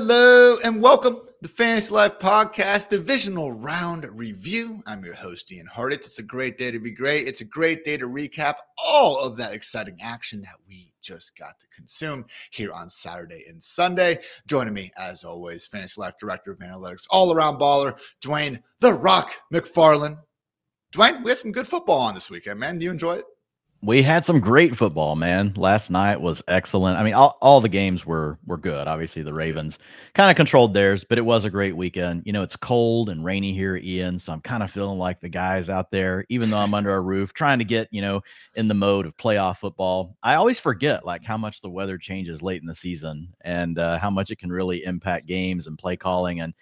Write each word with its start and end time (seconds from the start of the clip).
Hello 0.00 0.56
and 0.62 0.80
welcome 0.80 1.22
to 1.42 1.48
Fantasy 1.48 1.92
Life 1.92 2.20
Podcast 2.20 2.88
Divisional 2.88 3.50
Round 3.50 4.06
Review. 4.14 4.80
I'm 4.86 5.04
your 5.04 5.16
host, 5.16 5.50
Ian 5.50 5.66
Hartitz. 5.66 6.06
It's 6.06 6.20
a 6.20 6.22
great 6.22 6.56
day 6.56 6.70
to 6.70 6.78
be 6.78 6.92
great. 6.92 7.26
It's 7.26 7.40
a 7.40 7.44
great 7.44 7.82
day 7.82 7.96
to 7.96 8.06
recap 8.06 8.54
all 8.86 9.18
of 9.18 9.36
that 9.38 9.54
exciting 9.54 9.98
action 10.00 10.40
that 10.42 10.54
we 10.68 10.92
just 11.02 11.36
got 11.36 11.58
to 11.58 11.66
consume 11.74 12.26
here 12.52 12.70
on 12.72 12.88
Saturday 12.88 13.46
and 13.48 13.60
Sunday. 13.60 14.20
Joining 14.46 14.72
me, 14.72 14.92
as 14.96 15.24
always, 15.24 15.66
Fantasy 15.66 16.00
Life 16.00 16.14
Director 16.20 16.52
of 16.52 16.60
Analytics, 16.60 17.08
all 17.10 17.32
around 17.32 17.58
baller, 17.58 17.98
Dwain 18.22 18.62
The 18.78 18.92
Rock 18.92 19.32
McFarland. 19.52 20.18
Dwain, 20.92 21.24
we 21.24 21.32
had 21.32 21.38
some 21.38 21.50
good 21.50 21.66
football 21.66 22.02
on 22.02 22.14
this 22.14 22.30
weekend, 22.30 22.60
man. 22.60 22.78
Do 22.78 22.84
you 22.84 22.92
enjoy 22.92 23.14
it? 23.14 23.24
We 23.80 24.02
had 24.02 24.24
some 24.24 24.40
great 24.40 24.76
football, 24.76 25.14
man. 25.14 25.52
Last 25.56 25.88
night 25.88 26.20
was 26.20 26.42
excellent. 26.48 26.98
I 26.98 27.04
mean, 27.04 27.14
all, 27.14 27.38
all 27.40 27.60
the 27.60 27.68
games 27.68 28.04
were 28.04 28.36
were 28.44 28.56
good. 28.56 28.88
Obviously, 28.88 29.22
the 29.22 29.32
Ravens 29.32 29.78
kind 30.14 30.30
of 30.30 30.36
controlled 30.36 30.74
theirs, 30.74 31.04
but 31.04 31.16
it 31.16 31.24
was 31.24 31.44
a 31.44 31.50
great 31.50 31.76
weekend. 31.76 32.22
You 32.26 32.32
know, 32.32 32.42
it's 32.42 32.56
cold 32.56 33.08
and 33.08 33.24
rainy 33.24 33.52
here, 33.52 33.76
Ian, 33.76 34.18
so 34.18 34.32
I'm 34.32 34.40
kind 34.40 34.64
of 34.64 34.70
feeling 34.72 34.98
like 34.98 35.20
the 35.20 35.28
guys 35.28 35.68
out 35.68 35.92
there, 35.92 36.24
even 36.28 36.50
though 36.50 36.58
I'm 36.58 36.74
under 36.74 36.94
a 36.94 37.00
roof, 37.00 37.32
trying 37.32 37.60
to 37.60 37.64
get 37.64 37.86
you 37.92 38.02
know 38.02 38.20
in 38.56 38.66
the 38.66 38.74
mode 38.74 39.06
of 39.06 39.16
playoff 39.16 39.58
football. 39.58 40.16
I 40.24 40.34
always 40.34 40.58
forget 40.58 41.06
like 41.06 41.22
how 41.22 41.38
much 41.38 41.60
the 41.60 41.70
weather 41.70 41.98
changes 41.98 42.42
late 42.42 42.60
in 42.60 42.66
the 42.66 42.74
season 42.74 43.32
and 43.42 43.78
uh, 43.78 43.98
how 43.98 44.10
much 44.10 44.32
it 44.32 44.40
can 44.40 44.50
really 44.50 44.82
impact 44.84 45.26
games 45.26 45.68
and 45.68 45.78
play 45.78 45.96
calling. 45.96 46.40
And 46.40 46.52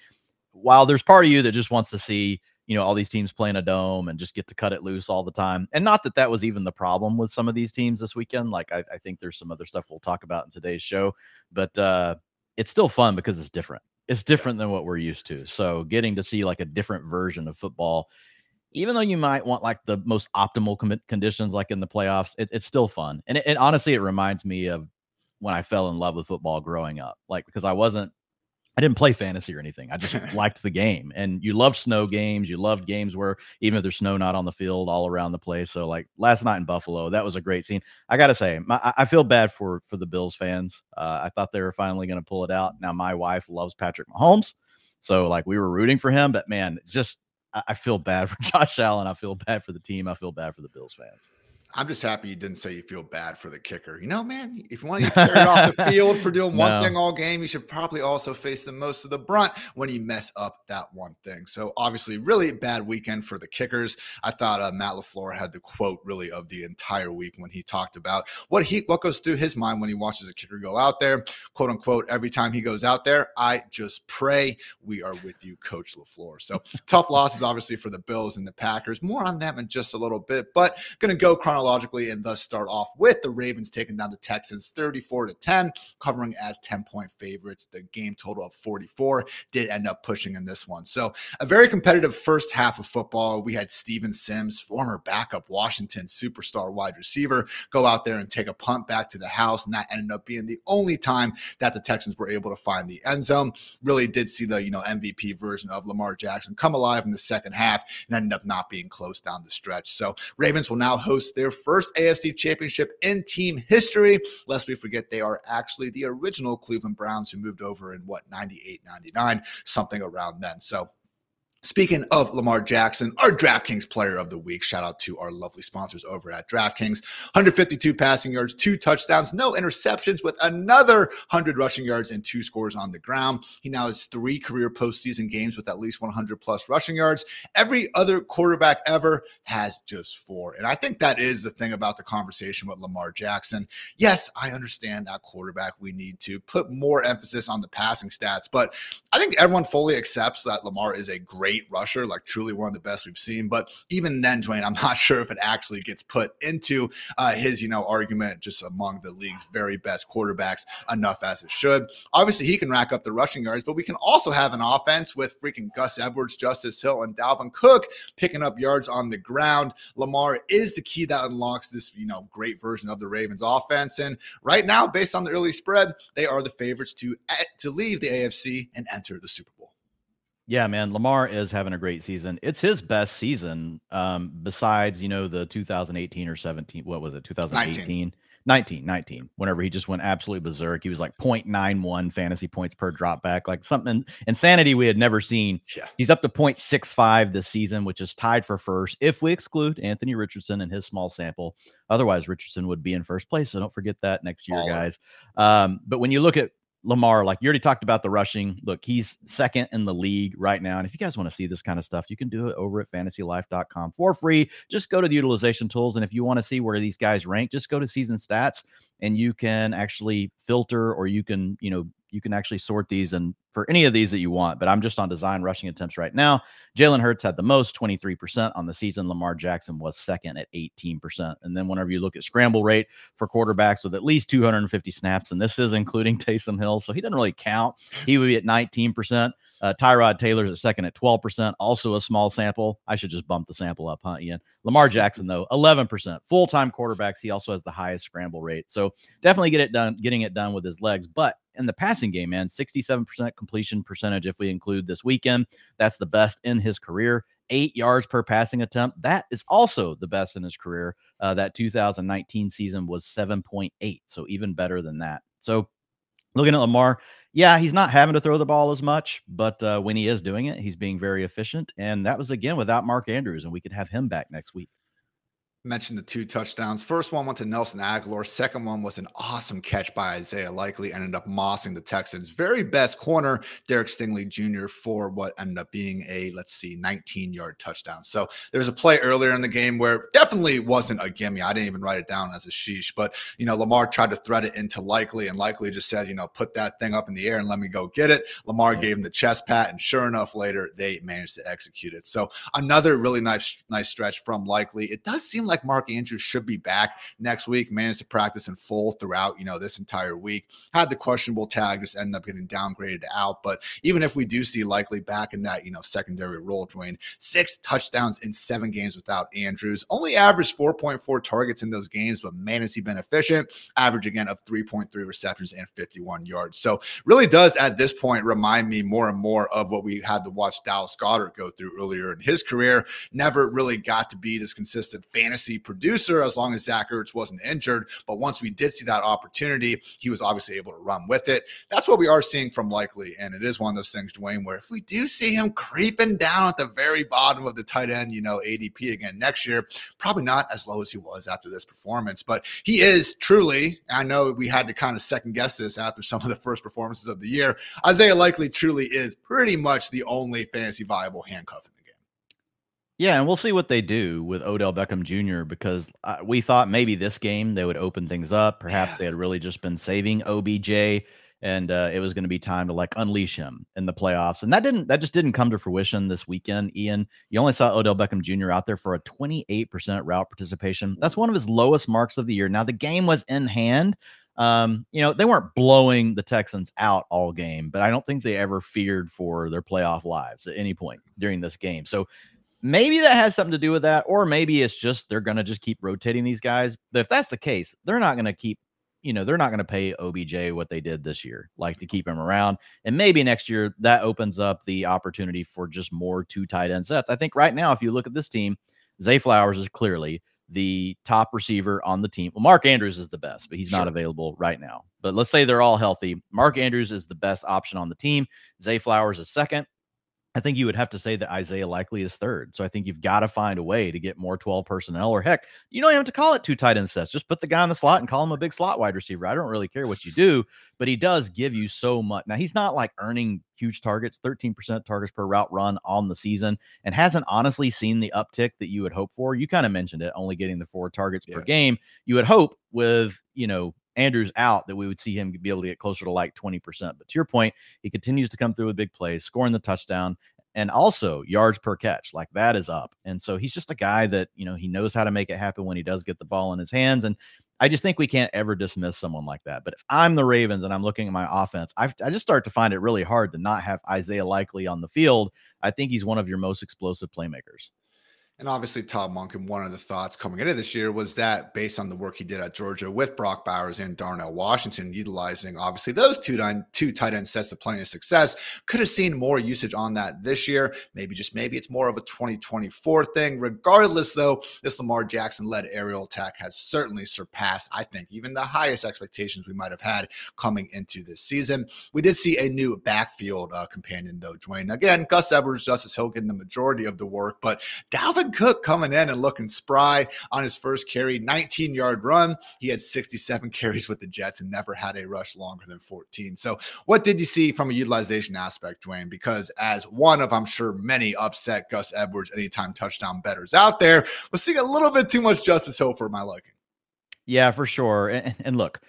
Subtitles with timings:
[0.53, 3.33] while there's part of you that just wants to see you know all these teams
[3.33, 5.69] playing a dome and just get to cut it loose all the time.
[5.73, 8.51] And not that that was even the problem with some of these teams this weekend
[8.51, 11.15] like i, I think there's some other stuff we'll talk about in today's show
[11.52, 12.16] but uh
[12.56, 13.83] it's still fun because it's different.
[14.09, 15.45] It's different than what we're used to.
[15.47, 18.09] So getting to see like a different version of football
[18.72, 22.34] even though you might want like the most optimal com- conditions like in the playoffs
[22.37, 23.22] it, it's still fun.
[23.27, 24.89] And it, it honestly it reminds me of
[25.41, 28.11] when i fell in love with football growing up like because i wasn't
[28.77, 29.91] I didn't play fantasy or anything.
[29.91, 31.10] I just liked the game.
[31.14, 32.50] And you love snow games.
[32.50, 35.38] You loved games where even if there's snow not on the field, all around the
[35.38, 35.70] place.
[35.70, 37.80] So like last night in Buffalo, that was a great scene.
[38.10, 40.82] I got to say, my, I feel bad for for the Bills fans.
[40.97, 42.74] Uh, I thought they were finally going to pull it out.
[42.80, 44.54] Now my wife loves Patrick Mahomes,
[45.00, 46.32] so like we were rooting for him.
[46.32, 47.19] But man, it's just
[47.54, 49.06] I, I feel bad for Josh Allen.
[49.06, 50.06] I feel bad for the team.
[50.06, 51.30] I feel bad for the Bills fans.
[51.77, 54.00] I'm just happy you didn't say you feel bad for the kicker.
[54.00, 56.70] You know, man, if you want to get carried off the field for doing one
[56.70, 56.82] no.
[56.82, 60.00] thing all game, you should probably also face the most of the brunt when you
[60.00, 61.44] mess up that one thing.
[61.44, 63.98] So obviously, really bad weekend for the kickers.
[64.22, 67.62] I thought uh, Matt LaFleur had the quote really of the entire week when he
[67.62, 70.78] talked about what he what goes through his mind when he watches a kicker go
[70.78, 72.06] out there, quote unquote.
[72.08, 76.41] Every time he goes out there, I just pray we are with you, Coach LaFleur.
[76.41, 79.02] So tough losses, obviously, for the Bills and the Packers.
[79.02, 82.22] More on them in just a little bit, but going to go chronologically chronologically and
[82.22, 86.60] thus start off with the Ravens taking down the Texans 34 to 10, covering as
[86.60, 87.66] 10 point favorites.
[87.72, 90.87] The game total of 44 did end up pushing in this one.
[90.87, 93.43] So, a very competitive first half of football.
[93.43, 98.47] We had Steven Sims, former backup Washington superstar wide receiver, go out there and take
[98.47, 99.66] a punt back to the house.
[99.66, 102.88] And that ended up being the only time that the Texans were able to find
[102.88, 103.53] the end zone.
[103.83, 107.19] Really did see the, you know, MVP version of Lamar Jackson come alive in the
[107.19, 109.93] second half and ended up not being close down the stretch.
[109.94, 114.19] So, Ravens will now host their first AFC championship in team history.
[114.47, 118.22] Lest we forget, they are actually the original Cleveland Browns who moved over in what,
[118.31, 120.61] 98, 99, something around then.
[120.61, 120.89] So
[121.62, 125.62] Speaking of Lamar Jackson, our DraftKings player of the week, shout out to our lovely
[125.62, 127.03] sponsors over at DraftKings.
[127.34, 132.77] 152 passing yards, two touchdowns, no interceptions, with another 100 rushing yards and two scores
[132.77, 133.45] on the ground.
[133.62, 137.25] He now has three career postseason games with at least 100 plus rushing yards.
[137.56, 140.55] Every other quarterback ever has just four.
[140.55, 143.66] And I think that is the thing about the conversation with Lamar Jackson.
[143.97, 145.72] Yes, I understand that quarterback.
[145.81, 148.72] We need to put more emphasis on the passing stats, but
[149.12, 152.69] I think everyone fully accepts that Lamar is a great great rusher, like truly one
[152.69, 153.49] of the best we've seen.
[153.49, 157.62] But even then, Dwain, I'm not sure if it actually gets put into uh, his,
[157.62, 161.89] you know, argument just among the league's very best quarterbacks enough as it should.
[162.12, 165.16] Obviously, he can rack up the rushing yards, but we can also have an offense
[165.16, 169.72] with freaking Gus Edwards, Justice Hill, and Dalvin Cook picking up yards on the ground.
[169.97, 173.99] Lamar is the key that unlocks this, you know, great version of the Ravens offense.
[173.99, 177.71] And right now, based on the early spread, they are the favorites to eh, to
[177.71, 179.56] leave the AFC and enter the Super Bowl.
[180.49, 182.39] Yeah, man, Lamar is having a great season.
[182.43, 186.84] It's his best season, um, besides you know the 2018 or 17.
[186.84, 187.25] What was it?
[187.25, 187.77] 2018.
[187.77, 188.15] 19.
[188.47, 190.84] 19, 19, whenever he just went absolutely berserk.
[190.84, 195.21] He was like 0.91 fantasy points per drop back, like something insanity we had never
[195.21, 195.61] seen.
[195.77, 195.87] Yeah.
[195.99, 200.15] He's up to 0.65 this season, which is tied for first if we exclude Anthony
[200.15, 201.57] Richardson and his small sample.
[201.91, 203.51] Otherwise, Richardson would be in first place.
[203.51, 205.01] So don't forget that next year, All guys.
[205.37, 206.53] Um, but when you look at
[206.86, 208.60] Lamar, like you already talked about the rushing.
[208.62, 210.78] Look, he's second in the league right now.
[210.78, 212.54] And if you guys want to see this kind of stuff, you can do it
[212.54, 214.48] over at fantasylife.com for free.
[214.71, 215.97] Just go to the utilization tools.
[215.97, 218.62] And if you want to see where these guys rank, just go to season stats
[219.00, 223.13] and you can actually filter or you can, you know, you can actually sort these
[223.13, 224.59] and for any of these that you want.
[224.59, 226.41] But I'm just on design rushing attempts right now.
[226.77, 229.07] Jalen Hurts had the most, 23% on the season.
[229.07, 231.34] Lamar Jackson was second at 18%.
[231.42, 232.86] And then whenever you look at scramble rate
[233.16, 237.03] for quarterbacks with at least 250 snaps, and this is including Taysom Hill, so he
[237.03, 237.77] doesn't really count.
[238.07, 239.33] He would be at 19%.
[239.63, 242.80] Uh, Tyrod Taylor's at second at 12%, also a small sample.
[242.86, 244.41] I should just bump the sample up, huh, Ian?
[244.65, 246.18] Lamar Jackson, though, 11%.
[246.24, 248.71] Full time quarterbacks, he also has the highest scramble rate.
[248.71, 248.92] So
[249.22, 251.07] definitely get it done, getting it done with his legs.
[251.07, 255.47] But in the passing game, man, 67% completion percentage if we include this weekend.
[255.78, 257.25] That's the best in his career.
[257.50, 259.00] Eight yards per passing attempt.
[259.02, 260.97] That is also the best in his career.
[261.20, 265.23] Uh, that 2019 season was 7.8, so even better than that.
[265.40, 265.68] So
[266.35, 266.99] looking at Lamar,
[267.32, 270.23] yeah, he's not having to throw the ball as much, but uh, when he is
[270.23, 271.73] doing it, he's being very efficient.
[271.76, 274.70] And that was again without Mark Andrews, and we could have him back next week
[275.66, 276.83] mentioned the two touchdowns.
[276.83, 278.26] First one went to Nelson Agholor.
[278.26, 280.92] Second one was an awesome catch by Isaiah Likely.
[280.92, 285.71] Ended up mossing the Texans' very best corner, Derek Stingley Jr., for what ended up
[285.71, 288.04] being a let's see, 19 yard touchdown.
[288.04, 291.42] So there was a play earlier in the game where definitely wasn't a gimme.
[291.42, 294.16] I didn't even write it down as a sheesh, but you know Lamar tried to
[294.16, 297.14] thread it into Likely, and Likely just said, you know, put that thing up in
[297.14, 298.25] the air and let me go get it.
[298.47, 302.07] Lamar gave him the chest pat, and sure enough, later they managed to execute it.
[302.07, 304.87] So another really nice nice stretch from Likely.
[304.87, 307.73] It does seem like like Mark Andrews should be back next week.
[307.73, 310.49] Managed to practice in full throughout, you know, this entire week.
[310.75, 313.42] Had the questionable tag, just ended up getting downgraded out.
[313.42, 316.99] But even if we do see likely back in that, you know, secondary role, Dwain,
[317.18, 319.85] six touchdowns in seven games without Andrews.
[319.88, 323.50] Only averaged 4.4 targets in those games, but man, has he been efficient.
[323.76, 326.58] Average again of 3.3 receptions and 51 yards.
[326.58, 330.25] So really does at this point remind me more and more of what we had
[330.25, 332.87] to watch Dallas Goedert go through earlier in his career.
[333.12, 337.40] Never really got to be this consistent fantasy producer as long as Zach Ertz wasn't
[337.45, 337.88] injured.
[338.07, 341.45] But once we did see that opportunity, he was obviously able to run with it.
[341.71, 343.14] That's what we are seeing from Likely.
[343.19, 346.16] And it is one of those things, Dwain, where if we do see him creeping
[346.16, 349.66] down at the very bottom of the tight end, you know, ADP again next year,
[349.99, 352.23] probably not as low as he was after this performance.
[352.23, 356.02] But he is truly, I know we had to kind of second guess this after
[356.02, 357.57] some of the first performances of the year.
[357.87, 361.71] Isaiah Likely truly is pretty much the only fantasy viable handcuff
[362.99, 365.45] yeah, and we'll see what they do with Odell Beckham Jr.
[365.45, 368.59] because uh, we thought maybe this game they would open things up.
[368.61, 368.97] Perhaps yeah.
[368.99, 371.04] they had really just been saving OBJ,
[371.43, 374.43] and uh, it was going to be time to like unleash him in the playoffs.
[374.43, 374.88] And that didn't.
[374.88, 376.75] That just didn't come to fruition this weekend.
[376.75, 378.50] Ian, you only saw Odell Beckham Jr.
[378.50, 380.97] out there for a 28% route participation.
[380.99, 382.49] That's one of his lowest marks of the year.
[382.49, 383.97] Now the game was in hand.
[384.38, 388.23] Um, you know, they weren't blowing the Texans out all game, but I don't think
[388.23, 391.87] they ever feared for their playoff lives at any point during this game.
[391.87, 392.07] So
[392.66, 395.45] Maybe that has something to do with that, or maybe it's just they're going to
[395.45, 396.76] just keep rotating these guys.
[396.90, 398.59] But if that's the case, they're not going to keep,
[399.02, 401.87] you know, they're not going to pay OBJ what they did this year, like to
[401.87, 402.59] keep him around.
[402.85, 406.85] And maybe next year that opens up the opportunity for just more two tight end
[406.85, 407.09] sets.
[407.09, 408.57] I think right now, if you look at this team,
[409.00, 412.33] Zay Flowers is clearly the top receiver on the team.
[412.35, 413.78] Well, Mark Andrews is the best, but he's sure.
[413.78, 414.83] not available right now.
[415.02, 416.21] But let's say they're all healthy.
[416.33, 418.26] Mark Andrews is the best option on the team.
[418.61, 419.68] Zay Flowers is second.
[420.37, 422.54] I think you would have to say that Isaiah Likely is third.
[422.54, 425.23] So I think you've got to find a way to get more 12 personnel, or
[425.23, 427.11] heck, you don't even have to call it two tight end sets.
[427.11, 429.26] Just put the guy in the slot and call him a big slot wide receiver.
[429.26, 430.44] I don't really care what you do,
[430.78, 432.26] but he does give you so much.
[432.26, 436.59] Now, he's not like earning huge targets, 13% targets per route run on the season,
[436.85, 439.35] and hasn't honestly seen the uptick that you would hope for.
[439.35, 441.37] You kind of mentioned it, only getting the four targets yeah.
[441.37, 441.78] per game.
[442.04, 445.62] You would hope with, you know, Andrews out that we would see him be able
[445.62, 446.61] to get closer to like 20%.
[446.99, 450.16] But to your point, he continues to come through with big plays, scoring the touchdown
[450.54, 452.12] and also yards per catch.
[452.14, 452.95] Like that is up.
[453.04, 455.37] And so he's just a guy that, you know, he knows how to make it
[455.37, 457.04] happen when he does get the ball in his hands.
[457.04, 457.14] And
[457.61, 459.64] I just think we can't ever dismiss someone like that.
[459.64, 462.45] But if I'm the Ravens and I'm looking at my offense, i I just start
[462.45, 465.30] to find it really hard to not have Isaiah Likely on the field.
[465.62, 467.70] I think he's one of your most explosive playmakers.
[468.38, 471.78] And obviously, Todd Monken, one of the thoughts coming into this year was that based
[471.78, 475.95] on the work he did at Georgia with Brock Bowers and Darnell Washington, utilizing obviously
[475.95, 476.37] those two,
[476.73, 480.23] two tight end sets of plenty of success, could have seen more usage on that
[480.23, 480.75] this year.
[480.93, 483.40] Maybe just maybe it's more of a 2024 thing.
[483.40, 488.43] Regardless, though, this Lamar Jackson led aerial attack has certainly surpassed, I think, even the
[488.43, 491.66] highest expectations we might have had coming into this season.
[491.95, 494.71] We did see a new backfield uh, companion, though, Dwain.
[494.71, 498.92] Again, Gus Edwards, Justice Hill getting the majority of the work, but Dalvin Cook coming
[498.92, 502.37] in and looking spry on his first carry, 19 yard run.
[502.61, 506.37] He had 67 carries with the Jets and never had a rush longer than 14.
[506.37, 509.09] So, what did you see from a utilization aspect, Dwain?
[509.09, 514.06] Because as one of, I'm sure, many upset Gus Edwards anytime touchdown betters out there,
[514.33, 516.52] was seeing a little bit too much Justice Hill for my liking.
[517.26, 518.09] Yeah, for sure.
[518.09, 518.80] And, and look,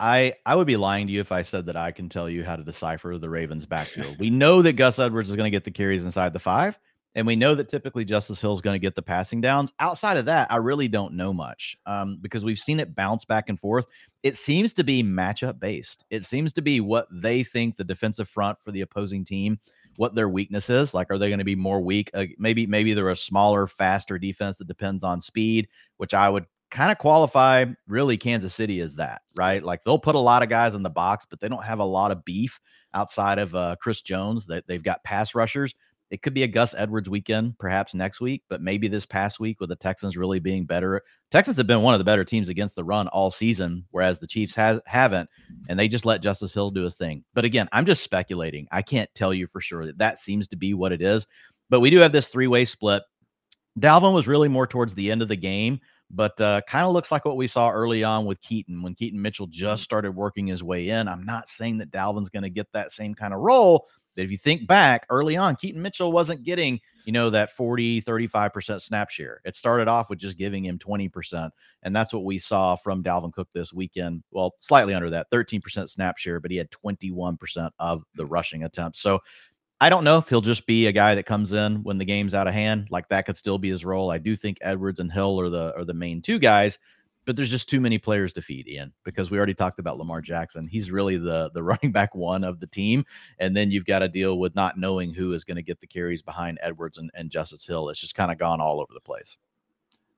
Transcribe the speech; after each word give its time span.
I 0.00 0.34
I 0.44 0.56
would 0.56 0.66
be 0.66 0.76
lying 0.76 1.06
to 1.06 1.12
you 1.12 1.20
if 1.20 1.32
I 1.32 1.42
said 1.42 1.66
that 1.66 1.76
I 1.76 1.92
can 1.92 2.08
tell 2.08 2.28
you 2.28 2.44
how 2.44 2.56
to 2.56 2.64
decipher 2.64 3.16
the 3.18 3.30
Ravens 3.30 3.66
backfield. 3.66 4.18
we 4.18 4.30
know 4.30 4.62
that 4.62 4.74
Gus 4.74 4.98
Edwards 4.98 5.30
is 5.30 5.36
going 5.36 5.46
to 5.46 5.56
get 5.56 5.64
the 5.64 5.70
carries 5.70 6.04
inside 6.04 6.32
the 6.32 6.40
five. 6.40 6.78
And 7.14 7.26
we 7.26 7.36
know 7.36 7.54
that 7.54 7.68
typically 7.68 8.04
Justice 8.04 8.40
Hill 8.40 8.52
is 8.52 8.60
going 8.60 8.74
to 8.74 8.84
get 8.84 8.96
the 8.96 9.02
passing 9.02 9.40
downs. 9.40 9.72
Outside 9.78 10.16
of 10.16 10.24
that, 10.24 10.50
I 10.50 10.56
really 10.56 10.88
don't 10.88 11.14
know 11.14 11.32
much 11.32 11.76
um, 11.86 12.18
because 12.20 12.44
we've 12.44 12.58
seen 12.58 12.80
it 12.80 12.94
bounce 12.94 13.24
back 13.24 13.48
and 13.48 13.58
forth. 13.58 13.86
It 14.22 14.36
seems 14.36 14.72
to 14.74 14.84
be 14.84 15.02
matchup 15.02 15.60
based. 15.60 16.04
It 16.10 16.24
seems 16.24 16.52
to 16.54 16.62
be 16.62 16.80
what 16.80 17.06
they 17.12 17.44
think 17.44 17.76
the 17.76 17.84
defensive 17.84 18.28
front 18.28 18.60
for 18.60 18.72
the 18.72 18.80
opposing 18.80 19.24
team, 19.24 19.60
what 19.96 20.14
their 20.14 20.28
weakness 20.28 20.68
is. 20.70 20.92
Like, 20.92 21.08
are 21.10 21.18
they 21.18 21.28
going 21.28 21.38
to 21.38 21.44
be 21.44 21.54
more 21.54 21.80
weak? 21.80 22.10
Uh, 22.14 22.24
maybe 22.38 22.66
maybe 22.66 22.94
they're 22.94 23.10
a 23.10 23.16
smaller, 23.16 23.68
faster 23.68 24.18
defense 24.18 24.58
that 24.58 24.66
depends 24.66 25.04
on 25.04 25.20
speed, 25.20 25.68
which 25.98 26.14
I 26.14 26.28
would 26.28 26.46
kind 26.72 26.90
of 26.90 26.98
qualify 26.98 27.66
really 27.86 28.16
Kansas 28.16 28.52
City 28.52 28.80
as 28.80 28.96
that, 28.96 29.22
right? 29.36 29.62
Like 29.62 29.84
they'll 29.84 29.98
put 30.00 30.16
a 30.16 30.18
lot 30.20 30.42
of 30.42 30.48
guys 30.48 30.74
in 30.74 30.82
the 30.82 30.90
box, 30.90 31.24
but 31.28 31.38
they 31.38 31.48
don't 31.48 31.62
have 31.62 31.78
a 31.78 31.84
lot 31.84 32.10
of 32.10 32.24
beef 32.24 32.58
outside 32.92 33.38
of 33.38 33.54
uh, 33.54 33.76
Chris 33.80 34.02
Jones. 34.02 34.46
That 34.46 34.66
they've 34.66 34.82
got 34.82 35.04
pass 35.04 35.36
rushers. 35.36 35.76
It 36.14 36.22
could 36.22 36.32
be 36.32 36.44
a 36.44 36.46
Gus 36.46 36.76
Edwards 36.78 37.10
weekend, 37.10 37.58
perhaps 37.58 37.92
next 37.92 38.20
week, 38.20 38.44
but 38.48 38.62
maybe 38.62 38.86
this 38.86 39.04
past 39.04 39.40
week 39.40 39.58
with 39.58 39.68
the 39.68 39.74
Texans 39.74 40.16
really 40.16 40.38
being 40.38 40.64
better. 40.64 41.02
Texans 41.32 41.56
have 41.56 41.66
been 41.66 41.82
one 41.82 41.92
of 41.92 41.98
the 41.98 42.04
better 42.04 42.22
teams 42.22 42.48
against 42.48 42.76
the 42.76 42.84
run 42.84 43.08
all 43.08 43.32
season, 43.32 43.84
whereas 43.90 44.20
the 44.20 44.26
Chiefs 44.28 44.54
has 44.54 44.80
haven't, 44.86 45.28
and 45.68 45.76
they 45.76 45.88
just 45.88 46.06
let 46.06 46.22
Justice 46.22 46.54
Hill 46.54 46.70
do 46.70 46.84
his 46.84 46.94
thing. 46.94 47.24
But 47.34 47.44
again, 47.44 47.68
I'm 47.72 47.84
just 47.84 48.04
speculating. 48.04 48.68
I 48.70 48.80
can't 48.80 49.12
tell 49.16 49.34
you 49.34 49.48
for 49.48 49.60
sure 49.60 49.86
that 49.86 49.98
that 49.98 50.18
seems 50.18 50.46
to 50.48 50.56
be 50.56 50.72
what 50.72 50.92
it 50.92 51.02
is. 51.02 51.26
But 51.68 51.80
we 51.80 51.90
do 51.90 51.98
have 51.98 52.12
this 52.12 52.28
three 52.28 52.46
way 52.46 52.64
split. 52.64 53.02
Dalvin 53.80 54.14
was 54.14 54.28
really 54.28 54.48
more 54.48 54.68
towards 54.68 54.94
the 54.94 55.10
end 55.10 55.20
of 55.20 55.26
the 55.26 55.34
game, 55.34 55.80
but 56.12 56.40
uh, 56.40 56.60
kind 56.68 56.86
of 56.86 56.92
looks 56.92 57.10
like 57.10 57.24
what 57.24 57.36
we 57.36 57.48
saw 57.48 57.70
early 57.70 58.04
on 58.04 58.24
with 58.24 58.40
Keaton 58.40 58.82
when 58.82 58.94
Keaton 58.94 59.20
Mitchell 59.20 59.48
just 59.48 59.82
started 59.82 60.14
working 60.14 60.46
his 60.46 60.62
way 60.62 60.90
in. 60.90 61.08
I'm 61.08 61.24
not 61.24 61.48
saying 61.48 61.78
that 61.78 61.90
Dalvin's 61.90 62.30
going 62.30 62.44
to 62.44 62.50
get 62.50 62.68
that 62.72 62.92
same 62.92 63.16
kind 63.16 63.34
of 63.34 63.40
role, 63.40 63.88
but 64.14 64.24
if 64.24 64.30
you 64.30 64.38
think 64.38 64.66
back 64.66 65.06
early 65.10 65.36
on, 65.36 65.56
Keaton 65.56 65.82
Mitchell 65.82 66.12
wasn't 66.12 66.42
getting, 66.42 66.80
you 67.04 67.12
know, 67.12 67.30
that 67.30 67.50
40, 67.56 68.02
35% 68.02 68.80
snap 68.80 69.10
share. 69.10 69.40
It 69.44 69.56
started 69.56 69.88
off 69.88 70.10
with 70.10 70.18
just 70.18 70.38
giving 70.38 70.64
him 70.64 70.78
20%. 70.78 71.50
And 71.82 71.94
that's 71.94 72.12
what 72.12 72.24
we 72.24 72.38
saw 72.38 72.76
from 72.76 73.02
Dalvin 73.02 73.32
Cook 73.32 73.48
this 73.52 73.72
weekend. 73.72 74.22
Well, 74.30 74.54
slightly 74.58 74.94
under 74.94 75.10
that, 75.10 75.30
13% 75.30 75.88
snap 75.88 76.18
share, 76.18 76.40
but 76.40 76.50
he 76.50 76.56
had 76.56 76.70
21% 76.70 77.70
of 77.78 78.04
the 78.14 78.24
mm. 78.24 78.30
rushing 78.30 78.64
attempts. 78.64 79.00
So 79.00 79.20
I 79.80 79.90
don't 79.90 80.04
know 80.04 80.18
if 80.18 80.28
he'll 80.28 80.40
just 80.40 80.66
be 80.66 80.86
a 80.86 80.92
guy 80.92 81.14
that 81.14 81.26
comes 81.26 81.52
in 81.52 81.82
when 81.82 81.98
the 81.98 82.04
game's 82.04 82.34
out 82.34 82.46
of 82.46 82.54
hand. 82.54 82.88
Like 82.90 83.08
that 83.08 83.26
could 83.26 83.36
still 83.36 83.58
be 83.58 83.70
his 83.70 83.84
role. 83.84 84.10
I 84.10 84.18
do 84.18 84.36
think 84.36 84.58
Edwards 84.60 85.00
and 85.00 85.12
Hill 85.12 85.40
are 85.40 85.50
the 85.50 85.74
are 85.76 85.84
the 85.84 85.94
main 85.94 86.22
two 86.22 86.38
guys, 86.38 86.78
but 87.24 87.36
there's 87.36 87.50
just 87.50 87.68
too 87.68 87.80
many 87.80 87.98
players 87.98 88.32
to 88.34 88.42
feed 88.42 88.68
Ian 88.68 88.92
because 89.04 89.30
we 89.30 89.38
already 89.38 89.54
talked 89.54 89.78
about 89.78 89.98
Lamar 89.98 90.20
Jackson. 90.20 90.66
He's 90.66 90.90
really 90.90 91.16
the 91.16 91.50
the 91.54 91.62
running 91.62 91.92
back 91.92 92.14
one 92.14 92.44
of 92.44 92.60
the 92.60 92.66
team, 92.66 93.04
and 93.38 93.56
then 93.56 93.70
you've 93.70 93.86
got 93.86 94.00
to 94.00 94.08
deal 94.08 94.38
with 94.38 94.54
not 94.54 94.78
knowing 94.78 95.12
who 95.12 95.32
is 95.32 95.44
going 95.44 95.56
to 95.56 95.62
get 95.62 95.80
the 95.80 95.86
carries 95.86 96.22
behind 96.22 96.58
Edwards 96.62 96.98
and, 96.98 97.10
and 97.14 97.30
Justice 97.30 97.66
Hill. 97.66 97.88
It's 97.88 98.00
just 98.00 98.14
kind 98.14 98.32
of 98.32 98.38
gone 98.38 98.60
all 98.60 98.80
over 98.80 98.92
the 98.92 99.00
place. 99.00 99.36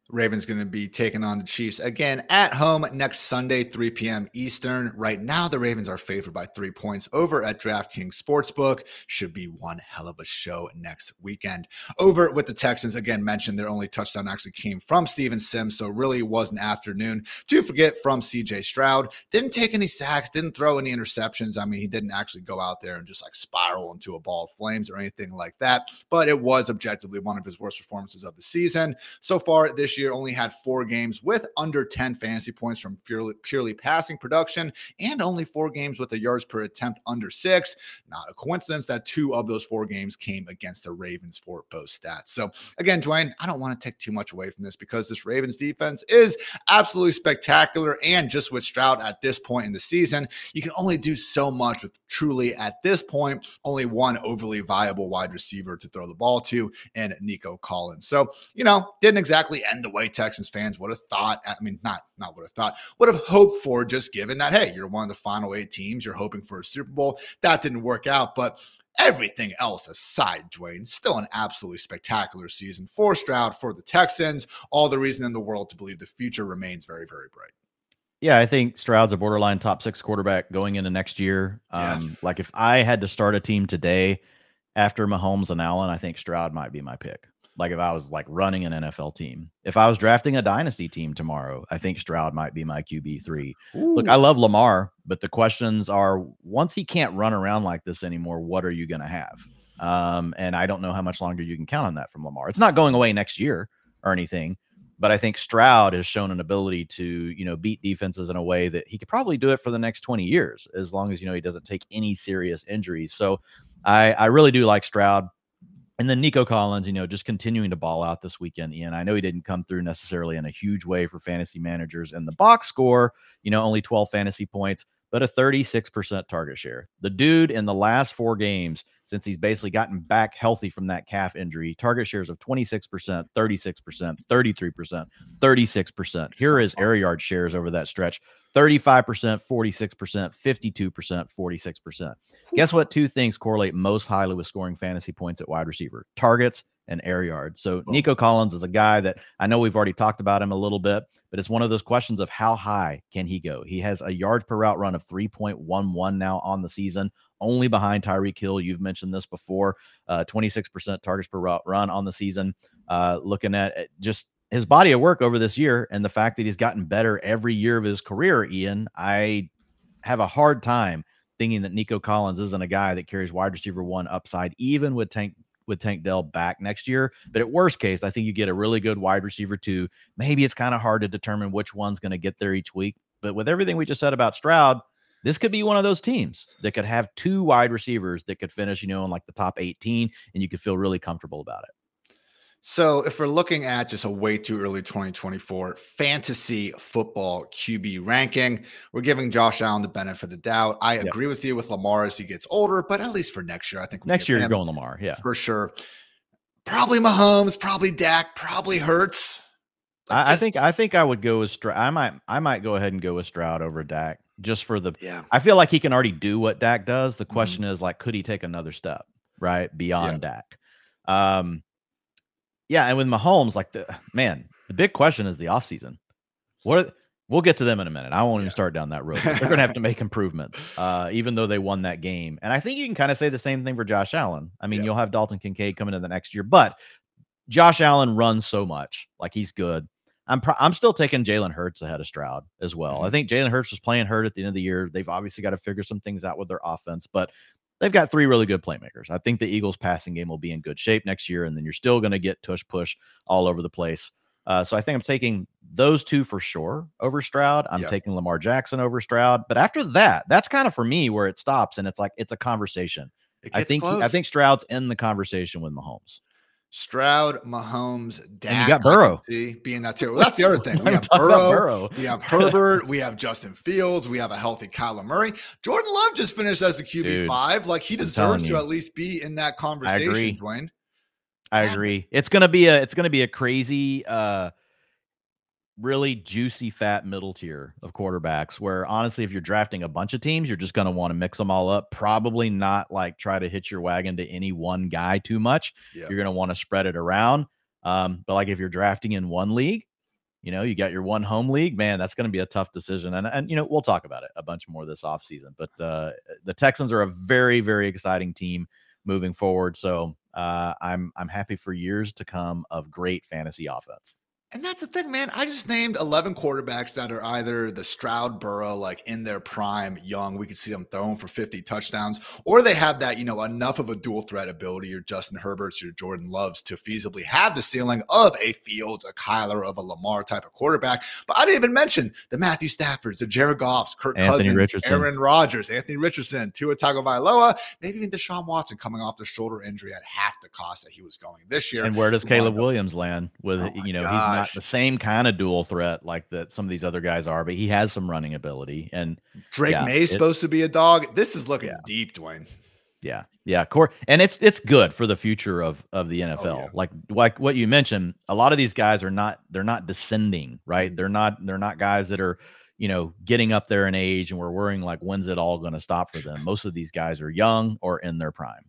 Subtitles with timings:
[0.08, 4.28] Ravens going to be taking on the Chiefs again at home next Sunday, 3 p.m.
[4.34, 4.92] Eastern.
[4.96, 8.82] Right now, the Ravens are favored by three points over at DraftKings Sportsbook.
[9.08, 11.66] Should be one hell of a show next weekend.
[11.98, 15.88] Over with the Texans, again, mentioned their only touchdown actually came from Steven Sims, so
[15.88, 19.12] really was an afternoon to forget from CJ Stroud.
[19.32, 21.60] Didn't take any sacks, didn't throw any interceptions.
[21.60, 24.44] I mean, he didn't actually go out there and just like spiral into a ball
[24.44, 28.22] of flames or anything like that, but it was objectively one of his worst performances
[28.22, 28.94] of the season.
[29.20, 33.34] So far this year only had four games with under 10 fantasy points from purely,
[33.42, 37.76] purely passing production and only four games with a yards per attempt under six.
[38.08, 42.02] Not a coincidence that two of those four games came against the Ravens for post
[42.02, 42.28] stats.
[42.28, 45.26] So, again, Dwain, I don't want to take too much away from this because this
[45.26, 46.36] Ravens defense is
[46.68, 47.98] absolutely spectacular.
[48.04, 51.50] And just with Stroud at this point in the season, you can only do so
[51.50, 56.14] much with truly at this point only one overly viable wide receiver to throw the
[56.14, 58.06] ball to, and Nico Collins.
[58.06, 61.40] So, you know, didn't exactly end the way Texans fans would have thought.
[61.46, 64.72] I mean, not not would have thought, would have hoped for, just given that hey,
[64.74, 67.18] you're one of the final eight teams, you're hoping for a Super Bowl.
[67.42, 68.60] That didn't work out, but
[68.98, 74.46] everything else aside, Dwain, still an absolutely spectacular season for Stroud, for the Texans.
[74.70, 77.50] All the reason in the world to believe the future remains very, very bright.
[78.20, 81.60] Yeah, I think Stroud's a borderline top six quarterback going into next year.
[81.70, 82.10] Um, yeah.
[82.22, 84.22] Like if I had to start a team today
[84.74, 87.28] after Mahomes and Allen, I think Stroud might be my pick.
[87.58, 90.88] Like if I was like running an NFL team, if I was drafting a dynasty
[90.88, 93.54] team tomorrow, I think Stroud might be my QB three.
[93.74, 98.02] Look, I love Lamar, but the questions are once he can't run around like this
[98.02, 99.46] anymore, what are you going to have?
[99.80, 102.48] Um, and I don't know how much longer you can count on that from Lamar.
[102.48, 103.68] It's not going away next year
[104.02, 104.56] or anything,
[104.98, 108.42] but I think Stroud has shown an ability to, you know, beat defenses in a
[108.42, 111.20] way that he could probably do it for the next 20 years, as long as,
[111.20, 113.12] you know, he doesn't take any serious injuries.
[113.12, 113.40] So
[113.84, 115.28] I, I really do like Stroud.
[115.98, 118.74] And then Nico Collins, you know, just continuing to ball out this weekend.
[118.74, 122.12] Ian, I know he didn't come through necessarily in a huge way for fantasy managers.
[122.12, 126.88] And the box score, you know, only 12 fantasy points, but a 36% target share.
[127.00, 131.06] The dude in the last four games, since he's basically gotten back healthy from that
[131.06, 135.06] calf injury, target shares of 26%, 36%, 33%,
[135.38, 136.34] 36%.
[136.36, 138.20] Here his air yard shares over that stretch
[138.56, 142.14] 35%, 46%, 52%, 46%.
[142.54, 142.90] Guess what?
[142.90, 147.22] Two things correlate most highly with scoring fantasy points at wide receiver targets and air
[147.22, 147.60] yards.
[147.60, 150.56] So Nico Collins is a guy that I know we've already talked about him a
[150.56, 153.62] little bit, but it's one of those questions of how high can he go?
[153.66, 157.10] He has a yards per route run of 3.11 now on the season,
[157.42, 158.60] only behind Tyreek Hill.
[158.60, 159.76] You've mentioned this before,
[160.08, 162.54] uh, 26% targets per route run on the season.
[162.88, 166.46] Uh, looking at just his body of work over this year and the fact that
[166.46, 169.50] he's gotten better every year of his career, Ian, I
[170.02, 171.04] have a hard time
[171.38, 175.10] thinking that Nico Collins isn't a guy that carries wide receiver one upside, even with
[175.10, 175.34] Tank
[175.66, 177.12] with Tank Dell back next year.
[177.32, 179.88] But at worst case, I think you get a really good wide receiver two.
[180.16, 182.96] Maybe it's kind of hard to determine which one's going to get there each week.
[183.20, 184.80] But with everything we just said about Stroud,
[185.24, 188.52] this could be one of those teams that could have two wide receivers that could
[188.52, 191.64] finish, you know, in like the top 18, and you could feel really comfortable about
[191.64, 191.75] it.
[192.68, 198.64] So, if we're looking at just a way too early 2024 fantasy football QB ranking,
[198.92, 200.78] we're giving Josh Allen the benefit of the doubt.
[200.82, 201.04] I yep.
[201.04, 203.80] agree with you with Lamar as he gets older, but at least for next year,
[203.80, 205.74] I think next year you're going Lamar, yeah, for sure.
[206.64, 209.40] Probably Mahomes, probably Dak, probably Hurts.
[210.10, 211.78] I, I, think I think I would go with Stroud.
[211.78, 214.92] I might I might go ahead and go with Stroud over Dak just for the.
[215.00, 215.22] Yeah.
[215.30, 217.14] I feel like he can already do what Dak does.
[217.14, 217.74] The question mm-hmm.
[217.74, 219.06] is like, could he take another step
[219.38, 220.30] right beyond yeah.
[220.30, 220.58] Dak?
[221.06, 221.62] Um,
[222.68, 225.98] yeah, and with Mahomes, like the man, the big question is the offseason.
[226.62, 226.94] What
[227.28, 228.12] we'll get to them in a minute.
[228.12, 228.46] I won't yeah.
[228.46, 229.18] even start down that road.
[229.18, 232.38] They're going to have to make improvements, uh, even though they won that game.
[232.42, 234.50] And I think you can kind of say the same thing for Josh Allen.
[234.60, 234.86] I mean, yeah.
[234.86, 236.76] you'll have Dalton Kincaid coming in the next year, but
[237.48, 239.88] Josh Allen runs so much, like he's good.
[240.28, 242.96] I'm pro- I'm still taking Jalen Hurts ahead of Stroud as well.
[242.96, 243.04] Mm-hmm.
[243.04, 244.90] I think Jalen Hurts was playing hurt at the end of the year.
[244.92, 247.30] They've obviously got to figure some things out with their offense, but
[247.80, 249.10] they've got three really good playmakers.
[249.10, 251.64] I think the Eagles passing game will be in good shape next year, and then
[251.64, 254.10] you're still going to get tush push all over the place.
[254.46, 257.66] Uh, so I think I'm taking those two for sure over Stroud.
[257.70, 257.90] I'm yep.
[257.90, 259.42] taking Lamar Jackson over Stroud.
[259.48, 262.32] But after that, that's kind of for me where it stops, and it's like it's
[262.32, 263.10] a conversation.
[263.52, 264.02] I think close.
[264.02, 266.20] I think Stroud's in the conversation with Mahomes.
[266.70, 269.20] Stroud, Mahomes, Dak, and you got Burrow
[269.62, 270.12] being that too.
[270.12, 270.82] Well, that's the other thing.
[270.84, 274.68] We have Burrow, Burrow, we have Herbert, we have Justin Fields, we have a healthy
[274.68, 275.32] Kyler Murray.
[275.62, 277.66] Jordan Love just finished as the QB five.
[277.66, 280.08] Like he deserves to at least be in that conversation.
[280.08, 280.34] I agree.
[280.34, 280.68] Dwain.
[281.52, 282.08] I agree.
[282.10, 284.50] It's gonna be a it's gonna be a crazy uh
[285.80, 290.22] really juicy fat middle tier of quarterbacks where honestly if you're drafting a bunch of
[290.22, 293.38] teams you're just going to want to mix them all up probably not like try
[293.38, 295.74] to hitch your wagon to any one guy too much.
[296.08, 297.46] You're going to want to spread it around
[297.82, 299.84] um, but like if you're drafting in one league
[300.46, 302.72] you know you got your one home league man that's going to be a tough
[302.72, 305.70] decision and and you know we'll talk about it a bunch more this offseason but
[305.80, 306.12] uh,
[306.44, 308.66] the texans are a very very exciting team
[309.04, 314.16] moving forward so uh, i'm i'm happy for years to come of great fantasy offense
[314.56, 315.30] and that's the thing, man.
[315.34, 319.98] I just named 11 quarterbacks that are either the Stroud Burrow, like in their prime,
[320.02, 320.38] young.
[320.38, 323.80] We could see them throwing for 50 touchdowns, or they have that, you know, enough
[323.80, 327.60] of a dual threat ability, your Justin Herberts, your Jordan Loves, to feasibly have the
[327.60, 331.04] ceiling of a Fields, a Kyler, of a Lamar type of quarterback.
[331.26, 334.92] But I didn't even mention the Matthew Staffords, the Jared Goffs, Kirk Anthony Cousins, Richardson.
[334.94, 339.92] Aaron Rodgers, Anthony Richardson, Tua Tagovailoa, maybe even Deshaun Watson coming off the shoulder injury
[339.92, 341.84] at half the cost that he was going this year.
[341.84, 344.12] And where does Caleb Williams land with, oh you know, gosh.
[344.12, 347.26] he's not the same kind of dual threat like that some of these other guys
[347.26, 348.90] are, but he has some running ability.
[348.92, 351.14] And Drake yeah, Maye is supposed to be a dog.
[351.14, 351.76] This is looking yeah.
[351.84, 352.46] deep, Dwain.
[353.02, 356.46] Yeah, yeah, core, and it's it's good for the future of of the NFL.
[356.46, 356.68] Oh, yeah.
[356.72, 360.58] Like like what you mentioned, a lot of these guys are not they're not descending,
[360.66, 360.88] right?
[360.88, 360.96] Mm-hmm.
[360.96, 362.38] They're not they're not guys that are
[362.78, 365.74] you know getting up there in age, and we're worrying like when's it all going
[365.74, 366.42] to stop for them.
[366.44, 368.64] Most of these guys are young or in their prime.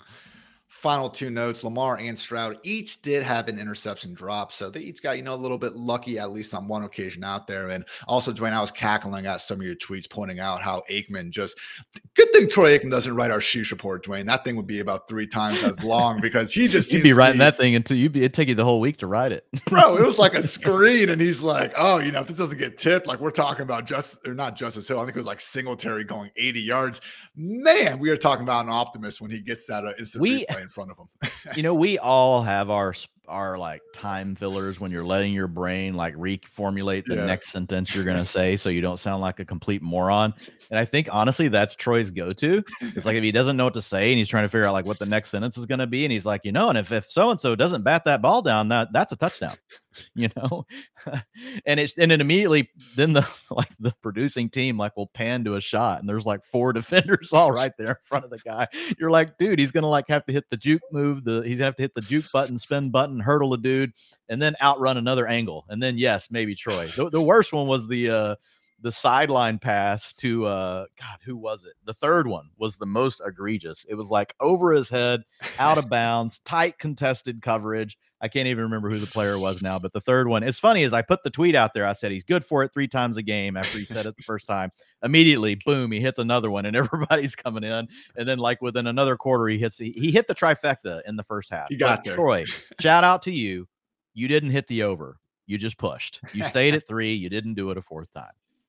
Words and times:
Final 0.68 1.10
two 1.10 1.30
notes 1.30 1.64
Lamar 1.64 1.98
and 1.98 2.20
Stroud 2.20 2.58
each 2.62 3.02
did 3.02 3.24
have 3.24 3.48
an 3.48 3.58
interception 3.58 4.14
drop. 4.14 4.52
So 4.52 4.70
they 4.70 4.82
each 4.82 5.02
got, 5.02 5.18
you 5.18 5.24
know, 5.24 5.34
a 5.34 5.36
little 5.36 5.58
bit 5.58 5.74
lucky, 5.76 6.20
at 6.20 6.32
least 6.32 6.54
on 6.54 6.68
one 6.68 6.84
occasion 6.84 7.24
out 7.24 7.48
there. 7.48 7.70
And 7.70 7.86
also, 8.06 8.34
Dwain, 8.34 8.52
I 8.52 8.60
was 8.60 8.72
cackling 8.72 9.26
at 9.26 9.42
some 9.42 9.60
of 9.62 9.66
your 9.66 9.76
tweets 9.76 10.10
pointing 10.10 10.40
out 10.40 10.62
how 10.62 10.84
Aikman 10.90 11.30
just 11.30 11.58
good 12.16 12.32
thing 12.34 12.50
Troy 12.50 12.78
Aikman 12.78 12.92
doesn't 12.92 13.16
write 13.16 13.32
our 13.32 13.40
sheesh 13.40 13.72
report, 13.72 14.06
Dwain. 14.06 14.26
That 14.26 14.44
thing 14.44 14.56
would 14.58 14.68
be 14.68 14.80
about 14.80 15.08
three 15.08 15.26
times 15.26 15.64
as 15.64 15.84
long 15.84 16.20
because 16.20 16.52
he 16.52 16.68
just 16.68 16.92
You'd 16.98 17.04
be 17.04 17.14
writing 17.14 17.36
be, 17.36 17.40
that 17.40 17.58
thing 17.58 17.74
until 17.76 17.98
you'd 17.98 18.12
be 18.12 18.20
it'd 18.20 18.34
take 18.34 18.50
you 18.50 18.56
the 18.56 18.66
whole 18.66 18.82
week 18.82 18.98
to 18.98 19.08
write 19.08 19.32
it. 19.32 19.48
bro, 19.66 19.96
it 19.98 20.06
was 20.06 20.20
like 20.20 20.36
a 20.36 20.44
screen, 20.44 21.10
and 21.10 21.22
he's 21.22 21.42
like, 21.42 21.74
Oh, 21.78 22.00
you 22.00 22.12
know, 22.12 22.22
if 22.22 22.28
this 22.28 22.38
doesn't 22.38 22.58
get 22.58 22.78
tipped, 22.78 23.08
like 23.08 23.22
we're 23.22 23.32
talking 23.32 23.64
about 23.64 23.86
just 23.86 24.28
or 24.28 24.34
not 24.34 24.56
Justice 24.58 24.88
Hill. 24.88 25.00
I 25.00 25.06
think 25.06 25.16
it 25.16 25.20
was 25.20 25.28
like 25.28 25.40
Singletary 25.40 26.04
going 26.04 26.30
80 26.36 26.60
yards. 26.60 27.02
Man, 27.36 28.00
we 28.00 28.10
are 28.10 28.18
talking 28.18 28.44
about 28.44 28.66
an 28.66 28.72
optimist 28.72 29.22
when 29.22 29.32
he 29.32 29.42
gets 29.42 29.68
that 29.68 29.86
uh, 29.86 29.94
instant 30.00 30.22
we, 30.22 30.46
in 30.62 30.70
front 30.70 30.92
of 30.92 30.98
him. 30.98 31.30
you 31.56 31.64
know, 31.64 31.74
we 31.74 31.98
all 31.98 32.42
have 32.44 32.70
our 32.70 32.94
our 33.28 33.58
like 33.58 33.82
time 33.94 34.36
fillers 34.36 34.80
when 34.80 34.92
you're 34.92 35.06
letting 35.06 35.34
your 35.34 35.48
brain 35.48 35.94
like 35.94 36.16
reformulate 36.16 37.06
the 37.06 37.16
yeah. 37.16 37.26
next 37.26 37.50
sentence 37.50 37.94
you're 37.94 38.04
gonna 38.04 38.26
say 38.26 38.56
so 38.56 38.70
you 38.70 38.82
don't 38.82 39.00
sound 39.00 39.22
like 39.22 39.40
a 39.40 39.46
complete 39.46 39.82
moron. 39.82 40.34
And 40.70 40.80
I 40.80 40.86
think 40.86 41.08
honestly 41.12 41.48
that's 41.48 41.76
Troy's 41.76 42.12
go-to. 42.12 42.64
It's 42.82 43.06
like 43.06 43.16
if 43.16 43.24
he 43.24 43.32
doesn't 43.32 43.58
know 43.58 43.66
what 43.66 43.74
to 43.76 43.82
say 43.82 44.12
and 44.12 44.18
he's 44.18 44.30
trying 44.30 44.46
to 44.46 44.50
figure 44.50 44.66
out 44.66 44.74
like 44.74 44.86
what 44.86 45.00
the 45.00 45.06
next 45.06 45.30
sentence 45.30 45.58
is 45.58 45.66
gonna 45.66 45.88
be, 45.88 46.06
and 46.06 46.12
he's 46.12 46.26
like, 46.26 46.42
you 46.44 46.52
know, 46.52 46.70
and 46.70 46.78
if 46.78 46.92
if 46.92 47.10
so 47.10 47.30
and 47.30 47.40
so 47.40 47.56
doesn't 47.56 47.84
bat 47.84 48.04
that 48.06 48.22
ball 48.22 48.42
down, 48.42 48.70
that 48.70 48.90
that's 48.94 49.12
a 49.12 49.16
touchdown. 49.16 49.56
you 50.16 50.30
know 50.36 50.66
and 51.66 51.80
it's 51.80 51.98
and 51.98 52.12
it 52.12 52.22
immediately 52.22 52.70
then 52.96 53.14
the 53.14 53.28
like 53.50 53.70
the 53.80 53.94
producing 54.02 54.50
team 54.50 54.78
like 54.78 54.96
will 54.96 55.08
pan 55.08 55.44
to 55.44 55.56
a 55.56 55.62
shot 55.62 56.00
and 56.00 56.08
there's 56.08 56.26
like 56.26 56.44
four 56.44 56.74
defenders 56.74 57.32
all 57.34 57.52
right 57.52 57.74
there 57.78 57.90
in 57.90 57.96
front 58.06 58.26
of 58.26 58.32
the 58.32 58.38
guy 58.40 58.68
you're 59.00 59.12
like 59.12 59.38
dude 59.38 59.60
he's 59.60 59.72
gonna 59.72 59.88
like 59.88 60.06
have 60.08 60.26
to 60.26 60.34
hit 60.34 60.46
the 60.50 60.58
juke 60.58 60.82
move 60.92 61.24
the 61.24 61.42
he's 61.42 61.58
gonna 61.58 61.68
have 61.68 61.76
to 61.76 61.84
hit 61.84 61.96
the 61.96 62.02
juke 62.02 62.26
button 62.34 62.58
spin 62.58 62.90
button 62.90 63.17
hurdle 63.22 63.54
a 63.54 63.58
dude 63.58 63.94
and 64.30 64.42
then 64.42 64.56
outrun 64.62 64.98
another 64.98 65.28
angle 65.28 65.66
and 65.70 65.82
then 65.82 65.98
yes 65.98 66.30
maybe 66.32 66.56
troy. 66.56 66.88
The, 66.88 67.10
the 67.10 67.22
worst 67.22 67.54
one 67.54 67.68
was 67.68 67.88
the 67.88 68.10
uh 68.10 68.36
the 68.82 68.92
sideline 68.92 69.58
pass 69.58 70.14
to 70.14 70.46
uh 70.46 70.86
god 71.00 71.18
who 71.26 71.36
was 71.36 71.64
it 71.64 71.74
the 71.86 71.94
third 71.96 72.28
one 72.28 72.50
was 72.58 72.76
the 72.76 72.86
most 72.86 73.22
egregious 73.26 73.86
it 73.90 73.96
was 73.96 74.10
like 74.10 74.34
over 74.40 74.72
his 74.72 74.88
head 74.88 75.22
out 75.60 75.78
of 75.78 75.90
bounds 75.90 76.40
tight 76.40 76.78
contested 76.78 77.42
coverage 77.42 77.98
I 78.20 78.28
can't 78.28 78.48
even 78.48 78.64
remember 78.64 78.90
who 78.90 78.98
the 78.98 79.08
player 79.08 79.38
was 79.38 79.62
now, 79.62 79.78
but 79.78 79.94
the 79.94 80.02
third 80.02 80.28
one. 80.28 80.42
It's 80.42 80.58
funny 80.58 80.84
as 80.84 80.94
I 80.94 81.04
put 81.04 81.22
the 81.24 81.30
tweet 81.30 81.54
out 81.54 81.74
there. 81.74 81.86
I 81.86 81.94
said 81.94 82.12
he's 82.12 82.24
good 82.24 82.44
for 82.44 82.64
it 82.64 82.74
three 82.74 82.88
times 82.88 83.18
a 83.18 83.22
game. 83.22 83.56
After 83.56 83.78
he 83.78 83.86
said 83.86 84.08
it 84.08 84.18
the 84.18 84.24
first 84.24 84.48
time, 84.48 84.72
immediately, 85.04 85.56
boom, 85.66 85.92
he 85.92 86.00
hits 86.00 86.18
another 86.18 86.50
one, 86.50 86.66
and 86.66 86.76
everybody's 86.76 87.36
coming 87.36 87.64
in. 87.64 87.88
And 88.16 88.28
then, 88.28 88.40
like 88.40 88.62
within 88.62 88.88
another 88.88 89.18
quarter, 89.18 89.48
he 89.48 89.60
hits. 89.60 89.78
He, 89.78 89.92
he 89.92 90.12
hit 90.12 90.28
the 90.28 90.36
trifecta 90.36 91.02
in 91.08 91.16
the 91.16 91.24
first 91.24 91.52
half. 91.52 91.70
You 91.70 91.78
got 91.78 92.04
there. 92.04 92.16
Troy. 92.16 92.46
shout 92.80 93.04
out 93.04 93.22
to 93.24 93.32
you. 93.32 93.68
You 94.16 94.28
didn't 94.28 94.50
hit 94.50 94.68
the 94.68 94.84
over. 94.84 95.18
You 95.46 95.58
just 95.60 95.78
pushed. 95.78 96.20
You 96.34 96.44
stayed 96.46 96.74
at 96.74 96.88
three. 96.88 97.14
You 97.14 97.30
didn't 97.30 97.54
do 97.54 97.70
it 97.70 97.78
a 97.78 97.82
fourth 97.82 98.12
time. 98.14 98.32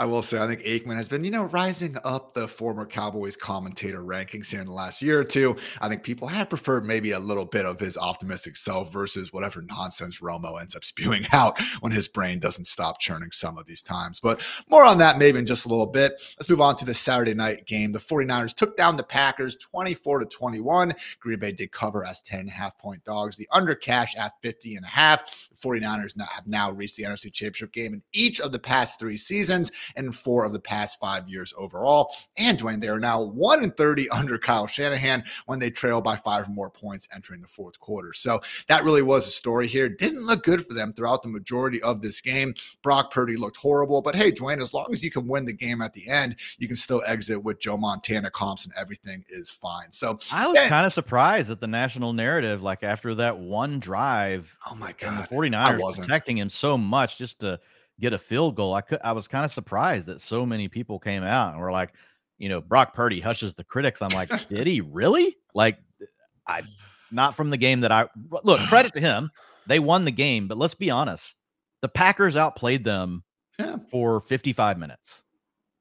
I 0.00 0.06
will 0.06 0.22
say, 0.22 0.38
I 0.38 0.46
think 0.46 0.62
Aikman 0.62 0.96
has 0.96 1.10
been, 1.10 1.22
you 1.24 1.30
know, 1.30 1.44
rising 1.48 1.94
up 2.04 2.32
the 2.32 2.48
former 2.48 2.86
Cowboys 2.86 3.36
commentator 3.36 4.02
rankings 4.02 4.46
here 4.46 4.62
in 4.62 4.66
the 4.66 4.72
last 4.72 5.02
year 5.02 5.20
or 5.20 5.24
two. 5.24 5.58
I 5.82 5.90
think 5.90 6.02
people 6.02 6.26
have 6.26 6.48
preferred 6.48 6.86
maybe 6.86 7.10
a 7.10 7.18
little 7.18 7.44
bit 7.44 7.66
of 7.66 7.78
his 7.78 7.98
optimistic 7.98 8.56
self 8.56 8.90
versus 8.90 9.30
whatever 9.30 9.60
nonsense 9.60 10.20
Romo 10.20 10.58
ends 10.58 10.74
up 10.74 10.84
spewing 10.86 11.26
out 11.34 11.60
when 11.80 11.92
his 11.92 12.08
brain 12.08 12.38
doesn't 12.38 12.64
stop 12.64 12.98
churning 12.98 13.30
some 13.30 13.58
of 13.58 13.66
these 13.66 13.82
times. 13.82 14.20
But 14.20 14.40
more 14.70 14.86
on 14.86 14.96
that 14.98 15.18
maybe 15.18 15.38
in 15.38 15.44
just 15.44 15.66
a 15.66 15.68
little 15.68 15.86
bit. 15.86 16.12
Let's 16.38 16.48
move 16.48 16.62
on 16.62 16.76
to 16.76 16.86
the 16.86 16.94
Saturday 16.94 17.34
night 17.34 17.66
game. 17.66 17.92
The 17.92 17.98
49ers 17.98 18.54
took 18.54 18.78
down 18.78 18.96
the 18.96 19.02
Packers 19.02 19.58
24 19.58 20.20
to 20.20 20.24
21. 20.24 20.94
Green 21.20 21.38
Bay 21.38 21.52
did 21.52 21.72
cover 21.72 22.06
as 22.06 22.22
10 22.22 22.40
and 22.40 22.48
a 22.48 22.52
half 22.52 22.78
point 22.78 23.04
dogs. 23.04 23.36
The 23.36 23.48
under 23.52 23.74
cash 23.74 24.16
at 24.16 24.32
50 24.40 24.76
and 24.76 24.86
a 24.86 24.88
half. 24.88 25.50
The 25.50 25.56
49ers 25.56 26.16
now 26.16 26.24
have 26.24 26.46
now 26.46 26.70
reached 26.70 26.96
the 26.96 27.02
NFC 27.02 27.30
Championship 27.30 27.74
game 27.74 27.92
in 27.92 28.02
each 28.14 28.40
of 28.40 28.50
the 28.50 28.58
past 28.58 28.98
three 28.98 29.18
seasons 29.18 29.70
and 29.96 30.14
four 30.14 30.44
of 30.44 30.52
the 30.52 30.60
past 30.60 30.98
five 31.00 31.28
years 31.28 31.54
overall. 31.56 32.14
And 32.38 32.58
Dwain, 32.58 32.80
they 32.80 32.88
are 32.88 33.00
now 33.00 33.22
one 33.22 33.62
and 33.62 33.76
30 33.76 34.08
under 34.10 34.38
Kyle 34.38 34.66
Shanahan 34.66 35.24
when 35.46 35.58
they 35.58 35.70
trail 35.70 36.00
by 36.00 36.16
five 36.16 36.46
or 36.46 36.50
more 36.50 36.70
points 36.70 37.08
entering 37.14 37.40
the 37.40 37.48
fourth 37.48 37.78
quarter. 37.80 38.12
So 38.12 38.40
that 38.68 38.84
really 38.84 39.02
was 39.02 39.26
a 39.26 39.30
story 39.30 39.66
here. 39.66 39.88
Didn't 39.88 40.26
look 40.26 40.44
good 40.44 40.66
for 40.66 40.74
them 40.74 40.92
throughout 40.92 41.22
the 41.22 41.28
majority 41.28 41.82
of 41.82 42.00
this 42.00 42.20
game. 42.20 42.54
Brock 42.82 43.12
Purdy 43.12 43.36
looked 43.36 43.56
horrible, 43.56 44.02
but 44.02 44.14
hey, 44.14 44.30
Dwain, 44.30 44.60
as 44.60 44.74
long 44.74 44.88
as 44.92 45.02
you 45.02 45.10
can 45.10 45.26
win 45.26 45.44
the 45.44 45.52
game 45.52 45.82
at 45.82 45.92
the 45.92 46.08
end, 46.08 46.36
you 46.58 46.68
can 46.68 46.76
still 46.76 47.02
exit 47.06 47.42
with 47.42 47.60
Joe 47.60 47.76
Montana 47.76 48.30
comps 48.30 48.64
and 48.64 48.74
everything 48.76 49.24
is 49.28 49.50
fine. 49.50 49.90
So 49.90 50.18
I 50.32 50.46
was 50.46 50.58
kind 50.66 50.86
of 50.86 50.92
surprised 50.92 51.50
at 51.50 51.60
the 51.60 51.66
national 51.66 52.12
narrative, 52.12 52.62
like 52.62 52.82
after 52.82 53.14
that 53.16 53.38
one 53.38 53.80
drive, 53.80 54.56
oh 54.70 54.74
my 54.74 54.92
god, 54.92 55.28
the 55.28 55.34
49ers 55.34 55.98
protecting 55.98 56.38
him 56.38 56.48
so 56.48 56.76
much 56.78 57.18
just 57.18 57.40
to 57.40 57.60
get 58.00 58.12
a 58.12 58.18
field 58.18 58.56
goal. 58.56 58.74
I 58.74 58.80
could 58.80 59.00
I 59.04 59.12
was 59.12 59.28
kind 59.28 59.44
of 59.44 59.52
surprised 59.52 60.06
that 60.06 60.20
so 60.20 60.44
many 60.46 60.68
people 60.68 60.98
came 60.98 61.22
out 61.22 61.52
and 61.52 61.60
were 61.60 61.72
like, 61.72 61.92
you 62.38 62.48
know, 62.48 62.60
Brock 62.60 62.94
Purdy 62.94 63.20
hushes 63.20 63.54
the 63.54 63.64
critics. 63.64 64.02
I'm 64.02 64.10
like, 64.10 64.30
did 64.48 64.66
he 64.66 64.80
really? 64.80 65.36
Like, 65.54 65.78
I 66.46 66.62
not 67.10 67.36
from 67.36 67.50
the 67.50 67.56
game 67.56 67.80
that 67.80 67.92
I 67.92 68.06
look. 68.42 68.60
Credit 68.68 68.92
to 68.94 69.00
him, 69.00 69.30
they 69.66 69.78
won 69.78 70.04
the 70.04 70.10
game. 70.10 70.48
But 70.48 70.58
let's 70.58 70.74
be 70.74 70.90
honest, 70.90 71.34
the 71.82 71.88
Packers 71.88 72.36
outplayed 72.36 72.84
them 72.84 73.24
yeah. 73.58 73.76
for 73.90 74.20
55 74.22 74.78
minutes. 74.78 75.22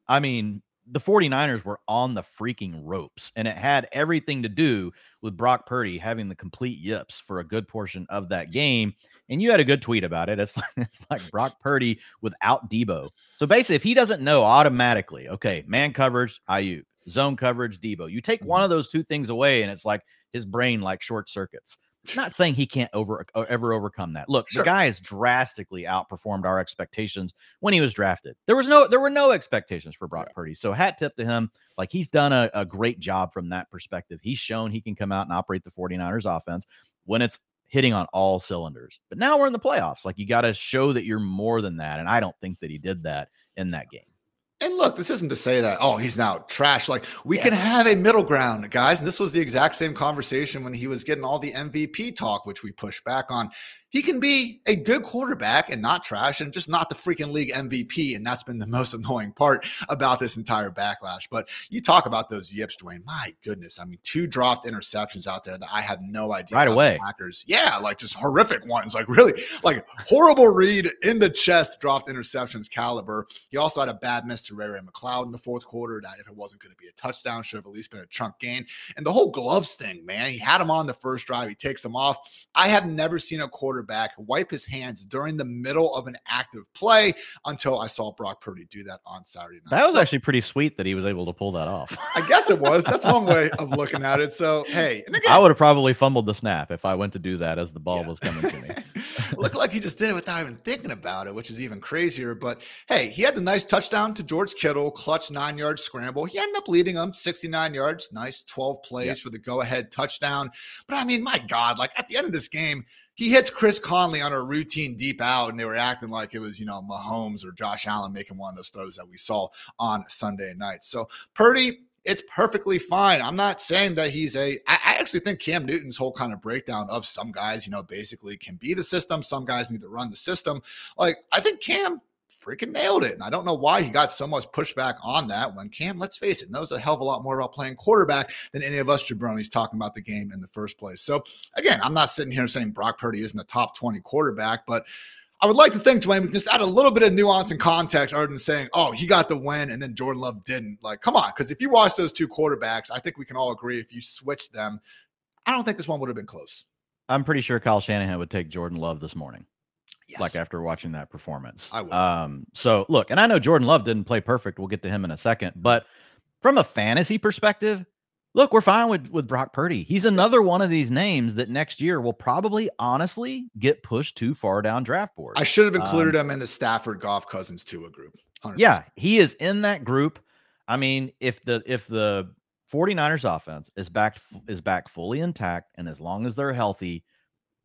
I 0.08 0.20
mean, 0.20 0.62
the 0.92 1.00
49ers 1.00 1.64
were 1.64 1.80
on 1.88 2.14
the 2.14 2.24
freaking 2.24 2.82
ropes, 2.84 3.32
and 3.36 3.48
it 3.48 3.56
had 3.56 3.88
everything 3.92 4.44
to 4.44 4.50
do 4.50 4.92
with 5.22 5.38
Brock 5.38 5.66
Purdy 5.66 5.98
having 5.98 6.30
the 6.30 6.36
complete 6.36 6.80
yips 6.80 7.20
for 7.20 7.40
a 7.40 7.48
good 7.48 7.68
portion 7.68 8.08
of 8.10 8.30
that 8.30 8.52
game. 8.52 8.96
And 9.30 9.42
you 9.42 9.52
had 9.52 9.60
a 9.60 9.66
good 9.66 9.82
tweet 9.82 10.04
about 10.04 10.30
it. 10.30 10.40
It's 10.40 10.58
like, 10.58 10.66
it's 10.78 11.06
like 11.10 11.30
Brock 11.32 11.60
Purdy 11.60 12.00
without 12.22 12.70
Deebo. 12.70 13.10
So 13.38 13.46
basically, 13.46 13.76
if 13.76 13.84
he 13.84 13.94
doesn't 13.94 14.22
know 14.22 14.44
automatically, 14.44 15.30
okay, 15.30 15.64
man 15.68 15.94
coverage, 15.94 16.42
Aiyuk, 16.50 16.84
zone 17.10 17.36
coverage, 17.36 17.80
Deebo. 17.80 18.12
you 18.12 18.22
take 18.22 18.44
one 18.44 18.60
mm-hmm. 18.60 18.66
of 18.66 18.70
those 18.70 18.90
two 18.90 19.04
things 19.04 19.30
away, 19.30 19.62
and 19.62 19.72
it's 19.72 19.86
like 19.86 20.02
his 20.34 20.46
brain 20.46 20.82
like 20.82 21.02
short 21.02 21.30
circuits. 21.30 21.78
Not 22.16 22.34
saying 22.34 22.56
he 22.56 22.66
can't 22.66 22.90
over 22.94 23.26
ever 23.36 23.74
overcome 23.74 24.14
that. 24.14 24.30
Look, 24.30 24.50
sure. 24.50 24.64
the 24.64 24.66
guy 24.66 24.86
has 24.86 25.02
drastically 25.02 25.84
outperformed 25.84 26.46
our 26.46 26.58
expectations 26.58 27.34
when 27.60 27.74
he 27.74 27.82
was 27.82 27.94
drafted. 27.94 28.36
There 28.48 28.56
was 28.56 28.70
no, 28.70 28.88
there 28.88 29.02
were 29.02 29.10
no 29.10 29.32
expectations 29.32 29.96
for 29.96 30.08
Brock 30.08 30.28
yeah. 30.30 30.34
Purdy. 30.34 30.54
So 30.56 30.72
hat 30.72 30.98
tip 30.98 31.16
to 31.16 31.26
him. 31.26 31.52
Like 31.78 31.92
he's 31.92 32.08
done 32.08 32.32
a, 32.32 32.50
a 32.54 32.66
great 32.66 33.00
job 33.00 33.34
from 33.34 33.50
that 33.50 33.70
perspective. 33.70 34.20
He's 34.24 34.40
shown 34.40 34.72
he 34.72 34.82
can 34.82 34.96
come 34.96 35.12
out 35.12 35.28
and 35.28 35.34
operate 35.34 35.64
the 35.66 35.72
49ers 35.72 36.26
offense 36.26 36.66
when 37.06 37.22
it's 37.22 37.40
hitting 37.70 37.94
on 37.94 38.06
all 38.14 38.40
cylinders. 38.40 39.00
But 39.10 39.18
now 39.18 39.40
we're 39.40 39.48
in 39.48 39.54
the 39.54 39.60
playoffs. 39.60 40.06
Like 40.06 40.18
you 40.18 40.28
got 40.28 40.42
to 40.42 40.54
show 40.54 40.94
that 40.94 41.06
you're 41.06 41.20
more 41.20 41.62
than 41.62 41.78
that. 41.78 42.00
And 42.00 42.10
I 42.10 42.20
don't 42.20 42.36
think 42.42 42.60
that 42.60 42.70
he 42.70 42.78
did 42.78 43.04
that 43.04 43.30
in 43.56 43.72
that 43.72 43.90
game. 43.90 44.02
And 44.62 44.76
look, 44.76 44.98
this 44.98 45.10
isn't 45.10 45.30
to 45.30 45.38
say 45.38 45.62
that, 45.62 45.78
oh, 45.80 45.96
he's 45.96 46.18
now 46.18 46.40
trash. 46.50 46.90
Like, 46.90 47.06
we 47.24 47.38
yeah. 47.38 47.44
can 47.44 47.54
have 47.54 47.88
a 47.88 47.96
middle 47.96 48.24
ground, 48.24 48.70
guys. 48.70 49.00
And 49.00 49.08
this 49.08 49.18
was 49.18 49.32
the 49.32 49.40
exact 49.40 49.76
same 49.76 49.94
conversation 49.94 50.66
when 50.66 50.74
he 50.74 50.88
was 50.88 51.06
getting 51.06 51.24
all 51.24 51.40
the 51.40 51.54
MVP 51.54 52.18
talk, 52.18 52.46
which 52.46 52.62
we 52.62 52.74
pushed 52.74 53.02
back 53.06 53.28
on 53.30 53.50
he 53.90 54.02
can 54.02 54.20
be 54.20 54.62
a 54.68 54.76
good 54.76 55.04
quarterback 55.04 55.70
and 55.72 55.82
not 55.82 56.04
trash 56.04 56.42
and 56.42 56.54
just 56.54 56.70
not 56.70 56.90
the 56.90 56.96
freaking 56.96 57.32
league 57.32 57.52
MVP. 57.52 58.16
And 58.16 58.26
that's 58.26 58.44
been 58.44 58.60
the 58.60 58.68
most 58.80 58.94
annoying 58.94 59.34
part 59.34 59.66
about 59.90 60.20
this 60.20 60.38
entire 60.38 60.70
backlash. 60.70 61.28
But 61.30 61.50
you 61.70 61.82
talk 61.82 62.06
about 62.06 62.30
those 62.30 62.54
yips, 62.54 62.78
Dwain. 62.78 63.04
My 63.06 63.34
goodness. 63.44 63.80
I 63.80 63.86
mean, 63.86 64.00
two 64.04 64.28
dropped 64.28 64.66
interceptions 64.68 65.28
out 65.28 65.44
there 65.44 65.58
that 65.58 65.70
I 65.72 65.82
have 65.82 66.00
no 66.02 66.34
idea. 66.34 66.56
Right 66.56 66.68
away. 66.68 67.00
Packers. 67.04 67.44
Yeah, 67.48 67.78
like 67.78 67.98
just 67.98 68.14
horrific 68.14 68.66
ones. 68.66 68.94
Like 68.94 69.08
really, 69.08 69.44
like 69.64 69.86
horrible 70.08 70.48
read 70.54 70.90
in 71.04 71.20
the 71.20 71.30
chest, 71.30 71.80
dropped 71.82 72.10
interceptions 72.10 72.70
caliber. 72.70 73.26
He 73.50 73.58
also 73.58 73.80
had 73.80 73.90
a 73.90 73.94
bad 73.94 74.26
miss 74.26 74.46
to 74.48 74.56
Ray 74.56 74.68
Ray 74.68 74.80
McCloud 74.80 75.26
in 75.26 75.32
the 75.32 75.38
fourth 75.38 75.66
quarter. 75.66 76.02
That 76.04 76.20
if 76.20 76.28
it 76.28 76.36
wasn't 76.36 76.62
going 76.62 76.72
to 76.72 76.78
be 76.78 76.88
a 76.88 76.92
touchdown, 76.94 77.44
should 77.44 77.58
have 77.58 77.66
at 77.66 77.72
least 77.72 77.92
been 77.92 78.02
a 78.02 78.08
chunk 78.08 78.38
gain. 78.40 78.66
And 78.98 79.06
the 79.06 79.12
whole 79.12 79.32
gloves 79.32 79.76
thing, 79.76 80.06
man. 80.06 80.32
He 80.32 80.38
had 80.38 80.62
him 80.62 80.70
on 80.70 80.86
the 80.86 80.94
first 80.94 81.26
drive. 81.26 81.50
He 81.50 81.56
takes 81.56 81.84
him 81.84 81.96
off. 81.96 82.18
I 82.54 82.68
have 82.68 82.86
never 82.86 83.18
seen 83.18 83.42
a 83.42 83.48
quarter 83.48 83.79
quarterback 83.80 84.12
wipe 84.18 84.52
his 84.52 84.66
hands 84.66 85.06
during 85.06 85.38
the 85.38 85.46
middle 85.46 85.96
of 85.96 86.08
an 86.08 86.18
active 86.28 86.64
play 86.74 87.14
until 87.46 87.80
I 87.80 87.88
saw 87.88 88.12
Brock 88.12 88.42
Purdy 88.42 88.66
do 88.70 88.84
that 88.84 89.00
on 89.06 89.24
Saturday 89.24 89.60
night. 89.64 89.70
That 89.70 89.88
was 89.88 89.96
actually 89.96 90.20
pretty 90.20 90.42
sweet 90.42 90.76
that 90.78 90.86
he 90.86 90.96
was 90.96 91.06
able 91.06 91.26
to 91.26 91.34
pull 91.34 91.54
that 91.54 91.68
off. 91.68 91.98
I 92.16 92.28
guess 92.28 92.50
it 92.50 92.60
was. 92.60 92.84
That's 92.84 93.06
one 93.06 93.26
way 93.26 93.50
of 93.52 93.70
looking 93.78 94.04
at 94.04 94.20
it. 94.20 94.34
So, 94.34 94.66
hey, 94.68 95.04
again, 95.08 95.22
I 95.30 95.40
would 95.40 95.50
have 95.50 95.58
probably 95.58 95.94
fumbled 95.94 96.26
the 96.26 96.34
snap 96.34 96.72
if 96.72 96.84
I 96.84 96.94
went 96.96 97.14
to 97.14 97.20
do 97.20 97.38
that 97.38 97.58
as 97.58 97.72
the 97.72 97.80
ball 97.80 98.02
yeah. 98.02 98.08
was 98.08 98.20
coming 98.20 98.50
to 98.50 98.62
me. 98.62 98.70
Looked 99.38 99.56
like 99.56 99.72
he 99.72 99.80
just 99.80 99.98
did 99.98 100.10
it 100.10 100.14
without 100.14 100.42
even 100.42 100.58
thinking 100.66 100.92
about 100.92 101.28
it, 101.28 101.34
which 101.34 101.50
is 101.50 101.62
even 101.62 101.80
crazier. 101.80 102.36
But 102.36 102.62
hey, 102.90 103.10
he 103.10 103.22
had 103.22 103.36
the 103.36 103.42
nice 103.42 103.64
touchdown 103.64 104.14
to 104.16 104.24
George 104.24 104.56
Kittle, 104.56 104.92
clutch 104.92 105.32
nine 105.32 105.58
yard 105.58 105.80
scramble. 105.80 106.26
He 106.26 106.38
ended 106.38 106.58
up 106.58 106.68
leading 106.68 106.96
him 106.96 107.14
69 107.14 107.74
yards, 107.74 108.10
nice 108.12 108.44
12 108.44 108.84
plays 108.84 109.06
yep. 109.08 109.18
for 109.18 109.30
the 109.30 109.40
go 109.40 109.62
ahead 109.62 109.92
touchdown. 109.92 110.52
But 110.88 110.98
I 110.98 111.06
mean, 111.06 111.24
my 111.24 111.40
God, 111.48 111.80
like 111.80 111.92
at 111.98 112.08
the 112.10 112.18
end 112.18 112.26
of 112.26 112.34
this 112.34 112.50
game, 112.50 112.84
he 113.20 113.32
hits 113.32 113.50
Chris 113.50 113.80
Conley 113.80 114.22
on 114.22 114.32
a 114.32 114.42
routine 114.42 114.96
deep 114.96 115.22
out, 115.22 115.50
and 115.50 115.60
they 115.60 115.66
were 115.66 115.76
acting 115.76 116.10
like 116.10 116.34
it 116.34 116.40
was, 116.40 116.58
you 116.58 116.66
know, 116.66 116.82
Mahomes 116.82 117.46
or 117.46 117.52
Josh 117.52 117.86
Allen 117.86 118.14
making 118.14 118.38
one 118.38 118.52
of 118.52 118.56
those 118.56 118.70
throws 118.70 118.96
that 118.96 119.10
we 119.10 119.18
saw 119.18 119.50
on 119.78 120.06
Sunday 120.08 120.54
night. 120.56 120.86
So 120.86 121.10
Purdy, 121.34 121.80
it's 122.06 122.24
perfectly 122.34 122.80
fine. 122.80 123.22
I'm 123.22 123.36
not 123.36 123.62
saying 123.62 123.96
that 123.96 124.12
he's 124.12 124.38
a. 124.38 124.58
I, 124.66 124.96
actually 125.00 125.20
think 125.20 125.42
Cam 125.42 125.66
Newton's 125.66 125.98
whole 125.98 126.14
kind 126.14 126.32
of 126.32 126.42
breakdown 126.42 126.88
of 126.90 127.06
some 127.06 127.34
guys, 127.34 127.66
you 127.66 127.74
know, 127.74 127.84
basically 127.84 128.38
can 128.38 128.56
be 128.56 128.74
the 128.74 128.84
system. 128.84 129.22
Some 129.22 129.44
guys 129.44 129.70
need 129.70 129.82
to 129.82 129.90
run 129.90 130.10
the 130.10 130.16
system. 130.16 130.62
Like 130.98 131.18
I 131.34 131.42
think 131.42 131.60
Cam 131.60 132.00
freaking 132.44 132.72
nailed 132.72 133.04
it. 133.04 133.14
And 133.14 133.24
I 133.24 133.30
don't 133.30 133.46
know 133.46 133.54
why 133.54 133.82
he 133.82 133.90
got 133.90 134.12
so 134.12 134.26
much 134.26 134.50
pushback 134.52 134.96
on 135.04 135.28
that 135.28 135.56
when 135.56 135.70
Cam, 135.70 136.00
let's 136.00 136.18
face 136.18 136.42
it, 136.42 136.50
knows 136.50 136.72
a 136.72 136.80
hell 136.80 136.96
of 136.96 137.02
a 137.02 137.04
lot 137.04 137.24
more 137.24 137.40
about 137.40 137.54
playing 137.54 137.76
quarterback 137.76 138.32
than 138.52 138.64
any 138.64 138.78
of 138.78 138.90
us 138.90 139.04
jabronis 139.04 139.52
talking 139.52 139.78
about 139.78 139.94
the 139.94 140.02
game 140.02 140.32
in 140.32 140.42
the 140.42 140.48
first 140.50 140.78
place. 140.78 141.02
So 141.02 141.24
again, 141.56 141.80
I'm 141.84 141.94
not 141.94 142.10
sitting 142.10 142.32
here 142.32 142.48
saying 142.48 142.72
Brock 142.72 142.98
Purdy 142.98 143.22
isn't 143.22 143.40
a 143.40 143.44
top 143.46 143.76
20 143.78 144.00
quarterback, 144.02 144.66
but 144.66 144.86
I 145.42 145.48
would 145.48 145.56
like 145.56 145.72
to 145.72 145.80
think, 145.80 146.04
Dwain, 146.04 146.20
we 146.20 146.28
can 146.28 146.34
just 146.34 146.54
add 146.54 146.60
a 146.60 146.66
little 146.66 146.92
bit 146.92 147.04
of 147.04 147.14
nuance 147.14 147.52
and 147.52 147.60
context 147.60 148.14
other 148.14 148.28
than 148.28 148.38
saying, 148.38 148.68
oh, 148.74 148.92
he 148.92 149.08
got 149.08 149.30
the 149.30 149.38
win 149.38 149.72
and 149.72 149.82
then 149.82 149.96
Jordan 149.96 150.22
Love 150.22 150.44
didn't. 150.44 150.80
Like, 150.82 151.02
come 151.02 151.16
on. 151.16 151.30
Because 151.30 151.50
if 151.50 151.62
you 151.62 151.70
watch 151.70 151.96
those 151.96 152.12
two 152.12 152.28
quarterbacks, 152.28 152.92
I 152.94 153.00
think 153.00 153.18
we 153.18 153.24
can 153.24 153.38
all 153.38 153.52
agree 153.52 153.80
if 153.80 153.94
you 153.94 154.02
switch 154.02 154.52
them, 154.52 154.82
I 155.46 155.52
don't 155.52 155.64
think 155.64 155.78
this 155.78 155.88
one 155.88 156.00
would 156.02 156.10
have 156.10 156.16
been 156.16 156.26
close. 156.26 156.66
I'm 157.08 157.24
pretty 157.24 157.42
sure 157.42 157.60
Kyle 157.60 157.80
Shanahan 157.80 158.20
would 158.20 158.30
take 158.30 158.50
Jordan 158.50 158.78
Love 158.78 159.00
this 159.00 159.16
morning. 159.16 159.46
Yes. 160.10 160.20
Like 160.20 160.36
after 160.36 160.62
watching 160.62 160.94
that 160.94 161.10
performance. 161.12 161.70
I 161.72 161.82
would. 161.82 161.94
Um, 161.94 162.48
so 162.54 162.86
look, 162.90 163.12
and 163.12 163.20
I 163.20 163.28
know 163.28 163.38
Jordan 163.38 163.68
Love 163.68 163.84
didn't 163.84 164.06
play 164.06 164.22
perfect. 164.22 164.58
We'll 164.58 164.68
get 164.68 164.82
to 164.84 164.90
him 164.90 165.06
in 165.06 165.12
a 165.12 165.18
second, 165.18 165.54
but 165.56 165.86
from 166.42 166.58
a 166.58 166.64
fantasy 166.64 167.20
perspective, 167.20 167.86
look, 168.34 168.52
we're 168.52 168.62
fine 168.62 168.90
with 168.90 169.10
with 169.10 169.28
Brock 169.28 169.54
Purdy. 169.54 169.84
He's 169.84 170.06
another 170.06 170.42
one 170.42 170.62
of 170.64 170.72
these 170.72 170.90
names 170.90 171.36
that 171.36 171.50
next 171.50 171.80
year 171.80 172.02
will 172.02 172.14
probably 172.14 172.70
honestly 172.80 173.50
get 173.60 173.84
pushed 173.84 174.18
too 174.18 174.34
far 174.34 174.64
down 174.64 174.84
draft 174.84 175.16
board. 175.16 175.36
I 175.38 175.44
should 175.44 175.66
have 175.66 175.76
included 175.76 176.16
um, 176.16 176.28
him 176.28 176.32
in 176.32 176.40
the 176.40 176.48
Stafford 176.48 177.00
Goff 177.00 177.28
Cousins 177.28 177.64
Tua 177.64 177.92
group. 177.92 178.16
100%. 178.44 178.56
Yeah, 178.58 178.84
he 178.96 179.20
is 179.20 179.34
in 179.36 179.62
that 179.62 179.84
group. 179.84 180.20
I 180.68 180.78
mean, 180.78 181.12
if 181.20 181.44
the 181.44 181.62
if 181.66 181.88
the 181.88 182.34
49ers 182.72 183.36
offense 183.36 183.70
is 183.76 183.90
back 183.90 184.18
is 184.48 184.62
back 184.62 184.90
fully 184.90 185.20
intact 185.20 185.72
and 185.76 185.88
as 185.88 186.00
long 186.00 186.26
as 186.26 186.36
they're 186.36 186.54
healthy, 186.54 187.04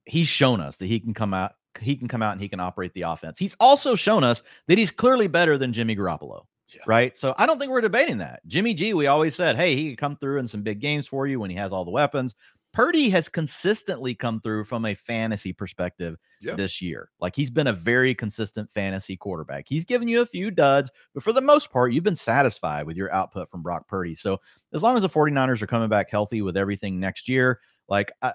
he's 0.05 0.29
shown 0.29 0.61
us 0.61 0.79
that 0.79 0.87
he 0.87 1.01
can 1.01 1.15
come 1.15 1.33
out 1.35 1.53
he 1.81 1.97
can 1.97 2.09
come 2.09 2.23
out 2.23 2.33
and 2.33 2.41
he 2.41 2.49
can 2.49 2.61
operate 2.61 2.93
the 2.95 3.03
offense. 3.03 3.39
He's 3.39 3.57
also 3.61 3.95
shown 3.95 4.25
us 4.25 4.43
that 4.69 4.79
he's 4.79 4.91
clearly 4.91 5.27
better 5.27 5.59
than 5.59 5.73
Jimmy 5.73 5.97
Garoppolo. 5.97 6.45
Yeah. 6.73 6.81
Right. 6.87 7.17
So 7.17 7.35
I 7.39 7.47
don't 7.47 7.59
think 7.59 7.71
we're 7.71 7.81
debating 7.81 8.19
that. 8.19 8.41
Jimmy 8.47 8.75
G, 8.75 8.95
we 8.95 9.07
always 9.07 9.35
said, 9.35 9.55
hey, 9.55 9.77
he 9.77 9.91
could 9.91 9.99
come 9.99 10.17
through 10.17 10.41
in 10.41 10.49
some 10.49 10.63
big 10.63 10.81
games 10.81 11.07
for 11.07 11.27
you 11.27 11.39
when 11.39 11.51
he 11.51 11.57
has 11.57 11.73
all 11.73 11.85
the 11.85 11.91
weapons. 11.91 12.35
Purdy 12.73 13.09
has 13.11 13.29
consistently 13.29 14.17
come 14.17 14.41
through 14.41 14.65
from 14.65 14.85
a 14.85 14.95
fantasy 14.95 15.53
perspective 15.53 16.17
yeah. 16.41 16.57
this 16.57 16.83
year. 16.83 17.11
Like 17.21 17.37
he's 17.37 17.51
been 17.51 17.69
a 17.69 17.73
very 17.73 18.17
consistent 18.17 18.69
fantasy 18.69 19.17
quarterback. 19.17 19.67
He's 19.69 19.85
given 19.85 20.09
you 20.09 20.23
a 20.23 20.27
few 20.27 20.51
duds, 20.51 20.91
but 21.15 21.23
for 21.23 21.33
the 21.33 21.41
most 21.41 21.71
part, 21.71 21.93
you've 21.93 22.03
been 22.03 22.17
satisfied 22.17 22.85
with 22.85 22.97
your 22.97 23.13
output 23.13 23.49
from 23.49 23.63
Brock 23.63 23.87
Purdy. 23.87 24.17
So 24.17 24.41
as 24.73 24.83
long 24.83 24.97
as 24.97 25.03
the 25.03 25.09
49ers 25.09 25.63
are 25.63 25.69
coming 25.69 25.89
back 25.89 26.11
healthy 26.11 26.43
with 26.43 26.57
everything 26.57 26.99
next 26.99 27.29
year, 27.29 27.61
like 27.89 28.11
I, 28.23 28.33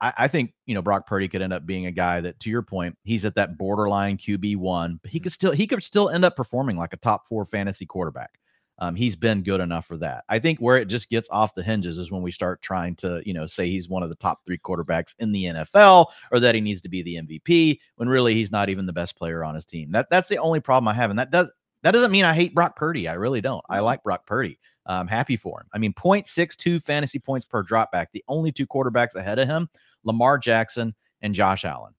I, 0.00 0.12
I, 0.18 0.28
think 0.28 0.52
you 0.66 0.74
know 0.74 0.82
Brock 0.82 1.06
Purdy 1.06 1.28
could 1.28 1.42
end 1.42 1.52
up 1.52 1.66
being 1.66 1.86
a 1.86 1.90
guy 1.90 2.20
that, 2.20 2.40
to 2.40 2.50
your 2.50 2.62
point, 2.62 2.96
he's 3.04 3.24
at 3.24 3.34
that 3.34 3.58
borderline 3.58 4.16
QB 4.16 4.56
one, 4.56 4.98
but 5.02 5.10
he 5.10 5.18
mm-hmm. 5.18 5.24
could 5.24 5.32
still 5.32 5.52
he 5.52 5.66
could 5.66 5.82
still 5.82 6.10
end 6.10 6.24
up 6.24 6.36
performing 6.36 6.76
like 6.76 6.92
a 6.92 6.98
top 6.98 7.26
four 7.26 7.44
fantasy 7.44 7.86
quarterback. 7.86 8.38
Um, 8.80 8.94
he's 8.94 9.14
been 9.14 9.42
good 9.42 9.60
enough 9.60 9.86
for 9.86 9.98
that. 9.98 10.24
I 10.30 10.38
think 10.38 10.58
where 10.58 10.78
it 10.78 10.86
just 10.86 11.10
gets 11.10 11.28
off 11.30 11.54
the 11.54 11.62
hinges 11.62 11.98
is 11.98 12.10
when 12.10 12.22
we 12.22 12.30
start 12.30 12.62
trying 12.62 12.96
to, 12.96 13.20
you 13.26 13.34
know, 13.34 13.46
say 13.46 13.68
he's 13.68 13.90
one 13.90 14.02
of 14.02 14.08
the 14.08 14.14
top 14.14 14.40
three 14.46 14.56
quarterbacks 14.56 15.14
in 15.18 15.32
the 15.32 15.44
NFL 15.44 16.06
or 16.32 16.40
that 16.40 16.54
he 16.54 16.62
needs 16.62 16.80
to 16.80 16.88
be 16.88 17.02
the 17.02 17.16
MVP 17.16 17.78
when 17.96 18.08
really 18.08 18.34
he's 18.34 18.50
not 18.50 18.70
even 18.70 18.86
the 18.86 18.92
best 18.94 19.18
player 19.18 19.44
on 19.44 19.54
his 19.54 19.66
team. 19.66 19.92
That 19.92 20.08
that's 20.10 20.28
the 20.28 20.38
only 20.38 20.60
problem 20.60 20.88
I 20.88 20.94
have, 20.94 21.10
and 21.10 21.18
that 21.18 21.30
does 21.30 21.52
that 21.82 21.90
doesn't 21.92 22.10
mean 22.10 22.24
I 22.24 22.34
hate 22.34 22.54
Brock 22.54 22.74
Purdy. 22.74 23.06
I 23.06 23.14
really 23.14 23.42
don't. 23.42 23.64
I 23.68 23.80
like 23.80 24.02
Brock 24.02 24.26
Purdy. 24.26 24.58
I'm 24.86 25.06
happy 25.06 25.36
for 25.36 25.60
him. 25.60 25.66
I 25.72 25.78
mean, 25.78 25.92
0.62 25.92 26.82
fantasy 26.82 27.18
points 27.18 27.46
per 27.46 27.62
dropback. 27.62 28.06
The 28.12 28.24
only 28.28 28.50
two 28.50 28.66
quarterbacks 28.66 29.14
ahead 29.14 29.38
of 29.38 29.46
him 29.46 29.68
Lamar 30.04 30.38
Jackson, 30.38 30.94
and 31.22 31.34
Josh 31.34 31.64
Allen. 31.64 31.94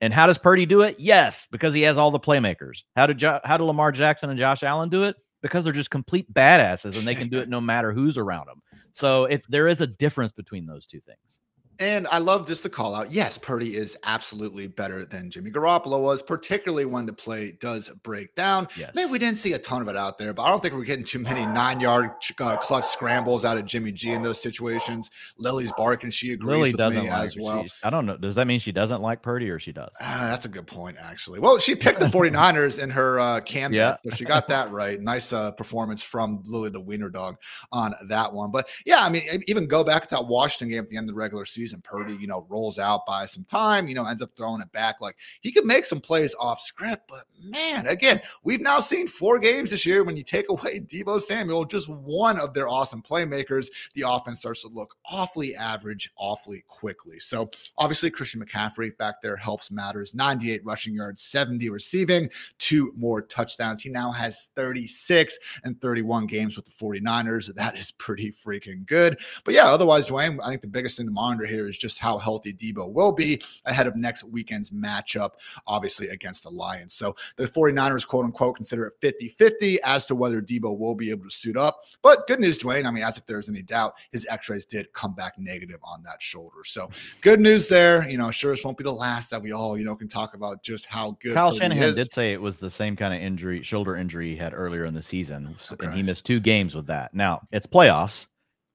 And 0.00 0.12
how 0.12 0.26
does 0.26 0.38
Purdy 0.38 0.66
do 0.66 0.82
it? 0.82 0.96
Yes, 0.98 1.48
because 1.50 1.72
he 1.72 1.82
has 1.82 1.96
all 1.96 2.10
the 2.10 2.20
playmakers. 2.20 2.82
How 2.96 3.06
did 3.06 3.18
jo- 3.18 3.40
how 3.44 3.56
do 3.56 3.64
Lamar 3.64 3.92
Jackson 3.92 4.30
and 4.30 4.38
Josh 4.38 4.62
Allen 4.62 4.88
do 4.88 5.04
it? 5.04 5.16
Because 5.40 5.64
they're 5.64 5.72
just 5.72 5.90
complete 5.90 6.32
badasses 6.32 6.96
and 6.96 7.06
they 7.06 7.14
can 7.14 7.28
do 7.28 7.38
it 7.38 7.48
no 7.48 7.60
matter 7.60 7.92
who's 7.92 8.18
around 8.18 8.46
them. 8.48 8.62
So 8.92 9.24
it's 9.24 9.46
there 9.46 9.68
is 9.68 9.80
a 9.80 9.86
difference 9.86 10.32
between 10.32 10.66
those 10.66 10.86
two 10.86 11.00
things. 11.00 11.38
And 11.78 12.06
I 12.08 12.18
love 12.18 12.46
just 12.46 12.62
the 12.62 12.70
call 12.70 12.94
out. 12.94 13.12
Yes, 13.12 13.36
Purdy 13.36 13.76
is 13.76 13.96
absolutely 14.04 14.68
better 14.68 15.04
than 15.04 15.30
Jimmy 15.30 15.50
Garoppolo 15.50 16.00
was, 16.00 16.22
particularly 16.22 16.84
when 16.84 17.06
the 17.06 17.12
play 17.12 17.52
does 17.60 17.90
break 18.02 18.34
down. 18.34 18.68
Yes. 18.76 18.92
Maybe 18.94 19.10
we 19.10 19.18
didn't 19.18 19.38
see 19.38 19.54
a 19.54 19.58
ton 19.58 19.82
of 19.82 19.88
it 19.88 19.96
out 19.96 20.18
there, 20.18 20.32
but 20.32 20.44
I 20.44 20.50
don't 20.50 20.62
think 20.62 20.74
we're 20.74 20.84
getting 20.84 21.04
too 21.04 21.18
many 21.18 21.44
nine 21.46 21.80
yard 21.80 22.10
uh, 22.38 22.56
clutch 22.58 22.86
scrambles 22.86 23.44
out 23.44 23.56
of 23.56 23.66
Jimmy 23.66 23.90
G 23.92 24.12
in 24.12 24.22
those 24.22 24.40
situations. 24.40 25.10
Lily's 25.36 25.72
barking. 25.76 26.10
She 26.10 26.32
agrees 26.32 26.48
Lily 26.48 26.70
with 26.70 26.78
doesn't 26.78 27.04
me 27.04 27.10
like 27.10 27.24
as 27.24 27.36
well. 27.36 27.64
I 27.82 27.90
don't 27.90 28.06
know. 28.06 28.16
Does 28.16 28.36
that 28.36 28.46
mean 28.46 28.60
she 28.60 28.72
doesn't 28.72 29.02
like 29.02 29.22
Purdy 29.22 29.50
or 29.50 29.58
she 29.58 29.72
does? 29.72 29.90
Uh, 30.00 30.30
that's 30.30 30.44
a 30.44 30.48
good 30.48 30.66
point, 30.66 30.96
actually. 31.00 31.40
Well, 31.40 31.58
she 31.58 31.74
picked 31.74 31.98
the 31.98 32.06
49ers 32.14 32.80
in 32.80 32.90
her 32.90 33.18
uh, 33.18 33.40
yeah. 33.70 33.96
so 34.04 34.10
she 34.14 34.24
got 34.24 34.46
that 34.48 34.70
right. 34.70 35.00
Nice 35.00 35.32
uh, 35.32 35.50
performance 35.52 36.02
from 36.02 36.42
Lily 36.44 36.70
the 36.70 36.80
Wiener 36.80 37.10
Dog 37.10 37.36
on 37.72 37.94
that 38.08 38.32
one. 38.32 38.50
But 38.52 38.68
yeah, 38.86 39.00
I 39.00 39.08
mean, 39.08 39.22
even 39.48 39.66
go 39.66 39.82
back 39.82 40.04
to 40.04 40.10
that 40.10 40.26
Washington 40.26 40.68
game 40.68 40.84
at 40.84 40.90
the 40.90 40.96
end 40.96 41.08
of 41.08 41.14
the 41.14 41.18
regular 41.18 41.44
season 41.44 41.63
season. 41.64 41.80
Purdy, 41.82 42.14
you 42.16 42.26
know, 42.26 42.46
rolls 42.48 42.78
out 42.78 43.06
by 43.06 43.24
some 43.24 43.44
time, 43.44 43.88
you 43.88 43.94
know, 43.94 44.04
ends 44.04 44.22
up 44.22 44.30
throwing 44.36 44.60
it 44.60 44.70
back. 44.72 45.00
Like 45.00 45.16
he 45.40 45.50
could 45.50 45.64
make 45.64 45.84
some 45.84 46.00
plays 46.00 46.34
off 46.38 46.60
script, 46.60 47.08
but 47.08 47.24
man, 47.42 47.86
again, 47.86 48.20
we've 48.42 48.60
now 48.60 48.80
seen 48.80 49.08
four 49.08 49.38
games 49.38 49.70
this 49.70 49.86
year. 49.86 50.04
When 50.04 50.16
you 50.16 50.22
take 50.22 50.48
away 50.50 50.80
Deebo 50.92 51.20
Samuel, 51.20 51.64
just 51.64 51.88
one 51.88 52.38
of 52.38 52.52
their 52.52 52.68
awesome 52.68 53.02
playmakers, 53.02 53.68
the 53.94 54.04
offense 54.06 54.40
starts 54.40 54.62
to 54.62 54.68
look 54.68 54.96
awfully 55.10 55.56
average, 55.56 56.12
awfully 56.16 56.64
quickly. 56.68 57.18
So 57.18 57.50
obviously, 57.78 58.10
Christian 58.10 58.44
McCaffrey 58.44 58.96
back 58.98 59.22
there 59.22 59.36
helps 59.36 59.70
matters 59.70 60.14
98 60.14 60.64
rushing 60.64 60.94
yards, 60.94 61.22
70 61.22 61.70
receiving, 61.70 62.28
two 62.58 62.92
more 62.96 63.22
touchdowns. 63.22 63.82
He 63.82 63.88
now 63.88 64.12
has 64.12 64.50
36 64.54 65.38
and 65.64 65.80
31 65.80 66.26
games 66.26 66.56
with 66.56 66.66
the 66.66 66.72
49ers. 66.72 67.54
That 67.54 67.78
is 67.78 67.90
pretty 67.92 68.32
freaking 68.32 68.86
good. 68.86 69.18
But 69.44 69.54
yeah, 69.54 69.66
otherwise, 69.66 70.06
Dwain, 70.06 70.38
I 70.42 70.48
think 70.48 70.60
the 70.60 70.68
biggest 70.68 70.96
thing 70.96 71.06
to 71.06 71.12
monitor 71.12 71.46
here 71.46 71.53
is 71.58 71.78
just 71.78 71.98
how 71.98 72.18
healthy 72.18 72.52
Deebo 72.52 72.92
will 72.92 73.12
be 73.12 73.42
ahead 73.64 73.86
of 73.86 73.96
next 73.96 74.24
weekend's 74.24 74.70
matchup, 74.70 75.32
obviously 75.66 76.08
against 76.08 76.42
the 76.42 76.50
Lions. 76.50 76.94
So 76.94 77.14
the 77.36 77.46
49ers, 77.46 78.06
quote 78.06 78.24
unquote, 78.24 78.56
consider 78.56 78.86
it 78.86 78.94
50 79.00 79.28
50 79.28 79.82
as 79.82 80.06
to 80.06 80.14
whether 80.14 80.40
Deebo 80.40 80.78
will 80.78 80.94
be 80.94 81.10
able 81.10 81.24
to 81.24 81.30
suit 81.30 81.56
up. 81.56 81.80
But 82.02 82.26
good 82.26 82.40
news, 82.40 82.58
Dwain. 82.58 82.86
I 82.86 82.90
mean, 82.90 83.04
as 83.04 83.18
if 83.18 83.26
there's 83.26 83.48
any 83.48 83.62
doubt, 83.62 83.94
his 84.12 84.26
x 84.28 84.48
rays 84.48 84.66
did 84.66 84.92
come 84.92 85.14
back 85.14 85.38
negative 85.38 85.80
on 85.82 86.02
that 86.04 86.22
shoulder. 86.22 86.64
So 86.64 86.90
good 87.20 87.40
news 87.40 87.68
there. 87.68 88.08
You 88.08 88.18
know, 88.18 88.30
sure, 88.30 88.52
this 88.52 88.64
won't 88.64 88.78
be 88.78 88.84
the 88.84 88.92
last 88.92 89.30
that 89.30 89.42
we 89.42 89.52
all, 89.52 89.78
you 89.78 89.84
know, 89.84 89.96
can 89.96 90.08
talk 90.08 90.34
about 90.34 90.62
just 90.62 90.86
how 90.86 91.16
good 91.20 91.34
Kyle 91.34 91.52
Shanahan 91.52 91.90
is. 91.90 91.96
did 91.96 92.12
say 92.12 92.32
it 92.32 92.40
was 92.40 92.58
the 92.58 92.70
same 92.70 92.96
kind 92.96 93.14
of 93.14 93.20
injury, 93.20 93.62
shoulder 93.62 93.96
injury 93.96 94.30
he 94.30 94.36
had 94.36 94.52
earlier 94.54 94.84
in 94.84 94.94
the 94.94 95.02
season. 95.02 95.56
Okay. 95.72 95.86
And 95.86 95.94
he 95.94 96.02
missed 96.02 96.24
two 96.24 96.40
games 96.40 96.74
with 96.74 96.86
that. 96.86 97.14
Now 97.14 97.46
it's 97.52 97.66
playoffs. 97.66 98.26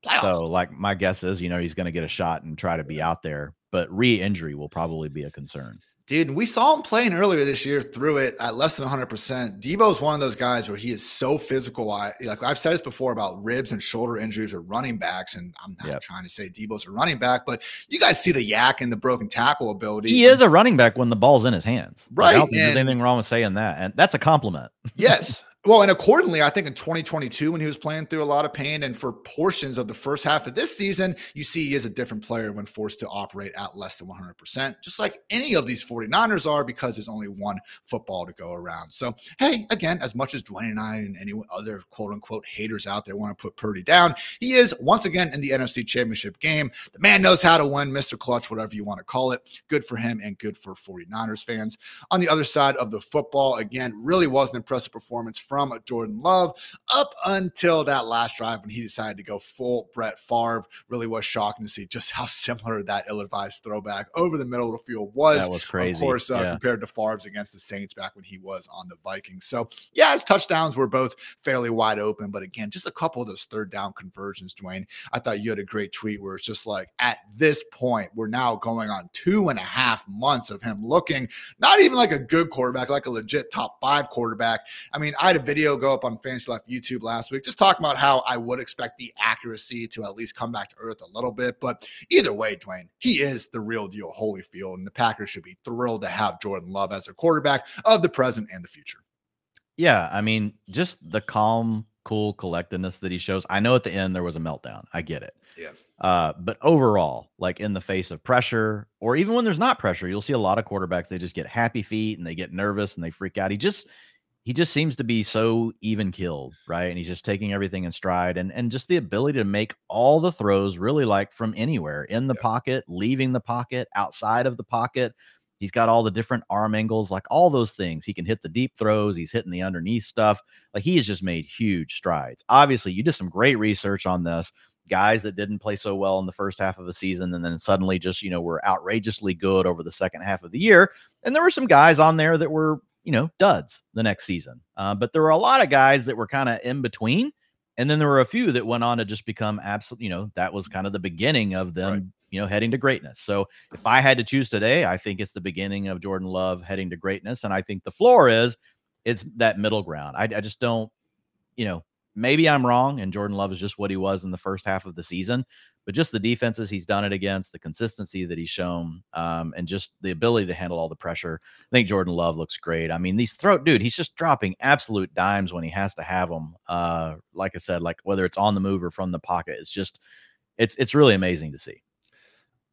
Playoffs. 0.06 0.22
So, 0.22 0.46
like, 0.46 0.72
my 0.72 0.96
guess 0.96 1.24
is, 1.24 1.42
you 1.42 1.50
know, 1.50 1.60
he's 1.60 1.74
going 1.74 1.86
to 1.86 1.92
get 1.92 2.04
a 2.04 2.10
shot 2.10 2.44
and 2.44 2.58
try 2.58 2.78
to 2.78 2.84
be 2.84 3.02
out 3.02 3.22
there, 3.22 3.54
but 3.72 3.92
re 3.96 4.22
injury 4.22 4.56
will 4.56 4.70
probably 4.70 5.10
be 5.10 5.24
a 5.24 5.32
concern. 5.32 5.80
Dude, 6.10 6.32
we 6.32 6.48
saw 6.48 6.74
him 6.74 6.82
playing 6.82 7.14
earlier 7.14 7.46
this 7.46 7.64
year 7.64 7.84
through 7.84 8.18
it 8.18 8.36
at 8.40 8.56
less 8.56 8.78
than 8.78 8.88
100%. 8.88 9.62
Deebo's 9.62 10.02
one 10.02 10.16
of 10.16 10.20
those 10.20 10.36
guys 10.36 10.68
where 10.68 10.76
he 10.76 10.90
is 10.90 11.08
so 11.08 11.38
physical. 11.38 11.92
I, 11.92 12.12
like 12.24 12.42
I've 12.42 12.58
said 12.58 12.74
this 12.74 12.82
before 12.82 13.12
about 13.12 13.44
ribs 13.44 13.74
and 13.74 13.84
shoulder 13.84 14.18
injuries 14.18 14.52
or 14.52 14.62
running 14.62 14.98
backs, 14.98 15.36
and 15.36 15.54
I'm 15.64 15.78
not 15.78 15.88
yep. 15.88 16.02
trying 16.02 16.24
to 16.24 16.30
say 16.30 16.50
Deebo's 16.50 16.88
a 16.88 16.92
running 16.92 17.20
back, 17.20 17.46
but 17.46 17.62
you 17.90 18.00
guys 18.00 18.20
see 18.24 18.32
the 18.32 18.44
YAC 18.44 18.82
and 18.82 18.92
the 18.92 18.98
broken 18.98 19.30
tackle 19.30 19.70
ability. 19.70 20.10
He 20.10 20.26
is 20.26 20.42
a 20.42 20.50
running 20.50 20.76
back 20.76 20.98
when 20.98 21.10
the 21.10 21.16
ball's 21.16 21.46
in 21.46 21.54
his 21.54 21.64
hands. 21.64 22.08
Right. 22.12 22.30
I 22.30 22.40
don't 22.40 22.48
think 22.50 22.60
there's 22.60 22.76
anything 22.76 23.02
wrong 23.02 23.18
with 23.18 23.28
saying 23.28 23.54
that. 23.54 23.78
And 23.78 23.94
that's 23.96 24.16
a 24.16 24.20
compliment. 24.20 24.72
Yes. 24.96 25.44
Well, 25.66 25.82
and 25.82 25.92
accordingly, 25.92 26.42
I 26.42 26.50
think 26.50 26.68
in 26.68 26.74
2022, 26.74 27.52
when 27.52 27.60
he 27.60 27.68
was 27.68 27.76
playing 27.76 28.06
through 28.06 28.24
a 28.24 28.24
lot 28.24 28.46
of 28.46 28.54
pain, 28.54 28.84
and 28.84 28.98
for 28.98 29.12
portions 29.12 29.78
of 29.78 29.90
the 29.90 29.94
first 29.94 30.24
half 30.24 30.48
of 30.48 30.56
this 30.56 30.76
season, 30.76 31.18
you 31.34 31.44
see 31.44 31.68
he 31.68 31.76
is 31.76 31.84
a 31.84 31.90
different 31.90 32.24
player 32.24 32.54
when 32.54 32.66
forced 32.66 33.02
to 33.02 33.08
operate 33.10 33.52
at 33.58 33.76
less 33.76 34.00
than 34.00 34.08
100%, 34.08 34.76
just 34.82 35.00
like 35.00 35.20
any 35.30 35.56
of 35.56 35.68
these 35.68 35.84
49ers 35.84 36.50
are, 36.50 36.64
because 36.64 36.96
there's 36.96 37.10
only 37.10 37.28
one 37.28 37.60
football 37.84 38.26
to 38.26 38.32
go 38.32 38.54
around. 38.54 38.90
So, 38.90 39.14
hey, 39.40 39.68
again, 39.70 40.00
as 40.02 40.16
much 40.16 40.34
as 40.34 40.44
Dwain 40.44 40.70
and 40.70 40.80
I 40.80 40.96
and 40.96 41.18
any 41.20 41.34
other 41.52 41.82
quote 41.90 42.14
unquote 42.14 42.46
haters 42.46 42.88
out 42.88 43.06
there 43.06 43.18
want 43.18 43.38
to 43.38 43.42
put 43.42 43.58
Purdy 43.58 43.84
down, 43.84 44.16
he 44.40 44.54
is 44.54 44.74
once 44.80 45.04
again 45.04 45.34
in 45.34 45.42
the 45.42 45.50
NFC 45.50 45.86
Championship 45.86 46.40
game. 46.40 46.72
The 46.94 47.00
man 47.00 47.22
knows 47.22 47.42
how 47.42 47.58
to 47.58 47.68
win, 47.68 47.92
Mr. 47.92 48.18
Clutch, 48.18 48.50
whatever 48.50 48.76
you 48.76 48.86
want 48.86 49.00
to 49.00 49.04
call 49.04 49.34
it. 49.34 49.42
Good 49.68 49.84
for 49.84 49.98
him 49.98 50.22
and 50.24 50.38
good 50.38 50.58
for 50.58 50.74
49ers 50.74 51.44
fans. 51.44 51.78
On 52.12 52.22
the 52.22 52.30
other 52.30 52.46
side 52.46 52.78
of 52.78 52.92
the 52.92 53.02
football, 53.02 53.58
again, 53.58 53.94
really 54.02 54.28
was 54.28 54.52
an 54.52 54.56
impressive 54.56 54.94
performance 54.94 55.38
from 55.50 55.74
Jordan 55.84 56.22
Love 56.22 56.56
up 56.94 57.14
until 57.26 57.84
that 57.84 58.06
last 58.06 58.38
drive 58.38 58.62
when 58.62 58.70
he 58.70 58.82
decided 58.82 59.18
to 59.18 59.24
go 59.24 59.40
full 59.40 59.90
Brett 59.94 60.20
Favre. 60.20 60.64
Really 60.88 61.08
was 61.08 61.26
shocking 61.26 61.66
to 61.66 61.72
see 61.72 61.88
just 61.88 62.12
how 62.12 62.26
similar 62.28 62.84
that 62.84 63.06
ill-advised 63.10 63.64
throwback 63.64 64.08
over 64.16 64.38
the 64.38 64.46
middle 64.46 64.68
of 64.68 64.74
the 64.74 64.94
field 64.94 65.12
was. 65.16 65.40
That 65.40 65.52
was 65.52 65.66
crazy. 65.66 65.94
Of 65.94 66.00
course, 66.00 66.30
uh, 66.30 66.36
yeah. 66.36 66.52
compared 66.52 66.82
to 66.82 66.88
Favre's 66.88 67.26
against 67.26 67.54
the 67.54 67.60
Saints 67.60 67.94
back 67.94 68.16
when 68.16 68.24
he 68.24 68.38
was 68.38 68.70
on 68.72 68.88
the 68.88 68.96
Vikings. 69.04 69.46
So 69.46 69.70
yeah, 69.94 70.14
his 70.14 70.24
touchdowns 70.24 70.78
were 70.78 70.88
both 70.88 71.16
fairly 71.40 71.72
wide 71.72 72.00
open, 72.00 72.30
but 72.30 72.44
again, 72.44 72.70
just 72.70 72.88
a 72.88 72.92
couple 72.92 73.22
of 73.22 73.28
those 73.28 73.46
third 73.46 73.72
down 73.72 73.94
conversions, 73.94 74.54
Dwain. 74.54 74.86
I 75.12 75.20
thought 75.20 75.42
you 75.42 75.50
had 75.50 75.60
a 75.60 75.64
great 75.64 75.92
tweet 75.92 76.22
where 76.22 76.36
it's 76.36 76.46
just 76.46 76.68
like 76.68 76.90
at 77.00 77.18
this 77.36 77.64
point, 77.74 78.12
we're 78.14 78.28
now 78.28 78.56
going 78.56 78.90
on 78.90 79.10
two 79.14 79.50
and 79.50 79.58
a 79.58 79.64
half 79.64 80.06
months 80.08 80.52
of 80.52 80.62
him 80.62 80.86
looking 80.86 81.28
not 81.60 81.80
even 81.80 81.98
like 81.98 82.12
a 82.12 82.20
good 82.20 82.50
quarterback, 82.50 82.90
like 82.90 83.06
a 83.06 83.10
legit 83.10 83.52
top 83.52 83.80
five 83.82 84.10
quarterback. 84.10 84.62
I 84.94 85.00
mean, 85.00 85.14
I 85.20 85.28
had 85.28 85.38
a 85.40 85.44
video 85.44 85.78
go 85.78 85.94
up 85.94 86.04
on 86.04 86.18
Fantasy 86.20 86.52
Life 86.52 86.62
YouTube 86.70 87.02
last 87.02 87.32
week, 87.32 87.44
just 87.44 87.58
talking 87.58 87.84
about 87.86 87.98
how 87.98 88.22
I 88.28 88.38
would 88.38 88.60
expect 88.60 88.98
the 88.98 89.12
accuracy 89.22 89.88
to 89.90 90.04
at 90.04 90.16
least 90.16 90.36
come 90.36 90.52
back 90.52 90.70
to 90.70 90.76
earth 90.80 91.02
a 91.02 91.12
little 91.14 91.32
bit. 91.32 91.60
But 91.60 91.88
either 92.10 92.34
way, 92.34 92.56
Dwain, 92.56 92.90
he 93.00 93.22
is 93.22 93.48
the 93.48 93.60
real 93.60 93.88
deal 93.88 94.14
Holyfield, 94.18 94.76
and 94.76 94.86
the 94.86 94.92
Packers 94.92 95.30
should 95.30 95.44
be 95.44 95.58
thrilled 95.64 96.02
to 96.02 96.10
have 96.10 96.42
Jordan 96.42 96.72
Love 96.72 96.92
as 96.92 97.06
their 97.06 97.14
quarterback 97.14 97.68
of 97.86 98.02
the 98.02 98.10
present 98.10 98.50
and 98.54 98.64
the 98.64 98.68
future. 98.68 99.00
Yeah, 99.78 100.10
I 100.12 100.22
mean, 100.22 100.54
just 100.70 100.98
the 101.10 101.22
calm, 101.22 101.86
cool 102.04 102.34
collectedness 102.34 103.00
that 103.00 103.12
he 103.12 103.18
shows. 103.18 103.46
I 103.50 103.62
know 103.62 103.76
at 103.76 103.84
the 103.84 103.92
end 103.92 104.14
there 104.14 104.24
was 104.24 104.36
a 104.36 104.42
meltdown. 104.42 104.84
I 104.94 105.02
get 105.02 105.24
it. 105.24 105.36
Yeah. 105.58 105.72
Uh, 106.02 106.34
but 106.40 106.58
overall, 106.62 107.32
like 107.38 107.60
in 107.62 107.74
the 107.74 107.82
face 107.82 108.12
of 108.12 108.24
pressure, 108.24 108.88
or 109.00 109.16
even 109.16 109.36
when 109.36 109.46
there's 109.46 109.60
not 109.60 109.80
pressure, 109.80 110.08
you'll 110.08 110.22
see 110.22 110.34
a 110.34 110.38
lot 110.38 110.58
of 110.58 110.66
quarterbacks, 110.66 111.08
they 111.08 111.18
just 111.18 111.36
get 111.36 111.48
happy 111.48 111.82
feet 111.82 112.18
and 112.18 112.28
they 112.28 112.36
get 112.36 112.52
nervous 112.52 112.96
and 112.96 113.04
they 113.04 113.10
freak 113.10 113.38
out. 113.38 113.52
He 113.52 113.58
just 113.58 113.88
he 114.44 114.54
just 114.54 114.72
seems 114.72 114.96
to 114.96 115.04
be 115.04 115.22
so 115.22 115.72
even 115.82 116.12
killed, 116.12 116.54
right? 116.68 116.90
And 116.90 116.98
he's 116.98 117.08
just 117.08 117.26
taking 117.26 117.54
everything 117.54 117.84
in 117.84 117.92
stride 117.92 118.38
and 118.38 118.52
and 118.52 118.72
just 118.72 118.88
the 118.88 118.98
ability 118.98 119.38
to 119.40 119.46
make 119.46 119.76
all 119.90 120.20
the 120.20 120.32
throws 120.32 120.78
really 120.78 121.06
like 121.06 121.32
from 121.32 121.54
anywhere 121.58 122.06
in 122.06 122.28
the 122.28 122.36
pocket, 122.36 122.84
leaving 122.88 123.34
the 123.34 123.40
pocket, 123.40 123.88
outside 123.96 124.48
of 124.48 124.58
the 124.58 124.64
pocket. 124.64 125.14
He's 125.60 125.72
got 125.72 125.90
all 125.90 126.04
the 126.04 126.12
different 126.12 126.46
arm 126.50 126.74
angles, 126.74 127.12
like 127.12 127.26
all 127.30 127.50
those 127.50 127.74
things. 127.74 128.06
He 128.06 128.14
can 128.14 128.26
hit 128.26 128.42
the 128.42 128.50
deep 128.50 128.78
throws, 128.78 129.18
he's 129.18 129.32
hitting 129.32 129.52
the 129.52 129.62
underneath 129.62 130.06
stuff. 130.06 130.42
Like 130.74 130.84
he 130.84 130.96
has 130.96 131.06
just 131.06 131.22
made 131.22 131.46
huge 131.46 131.96
strides. 131.96 132.44
Obviously, 132.48 132.94
you 132.94 133.04
did 133.04 133.12
some 133.14 133.30
great 133.30 133.60
research 133.60 134.06
on 134.06 134.24
this. 134.24 134.54
Guys 134.90 135.22
that 135.24 135.36
didn't 135.36 135.60
play 135.60 135.76
so 135.76 135.96
well 135.96 136.18
in 136.20 136.26
the 136.26 136.32
first 136.32 136.58
half 136.58 136.80
of 136.80 136.86
the 136.86 136.94
season 136.94 137.34
and 137.34 137.44
then 137.44 137.60
suddenly 137.60 138.00
just, 138.00 138.24
you 138.24 138.32
know, 138.32 138.42
were 138.42 138.66
outrageously 138.66 139.34
good 139.34 139.68
over 139.68 139.84
the 139.84 139.92
second 139.92 140.22
half 140.22 140.44
of 140.44 140.52
the 140.52 140.58
year. 140.58 140.92
And 141.22 141.36
there 141.36 141.44
were 141.44 141.52
some 141.52 141.68
guys 141.68 142.00
on 142.00 142.18
there 142.18 142.38
that 142.38 142.50
were 142.50 142.80
you 143.10 143.14
know, 143.14 143.28
duds 143.40 143.82
the 143.96 144.04
next 144.04 144.26
season. 144.28 144.62
Uh, 144.78 144.94
but 144.94 145.12
there 145.12 145.24
were 145.24 145.30
a 145.30 145.38
lot 145.38 145.64
of 145.64 145.70
guys 145.72 146.06
that 146.06 146.16
were 146.16 146.28
kind 146.28 146.48
of 146.48 146.60
in 146.64 146.84
between. 146.84 147.32
And 147.76 147.90
then 147.90 147.98
there 147.98 148.08
were 148.08 148.20
a 148.20 148.26
few 148.26 148.52
that 148.52 148.68
went 148.68 148.84
on 148.84 149.00
to 149.00 149.06
just 149.06 149.26
become 149.26 149.60
absolute, 149.64 150.00
you 150.00 150.10
know, 150.10 150.30
that 150.36 150.54
was 150.54 150.68
kind 150.68 150.86
of 150.86 150.94
the 150.94 151.00
beginning 151.00 151.56
of 151.56 151.74
them, 151.74 151.92
right. 151.92 152.04
you 152.30 152.40
know, 152.40 152.46
heading 152.46 152.70
to 152.70 152.78
greatness. 152.78 153.20
So 153.20 153.48
if 153.74 153.88
I 153.88 154.00
had 154.00 154.20
to 154.20 154.24
choose 154.24 154.48
today, 154.48 154.86
I 154.86 154.98
think 154.98 155.20
it's 155.20 155.32
the 155.32 155.42
beginning 155.42 155.88
of 155.88 156.02
Jordan 156.02 156.28
Love 156.28 156.62
heading 156.62 156.92
to 156.92 156.98
greatness. 156.98 157.44
And 157.44 157.52
I 157.52 157.64
think 157.64 157.84
the 157.84 157.90
floor 157.90 158.30
is, 158.30 158.56
it's 159.06 159.26
that 159.38 159.58
middle 159.58 159.82
ground. 159.82 160.16
I, 160.16 160.26
I 160.26 160.42
just 160.42 160.60
don't, 160.60 160.92
you 161.58 161.66
know, 161.66 161.84
maybe 162.20 162.50
I'm 162.50 162.66
wrong 162.66 163.00
and 163.00 163.14
Jordan 163.14 163.38
Love 163.38 163.52
is 163.52 163.60
just 163.60 163.78
what 163.78 163.90
he 163.90 163.98
was 163.98 164.24
in 164.24 164.32
the 164.32 164.38
first 164.38 164.66
half 164.66 164.86
of 164.86 164.96
the 164.96 165.04
season 165.04 165.46
but 165.90 165.96
just 165.96 166.12
the 166.12 166.20
defenses 166.20 166.70
he's 166.70 166.86
done 166.86 167.04
it 167.04 167.12
against, 167.12 167.52
the 167.52 167.58
consistency 167.58 168.24
that 168.24 168.38
he's 168.38 168.52
shown, 168.52 169.02
um, 169.14 169.56
and 169.58 169.68
just 169.68 169.92
the 170.02 170.12
ability 170.12 170.46
to 170.46 170.54
handle 170.54 170.78
all 170.78 170.88
the 170.88 170.96
pressure. 170.96 171.42
I 171.44 171.76
think 171.76 171.88
Jordan 171.88 172.14
Love 172.14 172.38
looks 172.38 172.58
great. 172.58 172.92
I 172.92 173.00
mean, 173.00 173.16
these 173.16 173.34
throat 173.34 173.64
dude, 173.64 173.82
he's 173.82 173.96
just 173.96 174.16
dropping 174.16 174.56
absolute 174.60 175.12
dimes 175.16 175.52
when 175.52 175.64
he 175.64 175.72
has 175.72 175.96
to 175.96 176.04
have 176.04 176.30
them. 176.30 176.56
Uh, 176.68 177.16
like 177.34 177.54
I 177.56 177.58
said, 177.58 177.82
like 177.82 177.98
whether 178.04 178.24
it's 178.24 178.38
on 178.38 178.54
the 178.54 178.62
move 178.62 178.84
or 178.84 178.92
from 178.92 179.12
the 179.12 179.18
pocket, 179.18 179.58
it's 179.60 179.72
just 179.72 180.00
it's 180.60 180.76
it's 180.76 180.94
really 180.94 181.16
amazing 181.16 181.54
to 181.54 181.58
see 181.58 181.82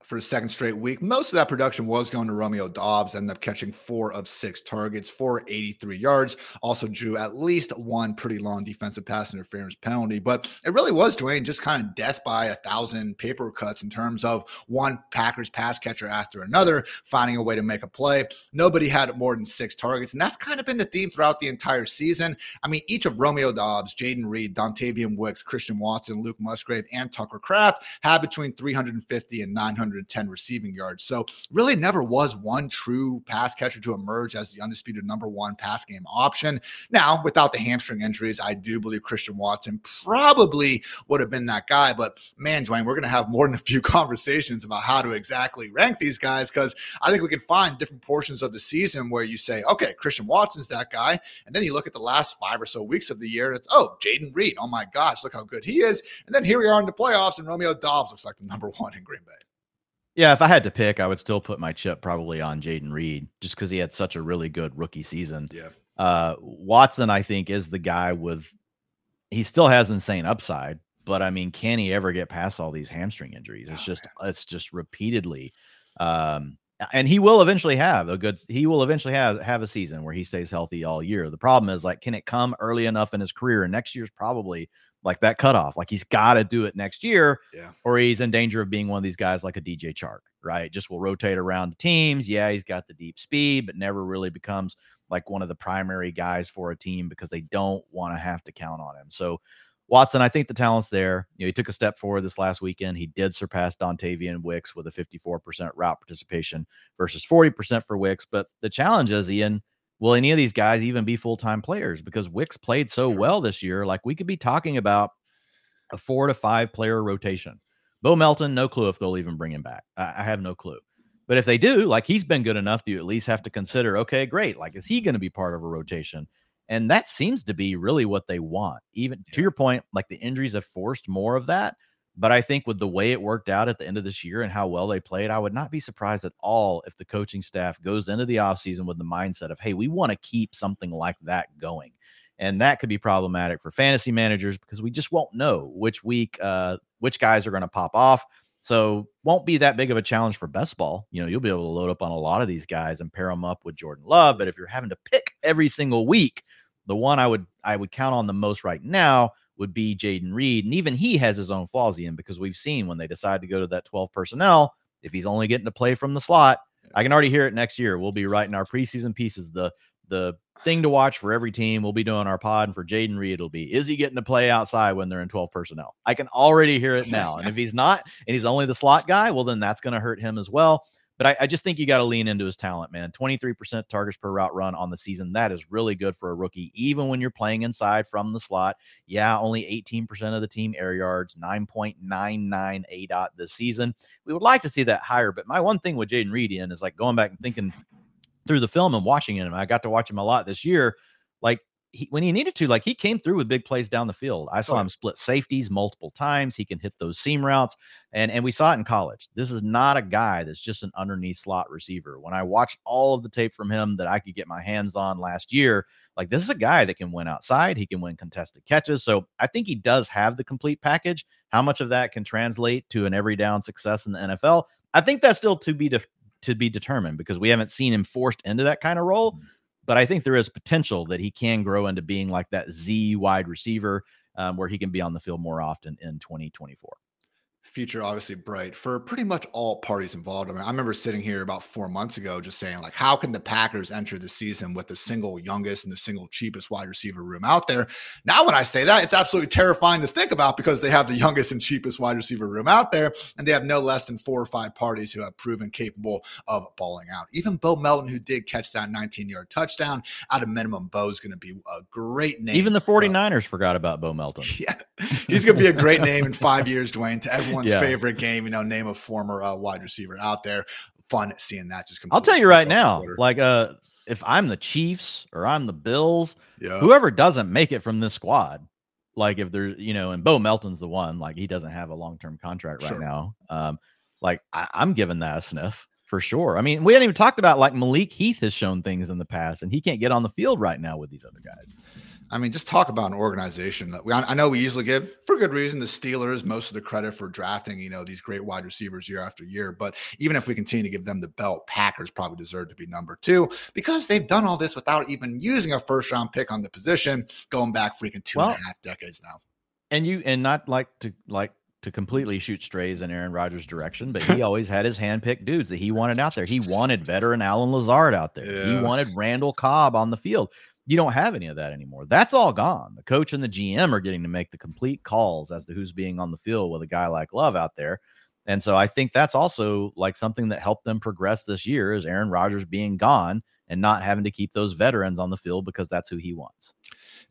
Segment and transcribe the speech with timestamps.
[0.07, 1.03] for the second straight week.
[1.03, 4.63] Most of that production was going to Romeo Doubs, ended up catching four of six
[4.63, 6.37] targets for 83 yards.
[6.63, 10.21] Also drew at least one pretty long defensive pass interference penalty.
[10.21, 13.91] But it really was, Dwain, just kind of death by a thousand paper cuts in
[13.91, 18.25] terms of one Packers pass catcher after another, finding a way to make a play.
[18.53, 20.13] Nobody had more than six targets.
[20.13, 22.37] And that's kind of been the theme throughout the entire season.
[22.63, 27.13] I mean, each of Romeo Doubs, Jayden Reed, Dontayvion Wicks, Christian Watson, Luke Musgrave, and
[27.13, 31.05] Tucker Kraft had between 350 and 900 910 receiving yards.
[31.05, 35.57] So really never was one true pass catcher to emerge as the undisputed number one
[35.57, 36.61] pass game option.
[36.91, 41.67] Now, without the hamstring injuries, I do believe Christian Watson probably would have been that
[41.67, 41.93] guy.
[41.93, 45.13] But man, Dwain, we're going to have more than a few conversations about how to
[45.13, 49.11] exactly rank these guys because I think we can find different portions of the season
[49.11, 51.19] where you say, okay, Christian Watson's that guy.
[51.47, 53.57] And then you look at the last five or so weeks of the year and
[53.57, 54.57] it's, oh, Jayden Reed.
[54.59, 56.03] Oh my gosh, look how good he is.
[56.27, 58.69] And then here we are in the playoffs and Romeo Doubs looks like the number
[58.79, 59.33] one in Green Bay.
[60.17, 62.91] Yeah, if I had to pick, I would still put my chip probably on Jayden
[62.91, 65.47] Reed just because he had such a really good rookie season.
[65.53, 65.69] Yeah.
[65.99, 68.47] Uh, Watson, I think, is the guy with
[69.31, 72.89] he still has insane upside, but I mean, can he ever get past all these
[72.89, 73.69] hamstring injuries?
[73.69, 74.31] It's oh, just man.
[74.31, 75.53] it's just repeatedly
[75.99, 76.59] um
[76.93, 80.13] and he will eventually have a good he will eventually have have a season where
[80.13, 81.31] he stays healthy all year.
[81.31, 84.11] The problem is like can it come early enough in his career and next year's
[84.11, 84.69] probably
[85.07, 85.77] like that cutoff.
[85.77, 87.71] Like he's got to do it next year, yeah.
[87.85, 90.71] or he's in danger of being one of these guys like a DJ Chark, right?
[90.71, 92.29] Just will rotate around the teams.
[92.29, 94.77] Yeah, he's got the deep speed, but never really becomes
[95.09, 98.43] like one of the primary guys for a team because they don't want to have
[98.43, 99.07] to count on him.
[99.09, 99.41] So
[99.87, 101.29] Watson, I think the talent's there.
[101.37, 102.99] You know, he took a step forward this last weekend.
[102.99, 106.67] He did surpass Dontayvion Wicks with a 54% route participation
[106.99, 108.27] versus 40% for Wicks.
[108.29, 109.63] But the challenge is, Ian,
[109.99, 112.03] will any of these guys even be full time players?
[112.03, 113.87] Because Wicks played so well this year.
[113.87, 115.11] Like we could be talking about
[115.93, 117.61] a four to five player rotation.
[118.03, 119.85] Bo Melton, no clue if they'll even bring him back.
[119.97, 120.79] I, I have no clue.
[121.27, 123.99] But if they do, like he's been good enough, you at least have to consider,
[123.99, 124.57] okay, great.
[124.57, 126.29] Like, is he going to be part of a rotation?
[126.69, 128.83] And that seems to be really what they want.
[128.93, 131.77] Even to your point, like the injuries have forced more of that.
[132.17, 134.43] But I think with the way it worked out at the end of this year
[134.43, 137.43] and how well they played, I would not be surprised at all if the coaching
[137.43, 140.91] staff goes into the offseason with the mindset of, hey, we want to keep something
[140.91, 141.93] like that going.
[142.39, 146.39] And that could be problematic for fantasy managers because we just won't know which week,
[146.41, 148.25] uh, which guys are going to pop off.
[148.61, 151.07] So won't be that big of a challenge for best ball.
[151.11, 153.13] You know, you'll be able to load up on a lot of these guys and
[153.13, 154.39] pair them up with Jordan Love.
[154.39, 156.43] But if you're having to pick every single week,
[156.87, 160.33] the one I would I would count on the most right now would be Jayden
[160.33, 160.65] Reed.
[160.65, 163.47] And even he has his own flaws in because we've seen when they decide to
[163.47, 166.59] go to that 12 personnel, if he's only getting to play from the slot,
[166.95, 167.99] I can already hear it next year.
[167.99, 169.51] We'll be writing our preseason pieces.
[169.51, 169.73] The
[170.09, 171.83] the thing to watch for every team.
[171.83, 174.23] We'll be doing our pod, and for Jayden Reed, it'll be is he getting to
[174.23, 175.95] play outside when they're in 12 personnel?
[176.05, 177.37] I can already hear it now.
[177.37, 180.01] And if he's not, and he's only the slot guy, well, then that's going to
[180.01, 180.85] hurt him as well.
[181.19, 183.11] But I, I just think you got to lean into his talent, man.
[183.11, 185.33] 23% targets per route run on the season.
[185.33, 188.77] That is really good for a rookie, even when you're playing inside from the slot.
[189.07, 193.95] Yeah, only 18% of the team air yards, 9.99 A dot this season.
[194.27, 195.33] We would like to see that higher.
[195.33, 197.73] But my one thing with Jayden Reed in is like going back and thinking
[198.47, 199.55] through the film and watching him.
[199.55, 200.97] I got to watch him a lot this year.
[201.41, 201.61] Like
[201.97, 204.49] he, when he needed to, like he came through with big plays down the field.
[204.53, 206.55] I saw him split safeties multiple times.
[206.55, 207.77] He can hit those seam routes,
[208.13, 209.29] and and we saw it in college.
[209.35, 212.21] This is not a guy that's just an underneath slot receiver.
[212.21, 214.95] When I watched all of the tape from him that I could get my hands
[214.95, 217.77] on last year, like this is a guy that can win outside.
[217.77, 219.03] He can win contested catches.
[219.03, 221.27] So I think he does have the complete package.
[221.49, 224.65] How much of that can translate to an every down success in the NFL?
[224.95, 226.01] I think that's still to be de-
[226.43, 229.33] to be determined because we haven't seen him forced into that kind of role.
[229.33, 229.41] Mm.
[229.87, 233.17] But I think there is potential that he can grow into being like that Z
[233.17, 234.05] wide receiver
[234.37, 236.97] um, where he can be on the field more often in 2024
[237.77, 240.49] future obviously bright for pretty much all parties involved.
[240.49, 243.33] I mean, I remember sitting here about four months ago just saying, like, how can
[243.33, 247.23] the Packers enter the season with the single youngest and the single cheapest wide receiver
[247.23, 247.87] room out there?
[248.25, 251.17] Now, when I say that, it's absolutely terrifying to think about because they have the
[251.17, 254.41] youngest and cheapest wide receiver room out there, and they have no less than four
[254.41, 257.27] or five parties who have proven capable of balling out.
[257.33, 261.33] Even Bo Melton, who did catch that 19 yard touchdown, at a minimum, Bo's going
[261.33, 262.57] to be a great name.
[262.57, 264.45] Even the 49ers uh, forgot about Bo Melton.
[264.59, 264.77] Yeah.
[265.29, 267.89] He's going to be a great name in five years, Dwain, to everyone everyone's yeah.
[267.89, 268.45] favorite game.
[268.45, 270.65] You know, name a former uh, wide receiver out there.
[271.09, 271.89] Fun seeing that.
[271.89, 272.11] Just come.
[272.13, 273.75] I'll tell you right now, like uh,
[274.07, 276.79] if I'm the Chiefs or I'm the Bills, yeah.
[276.79, 278.67] whoever doesn't make it from this squad,
[279.15, 281.95] like if there's you know, and Bo Melton's the one, like he doesn't have a
[281.95, 283.01] long term contract right sure.
[283.01, 283.35] now.
[283.51, 283.79] Um,
[284.21, 286.57] like I, I'm giving that a sniff for sure.
[286.57, 289.25] I mean, we haven't even talked about like Malik Heath has shown things in the
[289.25, 291.77] past, and he can't get on the field right now with these other guys.
[292.31, 295.37] I mean, just talk about an organization that we, I know we usually give for
[295.37, 298.65] good reason the Steelers most of the credit for drafting, you know, these great wide
[298.65, 299.73] receivers year after year.
[299.73, 302.87] But even if we continue to give them the belt, Packers probably deserve to be
[302.87, 306.63] number two because they've done all this without even using a first round pick on
[306.63, 309.41] the position, going back freaking two well, and a half decades now.
[309.91, 311.53] And you, and not like to like
[311.83, 315.69] to completely shoot strays in Aaron Rodgers' direction, but he always had his handpicked dudes
[315.69, 316.45] that he wanted out there.
[316.45, 318.45] He wanted veteran Allen Lazard out there.
[318.45, 318.79] Yeah.
[318.79, 320.49] He wanted Randall Cobb on the field
[320.87, 322.07] you don't have any of that anymore.
[322.07, 322.95] That's all gone.
[322.97, 325.93] The coach and the GM are getting to make the complete calls as to who's
[325.93, 328.01] being on the field with a guy like Love out there.
[328.47, 332.07] And so I think that's also like something that helped them progress this year is
[332.07, 335.89] Aaron Rodgers being gone and not having to keep those veterans on the field because
[335.89, 336.73] that's who he wants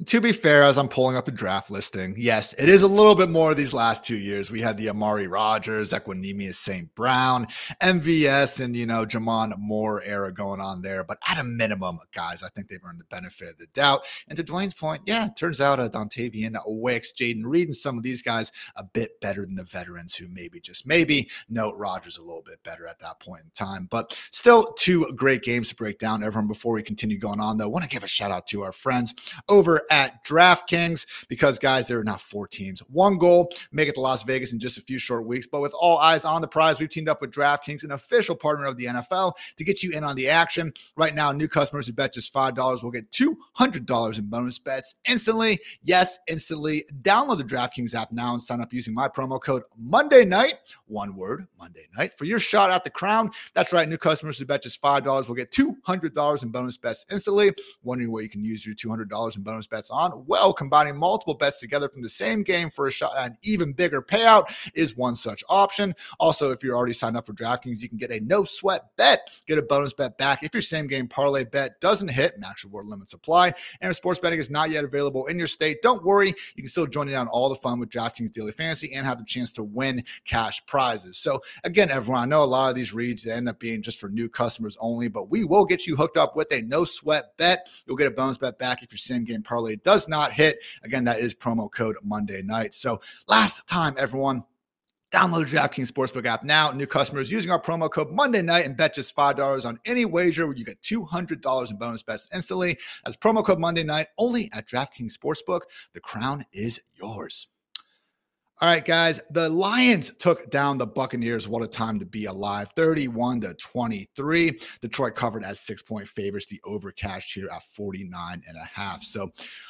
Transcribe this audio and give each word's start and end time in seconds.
to 0.05 0.19
be 0.19 0.33
fair, 0.33 0.63
as 0.63 0.77
I'm 0.77 0.89
pulling 0.89 1.15
up 1.15 1.29
a 1.29 1.31
draft 1.31 1.71
listing, 1.71 2.15
yes, 2.17 2.51
it 2.53 2.67
is 2.67 2.81
a 2.81 2.87
little 2.87 3.15
bit 3.15 3.29
more 3.29 3.55
these 3.55 3.73
last 3.73 4.03
two 4.03 4.17
years. 4.17 4.51
We 4.51 4.59
had 4.59 4.77
the 4.77 4.89
Amari 4.89 5.27
Rogers, 5.27 5.93
Equanimeous 5.93 6.55
St. 6.55 6.93
Brown, 6.95 7.47
MVS, 7.81 8.59
and, 8.59 8.75
you 8.75 8.85
know, 8.85 9.05
J'Mon 9.05 9.57
Moore 9.57 10.03
era 10.03 10.33
going 10.33 10.59
on 10.59 10.81
there. 10.81 11.05
But 11.05 11.19
at 11.29 11.39
a 11.39 11.45
minimum, 11.45 11.99
guys, 12.13 12.43
I 12.43 12.49
think 12.49 12.67
they've 12.67 12.83
earned 12.85 12.99
the 12.99 13.05
benefit 13.05 13.51
of 13.51 13.57
the 13.57 13.67
doubt. 13.67 14.05
And 14.27 14.35
to 14.35 14.43
Dwain's 14.43 14.73
point, 14.73 15.01
yeah, 15.05 15.29
turns 15.37 15.61
out 15.61 15.79
a 15.79 15.89
Dontayvion 15.89 16.57
Wicks, 16.65 17.13
Jayden 17.13 17.43
Reed, 17.45 17.69
and 17.69 17.75
some 17.75 17.97
of 17.97 18.03
these 18.03 18.21
guys 18.21 18.51
a 18.75 18.83
bit 18.83 19.17
better 19.21 19.45
than 19.45 19.55
the 19.55 19.63
veterans 19.63 20.13
who 20.13 20.27
maybe, 20.27 20.59
just 20.59 20.85
maybe, 20.85 21.29
note 21.47 21.75
Rogers 21.77 22.17
a 22.17 22.21
little 22.21 22.43
bit 22.45 22.61
better 22.63 22.85
at 22.85 22.99
that 22.99 23.21
point 23.21 23.43
in 23.43 23.51
time. 23.51 23.87
But 23.89 24.19
still, 24.31 24.65
two 24.77 25.09
great 25.15 25.41
games 25.41 25.69
to 25.69 25.75
break 25.75 25.99
down. 25.99 26.21
Everyone, 26.21 26.49
before 26.49 26.73
we 26.73 26.83
continue 26.83 27.17
going 27.17 27.39
on, 27.39 27.57
though, 27.57 27.69
want 27.69 27.83
to 27.83 27.89
give 27.89 28.03
a 28.03 28.07
shout 28.07 28.31
out 28.31 28.45
to 28.47 28.61
our 28.61 28.73
friends 28.73 29.13
over 29.47 29.84
at 29.89 30.23
DraftKings 30.25 31.05
because, 31.27 31.59
guys, 31.59 31.87
there 31.87 31.99
are 31.99 32.03
now 32.03 32.17
four 32.17 32.47
teams. 32.47 32.79
One 32.81 33.17
goal, 33.17 33.51
make 33.71 33.89
it 33.89 33.95
to 33.95 34.01
Las 34.01 34.23
Vegas 34.23 34.53
in 34.53 34.59
just 34.59 34.77
a 34.77 34.81
few 34.81 34.99
short 34.99 35.25
weeks. 35.25 35.47
But 35.47 35.61
with 35.61 35.73
all 35.73 35.97
eyes 35.97 36.25
on 36.25 36.41
the 36.41 36.47
prize, 36.47 36.79
we've 36.79 36.89
teamed 36.89 37.09
up 37.09 37.21
with 37.21 37.31
DraftKings, 37.31 37.83
an 37.83 37.91
official 37.91 38.35
partner 38.35 38.65
of 38.65 38.77
the 38.77 38.85
NFL, 38.85 39.33
to 39.57 39.63
get 39.63 39.83
you 39.83 39.91
in 39.91 40.03
on 40.03 40.15
the 40.15 40.29
action. 40.29 40.73
Right 40.95 41.13
now, 41.13 41.31
new 41.31 41.47
customers 41.47 41.87
who 41.87 41.93
bet 41.93 42.13
just 42.13 42.33
$5 42.33 42.83
will 42.83 42.91
get 42.91 43.11
$200 43.11 44.19
in 44.19 44.25
bonus 44.25 44.59
bets 44.59 44.95
instantly. 45.07 45.59
Yes, 45.83 46.19
instantly. 46.27 46.85
Download 47.01 47.37
the 47.37 47.43
DraftKings 47.43 47.95
app 47.95 48.11
now 48.11 48.33
and 48.33 48.41
sign 48.41 48.61
up 48.61 48.73
using 48.73 48.93
my 48.93 49.07
promo 49.07 49.41
code 49.41 49.63
Monday 49.77 50.25
Night. 50.25 50.55
One 50.87 51.15
word, 51.15 51.47
Monday 51.59 51.87
Night, 51.97 52.17
for 52.17 52.25
your 52.25 52.39
shot 52.39 52.69
at 52.69 52.83
the 52.83 52.89
crown. 52.89 53.31
That's 53.53 53.73
right. 53.73 53.87
New 53.87 53.97
customers 53.97 54.37
who 54.37 54.45
bet 54.45 54.63
just 54.63 54.81
$5 54.81 55.27
will 55.27 55.35
get 55.35 55.51
$200 55.51 56.43
in 56.43 56.49
bonus 56.49 56.77
bets 56.77 57.05
instantly. 57.11 57.51
Wondering 57.83 58.11
what 58.11 58.23
you 58.23 58.29
can 58.29 58.43
use 58.43 58.65
your 58.65 58.75
$200 58.75 59.35
in 59.35 59.43
bonus 59.43 59.67
bets 59.67 59.74
on? 59.91 60.23
Well, 60.25 60.53
combining 60.53 60.97
multiple 60.97 61.33
bets 61.33 61.59
together 61.59 61.89
from 61.89 62.01
the 62.01 62.09
same 62.09 62.43
game 62.43 62.69
for 62.69 62.87
a 62.87 62.91
shot 62.91 63.15
at 63.17 63.31
an 63.31 63.37
even 63.41 63.73
bigger 63.73 64.01
payout 64.01 64.45
is 64.73 64.95
one 64.97 65.15
such 65.15 65.43
option. 65.49 65.93
Also, 66.19 66.51
if 66.51 66.63
you're 66.63 66.75
already 66.75 66.93
signed 66.93 67.17
up 67.17 67.25
for 67.25 67.33
DraftKings, 67.33 67.81
you 67.81 67.89
can 67.89 67.97
get 67.97 68.11
a 68.11 68.19
no 68.21 68.43
sweat 68.43 68.95
bet, 68.97 69.29
get 69.47 69.57
a 69.57 69.61
bonus 69.61 69.93
bet 69.93 70.17
back 70.17 70.43
if 70.43 70.53
your 70.53 70.61
same 70.61 70.87
game 70.87 71.07
parlay 71.07 71.43
bet 71.43 71.79
doesn't 71.81 72.09
hit. 72.09 72.39
Max 72.39 72.63
reward 72.63 72.87
limits 72.87 73.13
apply. 73.13 73.53
And 73.81 73.89
if 73.89 73.95
sports 73.95 74.19
betting 74.19 74.39
is 74.39 74.49
not 74.49 74.69
yet 74.69 74.83
available 74.83 75.25
in 75.27 75.37
your 75.37 75.47
state, 75.47 75.81
don't 75.81 76.03
worry. 76.03 76.33
You 76.55 76.63
can 76.63 76.67
still 76.67 76.87
join 76.87 77.09
in 77.09 77.15
on 77.15 77.27
all 77.27 77.49
the 77.49 77.55
fun 77.55 77.79
with 77.79 77.89
DraftKings 77.89 78.31
Daily 78.31 78.51
Fantasy 78.51 78.93
and 78.93 79.05
have 79.05 79.17
the 79.17 79.25
chance 79.25 79.53
to 79.53 79.63
win 79.63 80.03
cash 80.25 80.65
prizes. 80.65 81.17
So, 81.17 81.41
again, 81.63 81.89
everyone, 81.89 82.21
I 82.21 82.25
know 82.25 82.43
a 82.43 82.45
lot 82.45 82.69
of 82.69 82.75
these 82.75 82.93
reads 82.93 83.23
they 83.23 83.31
end 83.31 83.49
up 83.49 83.59
being 83.59 83.81
just 83.81 83.99
for 83.99 84.09
new 84.09 84.29
customers 84.29 84.77
only, 84.79 85.07
but 85.07 85.29
we 85.29 85.43
will 85.43 85.65
get 85.65 85.87
you 85.87 85.95
hooked 85.95 86.17
up 86.17 86.35
with 86.35 86.51
a 86.51 86.61
no 86.61 86.85
sweat 86.85 87.37
bet. 87.37 87.67
You'll 87.85 87.97
get 87.97 88.07
a 88.07 88.11
bonus 88.11 88.37
bet 88.37 88.59
back 88.59 88.83
if 88.83 88.91
your 88.91 88.97
same 88.97 89.23
game 89.23 89.43
parlay 89.43 89.64
does 89.73 90.07
not 90.07 90.33
hit, 90.33 90.59
again, 90.83 91.03
that 91.05 91.19
is 91.19 91.33
promo 91.33 91.71
code 91.71 91.95
Monday 92.03 92.41
night. 92.41 92.73
So 92.73 93.01
last 93.27 93.67
time, 93.67 93.95
everyone. 93.97 94.43
Download 95.11 95.49
the 95.49 95.55
DraftKings 95.55 95.89
Sportsbook 95.89 96.25
app 96.25 96.43
now. 96.43 96.71
New 96.71 96.87
customers 96.87 97.31
using 97.31 97.49
our 97.49 97.61
promo 97.61 97.89
code 97.89 98.11
Monday 98.11 98.41
night 98.41 98.65
and 98.65 98.75
bet 98.75 98.95
just 98.95 99.15
$5 99.15 99.65
on 99.65 99.79
any 99.85 100.03
wager 100.03 100.51
you 100.53 100.65
get 100.65 100.81
$200 100.81 101.71
in 101.71 101.77
bonus 101.77 102.03
bets 102.03 102.27
instantly. 102.33 102.77
As 103.05 103.15
promo 103.15 103.45
code 103.45 103.59
Monday 103.59 103.83
night 103.83 104.07
only 104.17 104.49
at 104.53 104.67
DraftKings 104.67 105.13
Sportsbook. 105.13 105.61
The 105.93 106.01
crown 106.01 106.45
is 106.51 106.81
yours. 106.99 107.47
All 108.61 108.69
right, 108.69 108.85
guys. 108.85 109.21
The 109.31 109.49
Lions 109.49 110.13
took 110.17 110.49
down 110.49 110.77
the 110.77 110.87
Buccaneers. 110.87 111.45
What 111.45 111.61
a 111.61 111.67
time 111.67 111.99
to 111.99 112.05
be 112.05 112.23
alive. 112.23 112.71
31 112.73 113.41
to 113.41 113.53
23. 113.55 114.57
Detroit 114.79 115.13
covered 115.13 115.43
as 115.43 115.59
six 115.59 115.81
point 115.81 116.07
favorites. 116.07 116.45
The 116.45 116.61
over 116.63 116.93
cashed 116.93 117.33
here 117.33 117.49
at 117.53 117.63
49 117.63 118.41
and 118.47 118.57
a 118.57 118.63
half. 118.63 119.03
So 119.03 119.29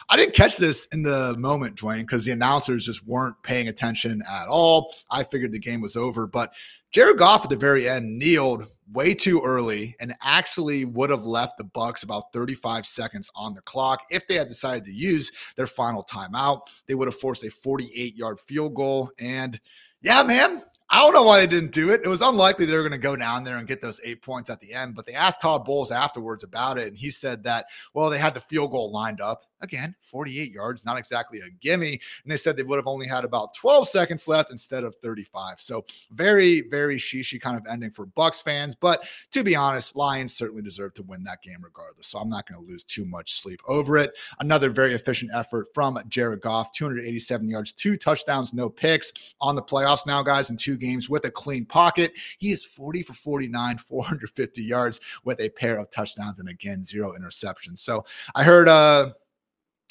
I 0.09 0.17
didn't 0.17 0.35
catch 0.35 0.57
this 0.57 0.87
in 0.91 1.01
the 1.01 1.35
moment, 1.39 1.77
Dwain, 1.77 2.01
because 2.01 2.25
the 2.25 2.31
announcers 2.31 2.85
just 2.85 3.03
weren't 3.07 3.41
paying 3.41 3.69
attention 3.69 4.21
at 4.29 4.47
all. 4.47 4.93
I 5.09 5.23
figured 5.23 5.51
the 5.51 5.57
game 5.57 5.81
was 5.81 5.95
over, 5.95 6.27
but 6.27 6.53
Jared 6.95 7.17
Goff 7.17 7.43
at 7.43 7.49
the 7.49 7.57
very 7.57 7.89
end 7.89 8.17
kneeled 8.17 8.67
way 8.93 9.13
too 9.13 9.41
early 9.43 9.97
and 9.99 10.15
actually 10.23 10.85
would 10.85 11.09
have 11.09 11.25
left 11.25 11.57
the 11.57 11.65
Bucs 11.65 12.05
about 12.05 12.31
35 12.31 12.85
seconds 12.85 13.29
on 13.35 13.53
the 13.53 13.61
clock 13.63 14.03
if 14.09 14.25
they 14.29 14.35
had 14.35 14.47
decided 14.47 14.85
to 14.85 14.93
use 14.93 15.29
their 15.57 15.67
final 15.67 16.05
timeout. 16.05 16.61
They 16.87 16.95
would 16.95 17.09
have 17.09 17.19
forced 17.19 17.43
a 17.43 17.47
48-yard 17.47 18.39
field 18.39 18.75
goal 18.75 19.11
and 19.19 19.59
yeah, 20.03 20.23
man, 20.23 20.61
I 20.89 20.99
don't 20.99 21.13
know 21.13 21.23
why 21.23 21.39
they 21.39 21.47
didn't 21.47 21.73
do 21.73 21.89
it. 21.89 22.01
It 22.05 22.07
was 22.07 22.21
unlikely 22.21 22.65
they 22.65 22.75
were 22.77 22.87
going 22.87 22.91
to 22.93 22.97
go 22.97 23.17
down 23.17 23.43
there 23.43 23.57
and 23.57 23.67
get 23.67 23.81
those 23.81 23.99
eight 24.05 24.21
points 24.21 24.49
at 24.49 24.61
the 24.61 24.71
end, 24.71 24.95
but 24.95 25.05
they 25.05 25.13
asked 25.13 25.41
Todd 25.41 25.65
Bowles 25.65 25.91
afterwards 25.91 26.45
about 26.45 26.77
it, 26.77 26.87
and 26.87 26.97
he 26.97 27.09
said 27.09 27.43
that, 27.43 27.65
well, 27.93 28.09
they 28.09 28.19
had 28.19 28.33
the 28.35 28.39
field 28.39 28.71
goal 28.71 28.91
lined 28.91 29.19
up. 29.19 29.45
Again, 29.65 29.95
48 30.01 30.51
yards, 30.51 30.85
not 30.85 30.97
exactly 30.97 31.39
a 31.39 31.49
gimme. 31.59 31.99
And 32.23 32.31
they 32.31 32.37
said 32.37 32.55
they 32.55 32.61
would 32.61 32.77
have 32.77 32.85
only 32.85 33.07
had 33.07 33.25
about 33.25 33.55
12 33.55 33.89
seconds 33.89 34.27
left 34.27 34.51
instead 34.51 34.83
of 34.83 34.95
35. 35.01 35.59
So 35.59 35.83
very, 36.11 36.61
very 36.69 36.97
shishy 36.97 37.41
kind 37.41 37.57
of 37.57 37.65
ending 37.67 37.89
for 37.89 38.05
Bucs 38.05 38.43
fans. 38.43 38.75
But 38.75 39.07
to 39.31 39.43
be 39.43 39.55
honest, 39.55 39.95
Lions 39.95 40.35
certainly 40.35 40.61
deserve 40.61 40.93
to 40.93 41.03
win 41.03 41.23
that 41.23 41.41
game 41.41 41.57
regardless. 41.61 42.05
So 42.05 42.19
I'm 42.19 42.29
not 42.29 42.47
going 42.47 42.63
to 42.63 42.71
lose 42.71 42.83
too 42.83 43.05
much 43.05 43.41
sleep 43.41 43.59
over 43.67 43.97
it. 43.97 44.15
Another 44.39 44.69
very 44.69 44.93
efficient 44.93 45.31
effort 45.33 45.67
from 45.73 45.97
Jared 46.07 46.41
Goff, 46.41 46.71
287 46.73 47.49
yards, 47.49 47.73
two 47.73 47.97
touchdowns, 47.97 48.53
no 48.53 48.69
picks 48.69 49.35
on 49.41 49.55
the 49.55 49.63
playoffs 49.63 50.05
now, 50.05 50.21
guys, 50.21 50.51
in 50.51 50.57
two 50.57 50.77
games 50.77 51.09
with 51.09 51.25
a 51.25 51.31
clean 51.31 51.65
pocket. 51.65 52.13
He 52.37 52.51
is 52.51 52.63
40 52.63 53.01
for 53.01 53.13
49, 53.13 53.77
450 53.79 54.61
yards 54.61 54.99
with 55.23 55.39
a 55.39 55.49
pair 55.49 55.77
of 55.77 55.89
touchdowns 55.89 56.39
and 56.39 56.49
again, 56.49 56.83
zero 56.83 57.13
interceptions. 57.17 57.79
So 57.79 58.05
I 58.35 58.43
heard 58.43 58.67
uh 58.67 59.13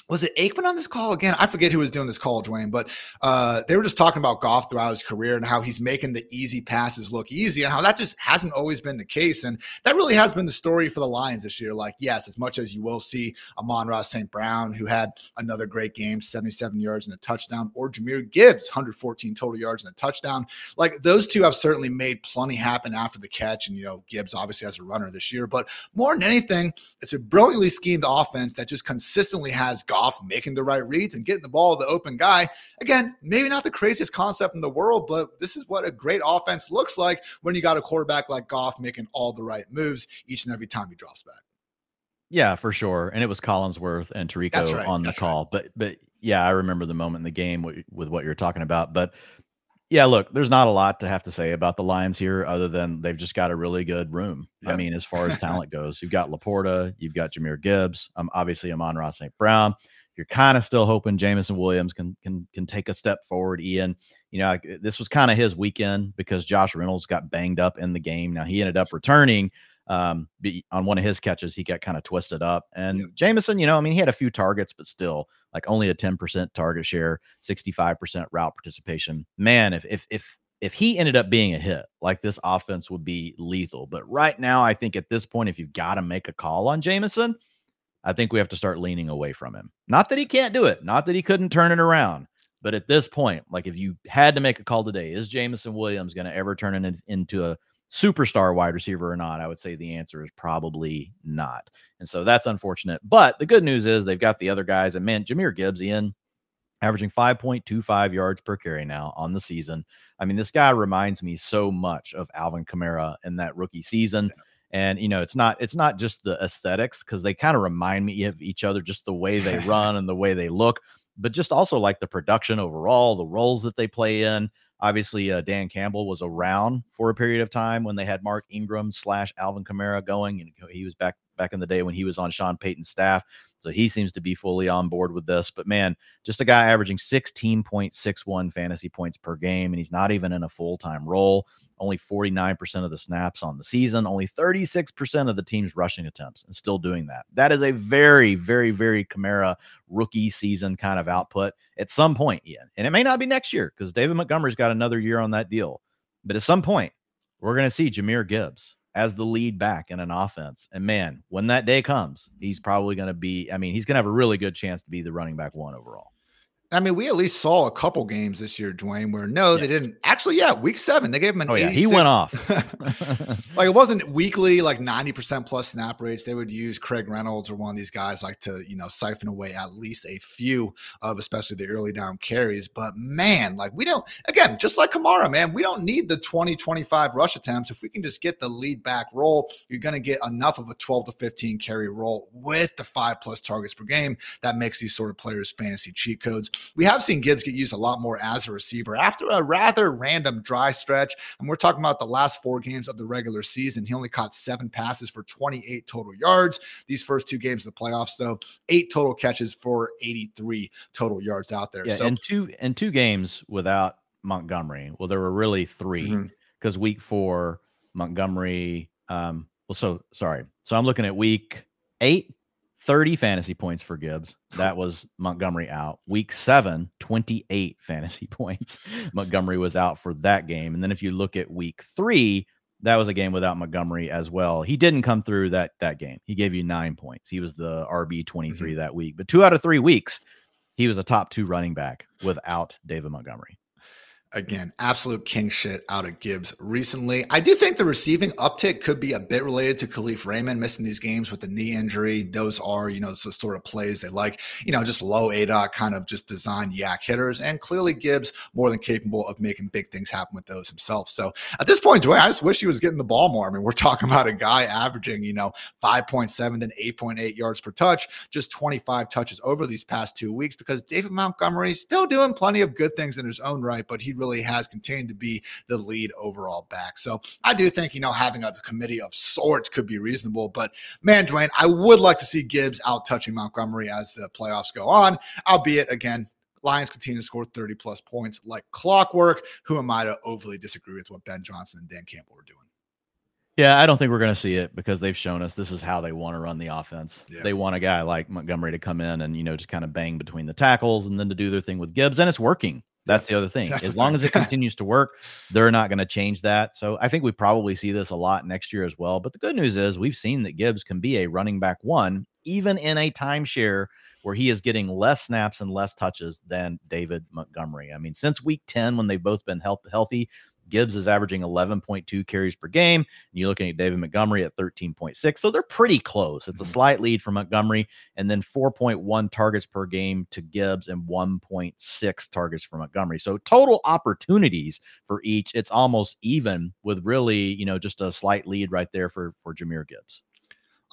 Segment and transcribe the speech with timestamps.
[0.08, 1.34] was it Aikman on this call again?
[1.38, 2.90] I forget who was doing this call, Dwain, but
[3.22, 6.26] uh, they were just talking about Goff throughout his career and how he's making the
[6.30, 9.44] easy passes look easy and how that just hasn't always been the case.
[9.44, 11.72] And that really has been the story for the Lions this year.
[11.72, 14.30] Like, yes, as much as you will see Amon-Ra St.
[14.30, 19.34] Brown, who had another great game, 77 yards and a touchdown, or Jahmyr Gibbs, 114
[19.34, 20.46] total yards and a touchdown.
[20.76, 23.68] Like, those two have certainly made plenty happen after the catch.
[23.68, 25.46] And, you know, Gibbs obviously has a runner this year.
[25.46, 30.54] But more than anything, it's a brilliantly schemed offense that just consistently has Goff making
[30.54, 32.48] the right reads and getting the ball to the open guy.
[32.80, 36.20] Again, maybe not the craziest concept in the world, but this is what a great
[36.26, 40.08] offense looks like when you got a quarterback like Goff making all the right moves
[40.26, 41.36] each and every time he drops back.
[42.28, 43.12] Yeah, for sure.
[43.14, 45.44] And it was Collinsworth and Tirico right, on the call.
[45.52, 45.62] Right.
[45.64, 48.62] But but yeah, I remember the moment in the game with, with what you're talking
[48.62, 48.92] about.
[48.92, 49.14] But
[49.94, 52.66] yeah, look, there's not a lot to have to say about the Lions here other
[52.66, 54.48] than they've just got a really good room.
[54.62, 54.72] Yep.
[54.72, 58.28] I mean, as far as talent goes, you've got LaPorta, you've got Jahmyr Gibbs, um,
[58.34, 59.32] obviously Amon-Ra St.
[59.38, 59.72] Brown,
[60.16, 63.60] you're kind of still hoping Jameson Williams can can can take a step forward.
[63.60, 63.94] Ian,
[64.32, 67.92] you know, this was kind of his weekend because Josh Reynolds got banged up in
[67.92, 68.32] the game.
[68.32, 69.52] Now he ended up returning
[69.86, 70.28] um,
[70.72, 71.54] on one of his catches.
[71.54, 73.06] He got kind of twisted up, and yeah.
[73.14, 75.94] Jameson, you know, I mean, he had a few targets, but still, like only a
[75.94, 79.24] 10% target share, 65% route participation.
[79.38, 83.04] Man, if if if if he ended up being a hit, like this offense would
[83.04, 83.86] be lethal.
[83.86, 86.68] But right now, I think at this point, if you've got to make a call
[86.68, 87.36] on Jameson,
[88.02, 89.70] I think we have to start leaning away from him.
[89.88, 92.26] Not that he can't do it, not that he couldn't turn it around,
[92.62, 95.74] but at this point, like if you had to make a call today, is Jameson
[95.74, 97.56] Williams going to ever turn it into a
[97.94, 99.40] superstar wide receiver or not?
[99.40, 101.70] I would say the answer is probably not.
[102.00, 103.00] And so that's unfortunate.
[103.04, 104.96] But the good news is they've got the other guys.
[104.96, 106.14] And man, Jahmyr Gibbs in
[106.82, 109.84] averaging 5.25 yards per carry now on the season.
[110.18, 114.32] I mean, this guy reminds me so much of Alvin Kamara in that rookie season.
[114.72, 118.04] And you know, it's not it's not just the aesthetics because they kind of remind
[118.04, 120.80] me of each other, just the way they run and the way they look,
[121.16, 124.50] but just also like the production overall, the roles that they play in.
[124.84, 128.44] Obviously, uh, Dan Campbell was around for a period of time when they had Mark
[128.50, 132.04] Ingram slash Alvin Kamara going, and he was back back in the day when he
[132.04, 133.24] was on Sean Payton's staff.
[133.64, 135.50] So he seems to be fully on board with this.
[135.50, 140.34] But man, just a guy averaging 16.61 fantasy points per game, and he's not even
[140.34, 141.46] in a full time role.
[141.78, 146.44] Only 49% of the snaps on the season, only 36% of the team's rushing attempts,
[146.44, 147.24] and still doing that.
[147.32, 149.56] That is a very, very, very Kamara
[149.88, 152.68] rookie season kind of output at some point, Ian.
[152.76, 155.48] And it may not be next year because David Montgomery's got another year on that
[155.48, 155.80] deal.
[156.22, 156.92] But at some point,
[157.40, 160.68] we're going to see Jahmyr Gibbs as the lead back in an offense.
[160.72, 163.94] And man, when that day comes, he's probably going to be, I mean, he's going
[163.94, 166.13] to have a really good chance to be the running back one overall.
[166.72, 169.60] I mean, we at least saw a couple games this year, Dwain, where no, yes.
[169.60, 169.96] they didn't.
[170.02, 171.50] Actually, yeah, week seven, they gave him an.
[171.50, 172.34] Oh, yeah, he went off.
[173.56, 176.24] like it wasn't weekly, like 90% plus snap rates.
[176.24, 179.28] They would use Craig Reynolds or one of these guys like to, you know, siphon
[179.28, 182.66] away at least a few of especially the early down carries.
[182.66, 186.56] But man, like we don't, again, just like Kamara, man, we don't need the 20,
[186.56, 187.70] 25 rush attempts.
[187.70, 190.68] If we can just get the lead back role, you're going to get enough of
[190.68, 194.16] a 12 to 15 carry roll with the five plus targets per game.
[194.42, 196.50] That makes these sort of players fantasy cheat codes.
[196.76, 199.92] We have seen Gibbs get used a lot more as a receiver after a rather
[199.92, 201.14] random dry stretch.
[201.38, 203.84] And we're talking about the last four games of the regular season.
[203.84, 206.60] He only caught seven passes for 28 total yards.
[206.86, 208.38] These first two games of the playoffs, though,
[208.68, 211.86] eight total catches for 83 total yards out there.
[211.86, 214.92] Yeah, so, and two and two games without Montgomery.
[214.98, 216.82] Well, there were really three because mm-hmm.
[216.82, 217.60] week four,
[217.94, 218.90] Montgomery.
[219.08, 220.44] Um, well, so sorry.
[220.62, 221.64] So I'm looking at week
[222.00, 222.34] eight,
[222.86, 224.36] 30 fantasy points for Gibbs.
[224.56, 226.00] That was Montgomery out.
[226.06, 228.78] Week seven, 28 fantasy points.
[229.12, 230.74] Montgomery was out for that game.
[230.74, 232.46] And then if you look at week three,
[232.82, 234.62] that was a game without Montgomery as well.
[234.62, 236.18] He didn't come through that that game.
[236.24, 237.30] He gave you nine points.
[237.30, 238.78] He was the RB 23 mm-hmm.
[238.78, 239.16] that week.
[239.16, 240.20] But two out of three weeks,
[240.76, 243.58] he was a top two running back without David Montgomery
[244.34, 247.24] again, absolute king shit out of Gibbs recently.
[247.30, 250.84] I do think the receiving uptick could be a bit related to Kalif Raymond missing
[250.84, 252.24] these games with the knee injury.
[252.24, 255.72] Those are, you know, the sort of plays they like, you know, just low ADOT
[255.72, 257.40] kind of just designed yak hitters.
[257.40, 261.08] And clearly Gibbs more than capable of making big things happen with those himself.
[261.08, 263.48] So at this point, Dwain, I just wish he was getting the ball more.
[263.48, 267.70] I mean, we're talking about a guy averaging, you know, 5.7 to 8.8 yards per
[267.70, 272.60] touch, just 25 touches over these past two weeks because David Montgomery's still doing plenty
[272.60, 275.42] of good things in his own right, but he really really has continued to be
[275.68, 276.98] the lead overall back.
[276.98, 280.48] So I do think, you know, having a committee of sorts could be reasonable.
[280.48, 280.72] But
[281.02, 284.86] man, Dwain, I would like to see Gibbs out touching Montgomery as the playoffs go
[284.88, 286.28] on, albeit again,
[286.62, 289.44] Lions continue to score 30 plus points like clockwork.
[289.64, 292.58] Who am I to overly disagree with what Ben Johnson and Dan Campbell are doing?
[293.56, 295.80] Yeah, I don't think we're going to see it because they've shown us this is
[295.80, 297.24] how they want to run the offense.
[297.28, 297.42] Yeah.
[297.42, 299.92] They want a guy like Montgomery to come in and, you know, just kind of
[299.92, 302.18] bang between the tackles and then to do their thing with Gibbs.
[302.18, 302.82] And it's working.
[303.06, 303.70] That's the other thing.
[303.70, 304.16] That's as long thing.
[304.16, 305.16] as it continues to work,
[305.50, 306.76] they're not going to change that.
[306.76, 309.20] So I think we probably see this a lot next year as well.
[309.20, 312.26] But the good news is we've seen that Gibbs can be a running back one,
[312.44, 313.86] even in a timeshare
[314.22, 317.92] where he is getting less snaps and less touches than David Montgomery.
[317.94, 320.30] I mean, since week 10, when they've both been health- healthy,
[320.68, 323.00] Gibbs is averaging 11.2 carries per game.
[323.00, 325.38] And you're looking at David Montgomery at 13.6.
[325.38, 326.48] So they're pretty close.
[326.48, 326.72] It's a mm-hmm.
[326.72, 332.64] slight lead for Montgomery, and then 4.1 targets per game to Gibbs and 1.6 targets
[332.64, 333.18] for Montgomery.
[333.18, 338.46] So total opportunities for each, it's almost even with really, you know, just a slight
[338.46, 340.22] lead right there for for Jahmyr Gibbs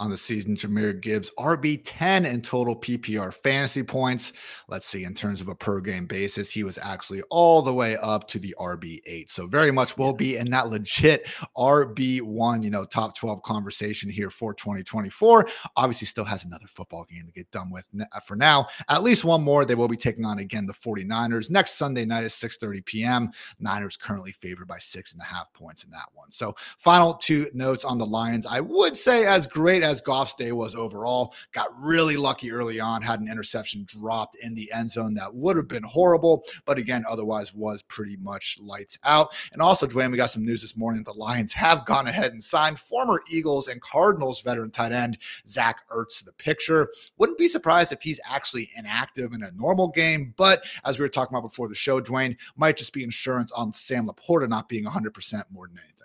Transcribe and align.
on 0.01 0.09
the 0.09 0.17
season. 0.17 0.55
Jahmyr 0.55 0.99
Gibbs, 0.99 1.31
RB10 1.37 2.25
in 2.25 2.41
total 2.41 2.75
PPR 2.75 3.31
fantasy 3.31 3.83
points. 3.83 4.33
Let's 4.67 4.87
see, 4.87 5.03
in 5.03 5.13
terms 5.13 5.41
of 5.41 5.47
a 5.47 5.55
per 5.55 5.79
game 5.79 6.07
basis, 6.07 6.49
he 6.49 6.63
was 6.63 6.79
actually 6.79 7.21
all 7.29 7.61
the 7.61 7.73
way 7.73 7.95
up 7.97 8.27
to 8.29 8.39
the 8.39 8.55
RB8. 8.59 9.29
So, 9.29 9.45
very 9.45 9.69
much 9.69 9.99
will 9.99 10.11
be 10.11 10.37
in 10.37 10.45
that 10.45 10.69
legit 10.69 11.27
RB1, 11.55 12.63
you 12.63 12.71
know, 12.71 12.83
top 12.83 13.15
12 13.15 13.43
conversation 13.43 14.09
here 14.09 14.31
for 14.31 14.55
2024. 14.55 15.47
Obviously, 15.77 16.07
still 16.07 16.25
has 16.25 16.45
another 16.45 16.67
football 16.67 17.05
game 17.05 17.27
to 17.27 17.31
get 17.31 17.51
done 17.51 17.69
with 17.69 17.87
uh, 17.99 18.19
for 18.21 18.35
now. 18.35 18.65
At 18.89 19.03
least 19.03 19.23
one 19.23 19.43
more. 19.43 19.65
They 19.65 19.75
will 19.75 19.87
be 19.87 19.97
taking 19.97 20.25
on 20.25 20.39
again 20.39 20.65
the 20.65 20.73
49ers 20.73 21.51
next 21.51 21.75
Sunday 21.75 22.05
night 22.05 22.23
at 22.23 22.31
6 22.31 22.57
30 22.57 22.81
p.m. 22.81 23.29
Niners 23.59 23.97
currently 23.97 24.31
favored 24.31 24.67
by 24.67 24.79
six 24.79 25.13
and 25.13 25.21
a 25.21 25.25
half 25.25 25.53
points 25.53 25.83
in 25.83 25.91
that 25.91 26.07
one. 26.15 26.31
So, 26.31 26.55
final 26.79 27.13
two 27.13 27.47
notes 27.53 27.85
on 27.85 27.99
the 27.99 28.05
Lions. 28.05 28.47
I 28.47 28.61
would 28.61 28.95
say, 28.95 29.27
as 29.27 29.45
great 29.45 29.83
as 29.83 29.90
as 29.91 30.01
Goff's 30.01 30.35
day 30.35 30.53
was 30.53 30.73
overall. 30.73 31.33
Got 31.51 31.67
really 31.77 32.15
lucky 32.15 32.51
early 32.51 32.79
on, 32.79 33.01
had 33.01 33.19
an 33.19 33.29
interception 33.29 33.85
dropped 33.85 34.37
in 34.37 34.55
the 34.55 34.71
end 34.71 34.89
zone 34.89 35.13
that 35.15 35.35
would 35.35 35.57
have 35.57 35.67
been 35.67 35.83
horrible, 35.83 36.43
but 36.65 36.77
again, 36.77 37.03
otherwise 37.07 37.53
was 37.53 37.81
pretty 37.81 38.15
much 38.17 38.57
lights 38.61 38.97
out. 39.03 39.35
And 39.51 39.61
also, 39.61 39.85
Dwain, 39.85 40.09
we 40.09 40.17
got 40.17 40.29
some 40.29 40.45
news 40.45 40.61
this 40.61 40.77
morning. 40.77 41.03
that 41.03 41.11
The 41.11 41.19
Lions 41.19 41.51
have 41.53 41.85
gone 41.85 42.07
ahead 42.07 42.31
and 42.31 42.41
signed 42.41 42.79
former 42.79 43.21
Eagles 43.29 43.67
and 43.67 43.81
Cardinals 43.81 44.41
veteran 44.41 44.71
tight 44.71 44.93
end 44.93 45.17
Zach 45.47 45.81
Ertz 45.91 46.19
to 46.19 46.25
the 46.25 46.33
picture. 46.33 46.89
Wouldn't 47.17 47.37
be 47.37 47.49
surprised 47.49 47.91
if 47.91 48.01
he's 48.01 48.21
actually 48.29 48.69
inactive 48.77 49.33
in 49.33 49.43
a 49.43 49.51
normal 49.51 49.89
game, 49.89 50.33
but 50.37 50.63
as 50.85 50.97
we 50.97 51.03
were 51.03 51.09
talking 51.09 51.35
about 51.35 51.47
before 51.47 51.67
the 51.67 51.75
show, 51.75 51.99
Dwain 51.99 52.37
might 52.55 52.77
just 52.77 52.93
be 52.93 53.03
insurance 53.03 53.51
on 53.51 53.73
Sam 53.73 54.07
LaPorta 54.07 54.47
not 54.47 54.69
being 54.69 54.85
100% 54.85 55.43
more 55.51 55.67
than 55.67 55.79
anything. 55.79 56.00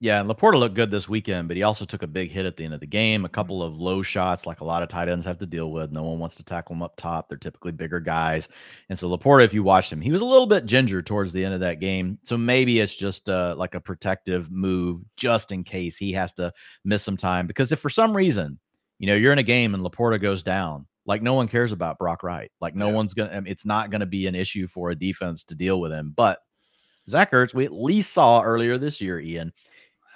Yeah, 0.00 0.20
and 0.20 0.30
Laporta 0.30 0.56
looked 0.56 0.76
good 0.76 0.92
this 0.92 1.08
weekend, 1.08 1.48
but 1.48 1.56
he 1.56 1.64
also 1.64 1.84
took 1.84 2.04
a 2.04 2.06
big 2.06 2.30
hit 2.30 2.46
at 2.46 2.56
the 2.56 2.64
end 2.64 2.72
of 2.72 2.78
the 2.78 2.86
game. 2.86 3.24
A 3.24 3.26
mm-hmm. 3.26 3.34
couple 3.34 3.64
of 3.64 3.80
low 3.80 4.00
shots, 4.02 4.46
like 4.46 4.60
a 4.60 4.64
lot 4.64 4.82
of 4.82 4.88
tight 4.88 5.08
ends 5.08 5.26
have 5.26 5.38
to 5.38 5.46
deal 5.46 5.72
with. 5.72 5.90
No 5.90 6.04
one 6.04 6.20
wants 6.20 6.36
to 6.36 6.44
tackle 6.44 6.76
them 6.76 6.84
up 6.84 6.94
top. 6.96 7.28
They're 7.28 7.36
typically 7.36 7.72
bigger 7.72 7.98
guys. 7.98 8.48
And 8.88 8.96
so 8.96 9.08
Laporta, 9.08 9.44
if 9.44 9.52
you 9.52 9.64
watched 9.64 9.92
him, 9.92 10.00
he 10.00 10.12
was 10.12 10.20
a 10.20 10.26
little 10.26 10.46
bit 10.46 10.66
ginger 10.66 11.02
towards 11.02 11.32
the 11.32 11.44
end 11.44 11.52
of 11.52 11.60
that 11.60 11.80
game. 11.80 12.16
So 12.22 12.38
maybe 12.38 12.78
it's 12.78 12.96
just 12.96 13.28
uh, 13.28 13.56
like 13.58 13.74
a 13.74 13.80
protective 13.80 14.52
move 14.52 15.02
just 15.16 15.50
in 15.50 15.64
case 15.64 15.96
he 15.96 16.12
has 16.12 16.32
to 16.34 16.52
miss 16.84 17.02
some 17.02 17.16
time. 17.16 17.48
Because 17.48 17.72
if 17.72 17.80
for 17.80 17.90
some 17.90 18.16
reason, 18.16 18.60
you 19.00 19.08
know, 19.08 19.16
you're 19.16 19.32
in 19.32 19.38
a 19.38 19.42
game 19.44 19.74
and 19.74 19.84
Laporta 19.84 20.22
goes 20.22 20.44
down, 20.44 20.86
like 21.06 21.22
no 21.22 21.34
one 21.34 21.48
cares 21.48 21.72
about 21.72 21.98
Brock 21.98 22.22
Wright. 22.22 22.52
Like 22.60 22.76
no 22.76 22.88
yeah. 22.88 22.94
one's 22.94 23.14
gonna. 23.14 23.30
I 23.30 23.40
mean, 23.40 23.50
it's 23.50 23.66
not 23.66 23.90
going 23.90 24.00
to 24.00 24.06
be 24.06 24.28
an 24.28 24.36
issue 24.36 24.68
for 24.68 24.90
a 24.90 24.94
defense 24.94 25.42
to 25.44 25.56
deal 25.56 25.80
with 25.80 25.90
him. 25.90 26.12
But 26.14 26.38
Zach 27.08 27.32
Ertz, 27.32 27.54
we 27.54 27.64
at 27.64 27.72
least 27.72 28.12
saw 28.12 28.42
earlier 28.42 28.78
this 28.78 29.00
year, 29.00 29.18
Ian 29.18 29.52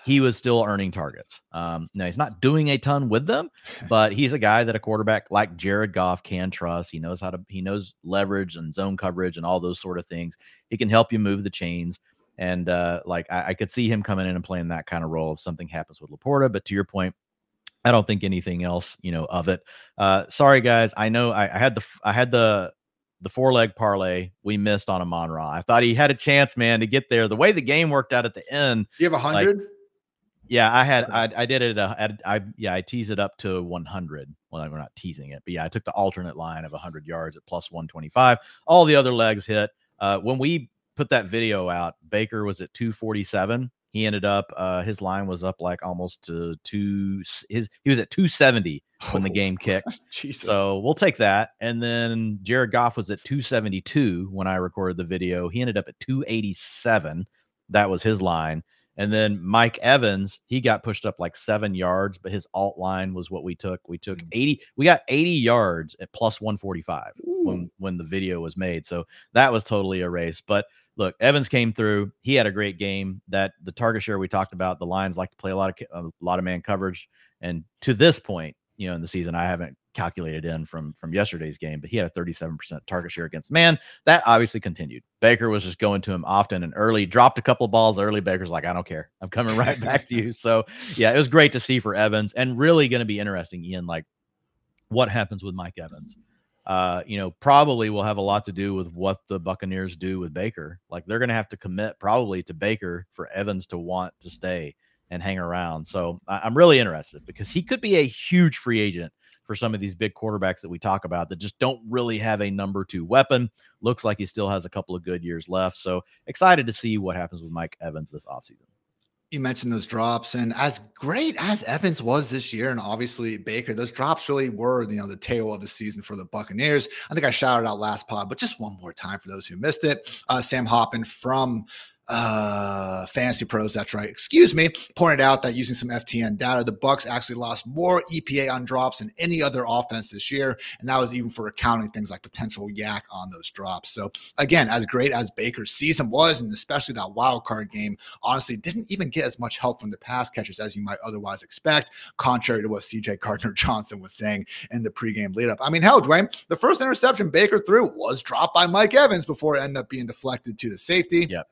he 0.05 0.21
was 0.21 0.37
still 0.37 0.65
earning 0.67 0.91
targets. 0.91 1.41
Um, 1.53 1.89
now 1.95 2.07
he's 2.07 2.19
not 2.19 2.41
doing 2.41 2.69
a 2.69 2.79
ton 2.79 3.09
with 3.09 3.27
them, 3.27 3.51
but 3.89 4.13
he's 4.13 4.33
a 4.33 4.39
guy 4.39 4.65
that 4.65 4.77
a 4.77 4.81
quarterback 4.81 5.27
like 5.31 5.57
Jared 5.57 5.93
Goff 5.93 6.23
can 6.23 6.51
trust. 6.51 6.91
He 6.91 6.99
knows 6.99 7.21
how 7.21 7.31
to 7.31 7.41
he 7.49 7.61
knows 7.61 7.95
leverage 8.05 8.57
and 8.57 8.73
zone 8.73 8.97
coverage 8.97 9.37
and 9.37 9.47
all 9.47 9.61
those 9.61 9.81
sort 9.81 9.99
of 9.99 10.07
things. 10.07 10.37
He 10.71 10.77
can 10.77 10.89
help 10.89 11.13
you 11.13 11.19
move 11.19 11.45
the 11.45 11.51
chains. 11.51 12.01
And 12.39 12.69
uh, 12.69 13.03
like 13.05 13.27
I, 13.31 13.49
I 13.49 13.55
could 13.55 13.71
see 13.71 13.89
him 13.89 14.03
coming 14.03 14.27
in 14.27 14.35
and 14.35 14.45
playing 14.45 14.69
that 14.69 14.87
kind 14.87 15.05
of 15.05 15.11
role 15.11 15.33
if 15.33 15.41
something 15.41 15.69
happens 15.69 16.01
with 16.01 16.11
Laporta. 16.11 16.51
But 16.51 16.65
to 16.67 16.75
your 16.75 16.85
point, 16.85 17.15
I 17.85 17.93
don't 17.93 18.07
think 18.07 18.25
anything 18.25 18.65
else, 18.65 18.97
you 19.03 19.13
know, 19.13 19.25
of 19.27 19.49
it. 19.49 19.61
Uh, 19.99 20.25
sorry 20.29 20.61
guys, 20.61 20.95
I 20.97 21.09
know 21.09 21.31
I, 21.31 21.45
I 21.45 21.59
had 21.59 21.75
the 21.75 21.85
I 22.03 22.13
had 22.13 22.31
the 22.31 22.73
the 23.21 23.31
four 23.31 23.53
leg 23.53 23.75
parlay 23.77 24.33
we 24.43 24.57
missed 24.57 24.89
on 24.89 25.01
Amon 25.01 25.31
Ra. 25.31 25.49
I 25.49 25.63
thought 25.63 25.85
he 25.85 25.95
had 25.95 26.11
a 26.11 26.15
chance, 26.15 26.57
man, 26.57 26.81
to 26.81 26.87
get 26.87 27.09
there. 27.09 27.29
The 27.29 27.37
way 27.37 27.53
the 27.53 27.63
game 27.63 27.91
worked 27.91 28.13
out 28.13 28.27
at 28.27 28.35
the 28.35 28.53
end, 28.53 28.87
you 28.99 29.07
have 29.07 29.13
a 29.13 29.19
hundred. 29.19 29.59
Like, 29.59 29.67
yeah, 30.53 30.71
I 30.71 30.85
had 30.85 31.09
I, 31.09 31.31
I 31.35 31.47
did 31.47 31.63
it 31.63 31.79
at, 31.79 32.21
I 32.27 32.43
yeah 32.59 32.75
I 32.75 32.83
teased 32.83 33.11
it 33.11 33.19
up 33.19 33.39
to 33.39 33.63
100. 33.63 34.35
Well, 34.51 34.71
we're 34.71 34.77
not 34.77 34.95
teasing 34.95 35.31
it, 35.31 35.43
but 35.47 35.55
yeah, 35.55 35.65
I 35.65 35.69
took 35.69 35.83
the 35.83 35.93
alternate 35.93 36.37
line 36.37 36.67
of 36.67 36.73
100 36.73 37.07
yards 37.07 37.39
at 37.39 37.47
plus 37.47 37.71
125. 37.71 38.37
All 38.67 38.85
the 38.85 38.95
other 38.95 39.15
legs 39.15 39.47
hit. 39.47 39.71
Uh, 39.99 40.19
when 40.19 40.37
we 40.37 40.69
put 40.95 41.09
that 41.09 41.25
video 41.25 41.71
out, 41.71 41.95
Baker 42.07 42.45
was 42.45 42.61
at 42.61 42.75
247. 42.75 43.71
He 43.93 44.05
ended 44.05 44.27
up 44.27 44.53
uh, 44.55 44.83
his 44.83 45.01
line 45.01 45.27
was 45.27 45.43
up 45.43 45.57
like 45.59 45.83
almost 45.83 46.23
to 46.25 46.55
two. 46.65 47.23
His 47.49 47.71
he 47.83 47.89
was 47.89 47.99
at 47.99 48.11
270 48.11 48.85
when 49.13 49.23
the 49.23 49.31
game 49.31 49.57
kicked. 49.61 50.03
So 50.33 50.81
we'll 50.81 50.93
take 50.93 51.17
that. 51.17 51.53
And 51.61 51.83
then 51.83 52.41
Jared 52.43 52.73
Goff 52.73 52.99
was 52.99 53.09
at 53.09 53.25
272 53.25 54.29
when 54.31 54.47
I 54.47 54.57
recorded 54.57 54.99
the 54.99 55.05
video. 55.05 55.49
He 55.49 55.63
ended 55.63 55.79
up 55.79 55.87
at 55.89 55.99
287. 56.01 57.27
That 57.71 57.89
was 57.89 58.03
his 58.03 58.21
line. 58.21 58.63
And 58.97 59.13
then 59.13 59.43
Mike 59.43 59.79
Evans, 59.79 60.41
he 60.47 60.61
got 60.61 60.83
pushed 60.83 61.07
up 61.07 61.19
like 61.19 61.35
seven 61.35 61.75
yards, 61.75 62.19
but 62.19 62.33
his 62.33 62.47
alt 62.53 62.77
line 62.79 63.15
was 63.15 63.31
what 63.31 63.45
we 63.45 63.55
took. 63.55 63.81
We 63.89 63.99
took 63.99 64.19
mm. 64.19 64.29
80, 64.33 64.61
we 64.77 64.85
got 64.85 65.03
80 65.09 65.31
yards 65.31 65.97
at 66.01 66.13
plus 66.13 66.41
145 66.41 67.13
when, 67.25 67.71
when 67.79 67.97
the 67.97 68.05
video 68.05 68.41
was 68.41 68.57
made. 68.57 68.85
So 68.85 69.05
that 69.33 69.53
was 69.53 69.65
totally 69.65 70.03
a 70.03 70.11
race. 70.11 70.41
But 70.41 70.67
look, 70.97 71.15
Evans 71.21 71.49
came 71.49 71.73
through. 71.73 72.13
He 72.23 72.35
had 72.35 72.47
a 72.47 72.53
great 72.53 72.79
game. 72.79 73.23
That 73.29 73.53
the 73.63 73.73
target 73.73 74.03
share 74.03 74.19
we 74.19 74.29
talked 74.29 74.53
about, 74.53 74.79
the 74.79 74.87
Lions 74.87 75.17
like 75.17 75.31
to 75.31 75.37
play 75.37 75.51
a 75.51 75.57
lot 75.57 75.81
of 75.91 76.05
a 76.05 76.11
lot 76.21 76.39
of 76.39 76.45
man 76.45 76.63
coverage. 76.63 77.09
And 77.41 77.65
to 77.83 77.95
this 77.95 78.19
point, 78.19 78.57
you 78.77 78.89
know, 78.89 78.95
in 78.95 79.01
the 79.01 79.09
season, 79.09 79.35
I 79.35 79.45
haven't 79.45 79.77
calculated 79.95 80.45
in 80.45 80.65
from 80.65 80.93
from 80.95 81.13
yesterday's 81.13 81.59
game, 81.59 81.81
but 81.81 81.91
he 81.91 81.97
had 81.97 82.07
a 82.07 82.11
37% 82.19 82.81
target 82.87 83.13
share 83.13 83.27
against 83.27 83.51
man. 83.51 83.79
That 84.07 84.23
obviously 84.27 84.61
continued. 84.61 85.03
Baker 85.21 85.49
was 85.49 85.63
just 85.63 85.79
going 85.79 86.01
to 86.03 86.13
him 86.13 86.25
often 86.25 86.63
and 86.63 86.73
early, 86.77 87.07
dropped 87.07 87.39
a 87.39 87.43
couple 87.43 87.65
of 87.65 87.71
balls 87.71 87.99
early. 87.99 88.21
Baker's 88.21 88.51
like, 88.51 88.65
I 88.65 88.73
don't 88.73 88.87
care. 88.87 89.11
I'm 89.21 89.31
coming 89.31 89.57
right 89.57 89.81
back 89.85 90.07
to 90.07 90.15
you. 90.15 90.33
So 90.33 90.65
yeah, 90.97 91.13
it 91.13 91.17
was 91.17 91.29
great 91.29 91.53
to 91.53 91.61
see 91.61 91.81
for 91.81 91.95
Evans 91.95 92.33
and 92.33 92.59
really 92.59 92.89
going 92.89 93.01
to 93.01 93.07
be 93.07 93.21
interesting, 93.21 93.65
Ian, 93.65 93.87
like 93.87 94.05
what 94.89 95.09
happens 95.09 95.43
with 95.43 95.55
Mike 95.55 95.79
Evans. 95.79 96.17
Uh, 96.65 97.03
you 97.07 97.19
know, 97.19 97.33
probably 97.33 97.91
will 97.91 98.05
have 98.05 98.19
a 98.19 98.23
lot 98.23 98.45
to 98.45 98.53
do 98.53 98.73
with 98.73 98.87
what 98.93 99.19
the 99.29 99.41
Buccaneers 99.41 99.97
do 99.97 100.21
with 100.21 100.33
Baker. 100.33 100.79
Like 100.91 101.05
they're 101.07 101.19
going 101.19 101.29
to 101.29 101.35
have 101.35 101.49
to 101.49 101.57
commit 101.57 101.99
probably 101.99 102.43
to 102.45 102.55
Baker 102.55 103.05
for 103.11 103.29
Evans 103.33 103.67
to 103.69 103.79
want 103.79 104.15
to 104.21 104.31
stay 104.31 104.77
and 105.13 105.23
hang 105.23 105.39
around. 105.39 105.87
So 105.87 106.19
I'm 106.27 106.57
really 106.57 106.79
interested 106.79 107.27
because 107.27 107.51
he 107.51 107.63
could 107.63 107.83
be 107.83 107.97
a 107.97 108.07
huge 108.07 108.57
free 108.57 108.81
agent 108.81 109.13
for 109.45 109.55
some 109.55 109.75
of 109.75 109.81
these 109.81 109.95
big 109.95 110.15
quarterbacks 110.15 110.63
that 110.63 110.71
we 110.71 110.79
talk 110.79 111.05
about 111.05 111.29
that 111.29 111.37
just 111.37 111.59
don't 111.59 111.81
really 111.87 112.17
have 112.17 112.41
a 112.41 112.51
number 112.51 112.83
two 112.83 113.05
weapon. 113.05 113.51
Looks 113.83 114.05
like 114.05 114.17
he 114.17 114.25
still 114.25 114.49
has 114.49 114.65
a 114.65 114.71
couple 114.71 114.97
of 114.97 115.05
good 115.05 115.23
years 115.23 115.51
left. 115.51 115.77
So 115.77 116.01
excited 116.27 116.65
to 116.67 116.73
see 116.73 116.97
what 116.97 117.15
happens 117.15 117.43
with 117.43 117.53
Mike 117.53 117.77
Evans 117.83 118.09
this 118.09 118.25
offseason. 118.25 118.65
You 119.31 119.41
mentioned 119.41 119.73
those 119.73 119.87
drops, 119.87 120.35
and 120.35 120.53
as 120.55 120.79
great 120.95 121.37
as 121.39 121.63
Evans 121.65 122.03
was 122.03 122.29
this 122.29 122.53
year, 122.53 122.71
and 122.71 122.79
obviously 122.79 123.39
Baker, 123.39 123.73
those 123.73 123.91
drops 123.91 124.29
really 124.29 124.51
were, 124.51 124.83
you 124.91 124.97
know, 124.97 125.07
the 125.07 125.17
tail 125.17 125.55
of 125.55 125.63
the 125.63 125.67
season 125.69 126.03
for 126.03 126.17
the 126.17 126.27
Buccaneers. 126.27 126.87
I 127.11 127.15
think 127.15 127.25
I 127.25 127.31
shouted 127.31 127.67
out 127.67 127.79
last 127.79 128.07
pod, 128.09 128.29
but 128.29 128.37
just 128.37 128.61
one 128.61 128.77
more 128.81 128.93
time 128.93 129.19
for 129.19 129.29
those 129.29 129.47
who 129.47 129.57
missed 129.57 129.85
it. 129.85 130.23
Uh, 130.29 130.43
Sam 130.43 130.67
Hoppen 130.67 131.07
from 131.07 131.65
uh 132.09 133.07
fantasy 133.07 133.45
pros 133.45 133.75
that's 133.75 133.95
right. 133.95 134.09
Excuse 134.09 134.55
me 134.55 134.69
pointed 134.97 135.21
out 135.21 135.43
that 135.43 135.55
using 135.55 135.75
some 135.75 135.89
ftn 135.89 136.37
data 136.37 136.65
the 136.65 136.73
bucks 136.73 137.07
actually 137.07 137.37
lost 137.37 137.67
more 137.67 138.03
epa 138.13 138.51
on 138.51 138.65
drops 138.65 138.99
than 138.99 139.13
any 139.19 139.41
other 139.41 139.65
offense 139.67 140.11
this 140.11 140.31
year 140.31 140.59
and 140.81 140.89
that 140.89 140.99
was 140.99 141.15
even 141.15 141.31
for 141.31 141.47
accounting 141.47 141.91
things 141.91 142.11
like 142.11 142.23
potential 142.23 142.71
yak 142.71 143.05
on 143.11 143.31
those 143.31 143.51
drops. 143.51 143.91
So 143.91 144.11
again 144.39 144.69
as 144.69 144.85
great 144.87 145.13
as 145.13 145.31
baker's 145.31 145.71
season 145.71 146.11
was 146.11 146.43
and 146.43 146.53
especially 146.53 146.95
that 146.95 147.13
wild 147.13 147.45
card 147.45 147.71
game 147.71 147.97
honestly 148.23 148.57
didn't 148.57 148.91
even 148.91 149.09
get 149.09 149.25
as 149.25 149.39
much 149.39 149.59
help 149.59 149.81
from 149.81 149.91
the 149.91 149.99
pass 149.99 150.29
catchers 150.29 150.59
as 150.59 150.75
you 150.75 150.83
might 150.83 150.99
otherwise 151.05 151.43
expect 151.43 151.91
contrary 152.17 152.63
to 152.63 152.69
what 152.69 152.83
cj 152.83 153.19
gardner 153.21 153.53
johnson 153.55 154.01
was 154.01 154.13
saying 154.13 154.45
in 154.71 154.83
the 154.83 154.91
pregame 154.91 155.35
lead 155.35 155.49
up 155.49 155.59
i 155.61 155.71
mean 155.71 155.83
hell 155.83 156.01
dwain 156.01 156.29
the 156.49 156.57
first 156.57 156.81
interception 156.81 157.31
baker 157.31 157.63
threw 157.67 157.87
was 157.95 158.23
dropped 158.23 158.55
by 158.55 158.67
mike 158.67 158.95
evans 158.95 159.25
before 159.25 159.57
it 159.57 159.61
ended 159.61 159.79
up 159.79 159.89
being 159.89 160.07
deflected 160.07 160.59
to 160.59 160.71
the 160.71 160.79
safety. 160.79 161.27
Yep 161.29 161.49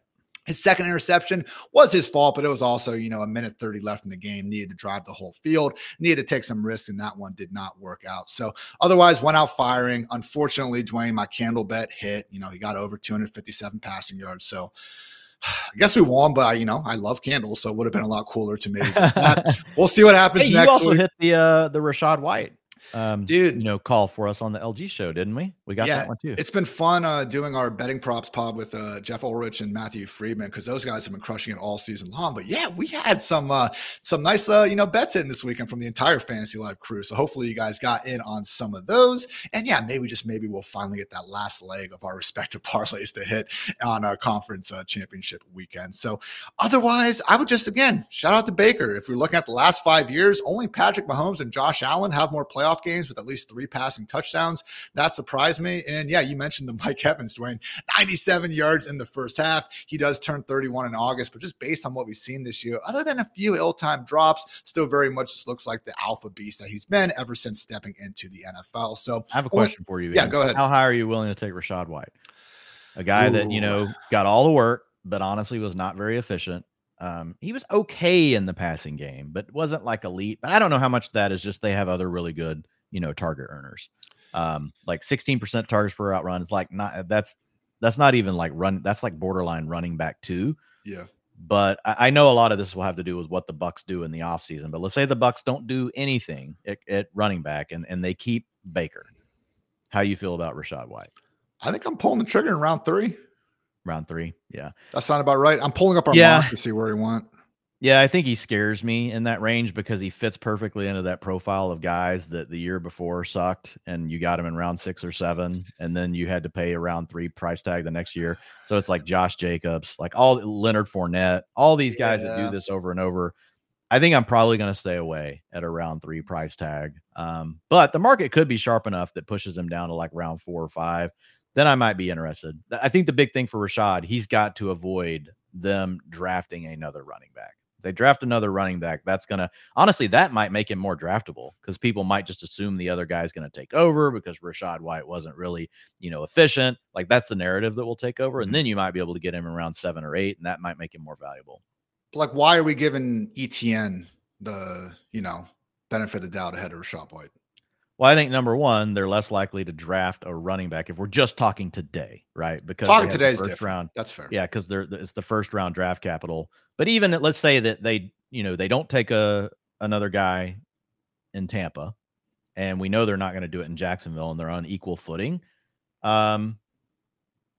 his 0.51 0.62
second 0.62 0.86
interception 0.86 1.44
was 1.72 1.92
his 1.92 2.09
fault, 2.09 2.34
but 2.34 2.44
it 2.44 2.48
was 2.48 2.61
also, 2.61 2.92
you 2.92 3.09
know, 3.09 3.22
a 3.22 3.26
minute 3.26 3.57
30 3.59 3.78
left 3.80 4.05
in 4.05 4.11
the 4.11 4.16
game. 4.16 4.48
Needed 4.48 4.70
to 4.70 4.74
drive 4.74 5.05
the 5.05 5.12
whole 5.12 5.34
field, 5.44 5.78
needed 6.01 6.16
to 6.16 6.34
take 6.34 6.42
some 6.42 6.66
risks, 6.66 6.88
and 6.88 6.98
that 6.98 7.16
one 7.16 7.34
did 7.34 7.53
not 7.53 7.80
work 7.80 8.03
out. 8.09 8.28
So 8.28 8.53
otherwise, 8.80 9.22
went 9.22 9.36
out 9.36 9.57
firing. 9.57 10.09
Unfortunately, 10.11 10.82
Dwain, 10.82 11.14
my 11.14 11.26
candle 11.26 11.62
bet 11.62 11.90
hit. 11.92 12.26
You 12.30 12.40
know, 12.40 12.48
he 12.48 12.59
got 12.59 12.76
over 12.76 12.98
257 12.98 13.78
passing 13.78 14.18
yards. 14.18 14.44
So 14.44 14.72
I 15.44 15.76
guess 15.78 15.94
we 15.94 16.03
won, 16.03 16.34
but 16.34 16.46
I, 16.46 16.55
you 16.55 16.64
know, 16.64 16.82
I 16.84 16.96
love 16.96 17.22
candles, 17.22 17.62
so 17.62 17.70
it 17.70 17.76
would 17.76 17.86
have 17.86 17.92
been 17.92 18.03
a 18.03 18.09
lot 18.09 18.26
cooler 18.26 18.57
to 18.57 18.70
me. 18.70 18.80
we'll 19.76 19.86
see 19.86 20.03
what 20.03 20.16
happens 20.16 20.46
hey, 20.46 20.53
next. 20.53 20.66
You 20.66 20.72
also 20.72 20.90
week. 20.90 21.01
hit 21.01 21.11
the 21.20 21.34
uh 21.34 21.68
the 21.68 21.78
Rachaad 21.78 22.18
White 22.18 22.55
um, 22.94 23.24
dude, 23.24 23.57
you 23.57 23.64
know, 23.64 23.78
call 23.78 24.09
for 24.09 24.28
us 24.28 24.42
on 24.42 24.53
the 24.53 24.59
LG 24.59 24.90
show, 24.90 25.12
didn't 25.12 25.34
we? 25.34 25.55
We 25.71 25.77
got 25.77 25.89
yeah, 25.89 25.99
that 25.99 26.09
one 26.09 26.16
too. 26.21 26.35
It's 26.37 26.51
been 26.51 26.64
fun 26.64 27.05
uh, 27.05 27.25
doing 27.25 27.55
our 27.55 27.71
betting 27.71 28.01
props 28.01 28.29
pod 28.29 28.57
with 28.57 28.75
uh, 28.75 29.01
Geoff 29.01 29.25
Ulrich 29.25 29.61
and 29.61 29.73
Matthew 29.73 30.07
Freedman 30.07 30.49
because 30.49 30.64
those 30.64 30.85
guys 30.85 31.05
have 31.05 31.12
been 31.12 31.21
crushing 31.21 31.55
it 31.55 31.59
all 31.59 31.79
season 31.79 32.11
long. 32.11 32.35
But 32.35 32.47
yeah, 32.47 32.68
we 32.68 32.87
had 32.87 33.21
some 33.21 33.51
uh, 33.51 33.68
some 34.03 34.23
nice 34.23 34.49
uh, 34.49 34.62
you 34.62 34.77
know 34.77 34.87
bets 34.87 35.16
in 35.16 35.29
this 35.29 35.45
weekend 35.45 35.68
from 35.68 35.81
the 35.81 35.87
entire 35.87 36.21
Fantasy 36.21 36.59
Life 36.59 36.79
crew. 36.79 37.03
So 37.03 37.14
hopefully 37.14 37.49
you 37.49 37.55
guys 37.55 37.79
got 37.79 38.07
in 38.07 38.21
on 38.23 38.45
some 38.45 38.75
of 38.75 38.87
those. 38.87 39.29
And 39.53 39.66
yeah, 39.66 39.81
maybe 39.87 40.07
just 40.07 40.27
maybe 40.27 40.49
we'll 40.49 40.62
finally 40.62 40.99
get 40.99 41.11
that 41.11 41.29
last 41.29 41.62
leg 41.62 41.93
of 41.93 42.03
our 42.03 42.16
respective 42.16 42.62
parlays 42.64 43.12
to 43.14 43.25
hit 43.25 43.49
on 43.83 44.05
a 44.05 44.16
conference 44.16 44.73
uh, 44.73 44.85
championship 44.85 45.43
weekend. 45.53 45.95
So 45.95 46.21
otherwise, 46.59 47.21
I 47.29 47.37
would 47.37 47.49
just 47.49 47.68
again 47.68 48.07
shout 48.09 48.35
out 48.35 48.47
to 48.47 48.53
Baker. 48.53 48.97
If 48.97 49.09
we're 49.09 49.16
looking 49.16 49.37
at 49.37 49.47
the 49.47 49.53
last 49.53 49.85
five 49.85 50.11
years, 50.11 50.41
only 50.45 50.68
Patrick 50.68 51.07
Mahomes 51.07 51.41
and 51.41 51.53
Josh 51.53 51.83
Allen 51.83 52.12
have 52.12 52.33
more 52.33 52.45
playoff 52.45 52.71
playoff 52.71 52.83
games 52.83 53.09
with 53.09 53.18
at 53.18 53.27
least 53.27 53.49
three 53.49 53.66
passing 53.66 54.07
touchdowns. 54.07 54.64
That 54.95 55.14
surprised 55.14 55.60
me. 55.61 55.83
And 55.89 56.11
yeah, 56.11 56.21
you 56.21 56.37
mentioned 56.37 56.69
the 56.69 56.73
Mike 56.85 57.05
Evans, 57.05 57.35
Dwain, 57.35 57.59
97 57.97 58.51
yards 58.51 58.87
in 58.87 58.99
the 58.99 59.07
first 59.07 59.37
half. 59.37 59.69
He 59.87 59.97
does 59.97 60.19
turn 60.19 60.43
31 60.45 60.87
in 60.87 60.95
August, 60.95 61.33
but 61.33 61.41
just 61.41 61.59
based 61.59 61.87
on 61.87 61.95
what 61.95 62.07
we've 62.07 62.17
seen 62.17 62.43
this 62.43 62.65
year, 62.65 62.81
other 62.87 63.05
than 63.05 63.21
a 63.21 63.25
few 63.25 63.57
ill-timed 63.57 64.07
drops, 64.07 64.45
still 64.65 64.87
very 64.87 65.11
much 65.11 65.35
just 65.35 65.49
looks 65.49 65.67
like 65.67 65.85
the 65.85 65.95
alpha 66.03 66.31
beast 66.31 66.61
that 66.61 66.69
he's 66.69 66.85
been 66.85 67.13
ever 67.19 67.35
since 67.35 67.61
stepping 67.61 67.95
into 67.99 68.29
the 68.29 68.45
NFL. 68.49 68.99
So 68.99 69.25
I 69.33 69.37
have 69.37 69.47
a 69.47 69.51
question 69.51 69.85
for 69.85 70.01
you. 70.01 70.13
Yeah, 70.13 70.27
go 70.27 70.43
ahead. 70.43 70.57
How 70.57 70.69
high 70.69 70.85
are 70.85 70.93
you 70.93 71.07
willing 71.09 71.29
to 71.29 71.35
take 71.35 71.53
Rachaad 71.53 71.89
White? 71.89 72.13
A 72.97 73.05
guy 73.05 73.29
Ooh. 73.29 73.31
that, 73.31 73.51
you 73.51 73.61
know, 73.61 73.89
got 74.11 74.27
all 74.27 74.45
the 74.45 74.53
work, 74.53 74.85
but 75.05 75.23
honestly 75.23 75.59
was 75.59 75.77
not 75.77 75.97
very 75.97 76.19
efficient. 76.19 76.65
Um, 77.01 77.37
he 77.41 77.53
was 77.53 77.65
okay 77.71 78.35
in 78.35 78.45
the 78.45 78.53
passing 78.53 78.97
game, 78.97 79.31
but 79.33 79.51
wasn't 79.53 79.85
like 79.85 80.05
elite. 80.05 80.39
But 80.43 80.53
I 80.53 80.59
don't 80.59 80.69
know 80.69 80.79
how 80.79 80.91
much 80.91 81.13
that 81.13 81.33
is 81.33 81.43
just 81.43 81.63
they 81.63 81.73
have 81.73 81.89
other 81.89 82.11
really 82.11 82.35
good 82.35 82.67
you 82.91 83.01
know 83.01 83.13
target 83.13 83.47
earners. 83.49 83.89
Um, 84.33 84.72
like 84.87 85.03
16% 85.03 85.66
targets 85.66 85.95
per 85.95 86.11
route 86.11 86.24
run 86.24 86.43
is 86.43 86.51
like 86.51 86.70
not 86.70 87.09
that's 87.09 87.37
that's 87.81 87.99
not 87.99 88.14
even 88.14 88.37
like 88.37 88.53
run 88.55 88.81
that's 88.83 89.03
like 89.03 89.18
borderline 89.18 89.66
running 89.66 89.97
back 89.97 90.20
two. 90.20 90.57
Yeah. 90.85 91.05
But 91.47 91.81
I, 91.85 91.97
I, 91.99 92.11
know 92.11 92.31
a 92.31 92.35
lot 92.35 92.53
of 92.53 92.59
this 92.59 92.76
will 92.76 92.83
have 92.83 92.97
to 92.97 93.03
do 93.03 93.16
with 93.16 93.28
what 93.28 93.47
the 93.47 93.55
Bucs 93.55 93.85
do 93.87 94.03
in 94.03 94.11
the 94.11 94.20
offseason. 94.20 94.70
But 94.70 94.83
let's 94.83 94.95
say 94.95 95.07
the 95.07 95.16
Bucs 95.16 95.43
don't 95.43 95.66
do 95.66 95.91
anything 95.95 96.55
at, 96.66 96.78
at 96.87 97.09
running 97.14 97.41
back 97.41 97.72
and, 97.72 97.87
and 97.89 98.05
they 98.05 98.12
keep 98.12 98.47
Baker. 98.72 99.07
How 99.89 100.01
you 100.01 100.16
feel 100.16 100.35
about 100.35 100.55
Rachaad 100.55 100.89
White? 100.89 101.11
I 101.62 101.72
think 101.72 101.87
I'm 101.87 101.97
pulling 101.97 102.18
the 102.18 102.24
trigger 102.24 102.51
in 102.51 102.57
round 102.57 102.85
three. 102.85 103.16
Round 103.87 104.07
three, 104.07 104.35
yeah. 104.51 104.72
That's 104.93 105.09
not 105.09 105.22
about 105.22 105.39
right. 105.39 105.59
I'm 105.61 105.72
pulling 105.72 105.97
up 105.97 106.07
our 106.09 106.14
yeah. 106.14 106.43
to 106.51 106.57
see 106.57 106.72
where 106.72 106.89
he 106.89 107.01
went. 107.01 107.24
Yeah, 107.83 108.03
I 108.03 108.09
think 108.09 108.26
he 108.26 108.35
scares 108.35 108.85
me 108.85 109.11
in 109.11 109.24
that 109.24 109.41
range 109.41 109.72
because 109.72 110.03
he 110.03 110.11
fits 110.11 110.37
perfectly 110.37 110.87
into 110.87 111.01
that 111.03 111.22
profile 111.22 111.70
of 111.70 111.81
guys 111.81 112.26
that 112.28 112.51
the 112.51 112.59
year 112.59 112.78
before 112.78 113.24
sucked 113.24 113.78
and 113.87 114.11
you 114.11 114.18
got 114.18 114.39
him 114.39 114.45
in 114.45 114.55
round 114.55 114.78
six 114.78 115.03
or 115.03 115.12
seven, 115.12 115.64
and 115.78 115.97
then 115.97 116.12
you 116.12 116.26
had 116.26 116.43
to 116.43 116.51
pay 116.51 116.72
a 116.72 116.78
round 116.78 117.09
three 117.09 117.31
price 117.31 117.62
tag 117.62 117.85
the 117.85 117.91
next 117.91 118.14
year. 118.14 118.37
So 118.66 118.76
it's 118.76 118.91
like 118.91 119.07
Josh 119.07 119.37
Jacobs, 119.37 119.97
like 119.99 120.12
all 120.14 120.35
Leonard 120.35 120.89
Fournette, 120.89 121.45
all 121.57 121.74
these 121.74 121.97
guys 121.97 122.22
yeah. 122.22 122.37
that 122.37 122.45
do 122.45 122.51
this 122.51 122.68
over 122.68 122.91
and 122.91 123.01
over. 123.01 123.35
I 123.91 123.99
think 123.99 124.14
I'm 124.14 124.26
probably 124.26 124.59
going 124.59 124.72
to 124.72 124.78
stay 124.78 124.97
away 124.97 125.43
at 125.51 125.64
a 125.64 125.70
round 125.70 126.03
three 126.03 126.20
price 126.20 126.57
tag. 126.57 126.93
Um, 127.16 127.61
but 127.70 127.93
the 127.93 127.99
market 127.99 128.31
could 128.31 128.47
be 128.47 128.59
sharp 128.59 128.87
enough 128.89 129.14
that 129.14 129.26
pushes 129.26 129.57
him 129.57 129.70
down 129.70 129.89
to 129.89 129.95
like 129.95 130.11
round 130.12 130.43
four 130.43 130.62
or 130.62 130.68
five. 130.68 131.12
Then 131.55 131.66
I 131.66 131.76
might 131.76 131.97
be 131.97 132.11
interested. 132.11 132.59
I 132.70 132.91
think 132.91 133.07
the 133.07 133.14
big 133.14 133.33
thing 133.33 133.47
for 133.47 133.59
Rachaad, 133.59 134.05
he's 134.05 134.26
got 134.26 134.55
to 134.57 134.70
avoid 134.70 135.31
them 135.55 135.99
drafting 136.11 136.66
another 136.66 137.03
running 137.03 137.31
back 137.35 137.55
they 137.83 137.93
draft 137.93 138.22
another 138.22 138.53
running 138.53 138.78
back, 138.78 139.03
that's 139.05 139.26
going 139.26 139.39
to 139.39 139.51
honestly, 139.76 140.07
that 140.09 140.33
might 140.33 140.53
make 140.53 140.70
him 140.70 140.78
more 140.78 140.97
draftable 140.97 141.53
because 141.61 141.78
people 141.78 142.05
might 142.05 142.26
just 142.26 142.43
assume 142.43 142.76
the 142.76 142.89
other 142.89 143.07
guy's 143.07 143.33
going 143.33 143.49
to 143.49 143.61
take 143.61 143.74
over 143.74 144.11
because 144.11 144.39
Rachaad 144.41 144.81
White 144.81 145.07
wasn't 145.07 145.37
really, 145.37 145.70
you 145.99 146.11
know, 146.11 146.22
efficient. 146.22 146.78
Like 146.95 147.09
that's 147.09 147.28
the 147.28 147.35
narrative 147.35 147.74
that 147.74 147.85
will 147.85 147.97
take 147.97 148.20
over. 148.20 148.41
And 148.41 148.49
mm-hmm. 148.49 148.55
then 148.55 148.66
you 148.66 148.76
might 148.76 148.93
be 148.93 149.01
able 149.01 149.14
to 149.14 149.20
get 149.20 149.35
him 149.35 149.47
around 149.47 149.74
seven 149.74 150.05
or 150.05 150.16
eight, 150.16 150.37
and 150.37 150.47
that 150.47 150.61
might 150.61 150.78
make 150.78 150.95
him 150.95 151.03
more 151.03 151.16
valuable. 151.20 151.62
Like, 152.14 152.33
why 152.33 152.57
are 152.57 152.64
we 152.64 152.74
giving 152.74 153.31
ETN 153.37 154.07
the, 154.41 154.93
you 155.12 155.20
know, 155.20 155.47
benefit 155.91 156.16
of 156.16 156.22
the 156.22 156.28
doubt 156.28 156.55
ahead 156.55 156.72
of 156.72 156.81
Rachaad 156.81 157.12
White? 157.12 157.31
Well, 158.01 158.11
I 158.11 158.14
think 158.14 158.30
number 158.30 158.57
one, 158.57 158.94
they're 158.94 159.07
less 159.07 159.30
likely 159.30 159.62
to 159.62 159.72
draft 159.72 160.24
a 160.26 160.34
running 160.34 160.70
back 160.70 160.88
if 160.88 160.96
we're 160.96 161.07
just 161.07 161.36
talking 161.36 161.70
today, 161.70 162.24
right? 162.34 162.64
Because 162.64 162.88
talking 162.88 163.11
today's 163.11 163.36
first 163.36 163.51
different. 163.51 163.74
round. 163.74 163.90
That's 163.94 164.11
fair. 164.11 164.26
Yeah, 164.30 164.46
because 164.46 164.66
they're 164.66 164.86
it's 164.90 165.12
the 165.12 165.20
first 165.20 165.53
round 165.53 165.74
draft 165.74 166.03
capital. 166.03 166.51
But 166.78 166.88
even 166.88 167.11
let's 167.11 167.36
say 167.36 167.61
that 167.61 167.82
they, 167.82 168.11
you 168.30 168.42
know, 168.42 168.57
they 168.57 168.68
don't 168.68 168.88
take 168.88 169.11
a 169.11 169.51
another 169.82 170.09
guy 170.09 170.57
in 171.34 171.46
Tampa, 171.46 171.94
and 172.57 172.80
we 172.80 172.88
know 172.88 173.05
they're 173.05 173.18
not 173.18 173.32
going 173.32 173.42
to 173.42 173.48
do 173.48 173.61
it 173.61 173.66
in 173.66 173.76
Jacksonville, 173.76 174.30
and 174.30 174.40
they're 174.40 174.48
on 174.48 174.64
equal 174.64 174.96
footing. 174.96 175.42
Um, 176.03 176.59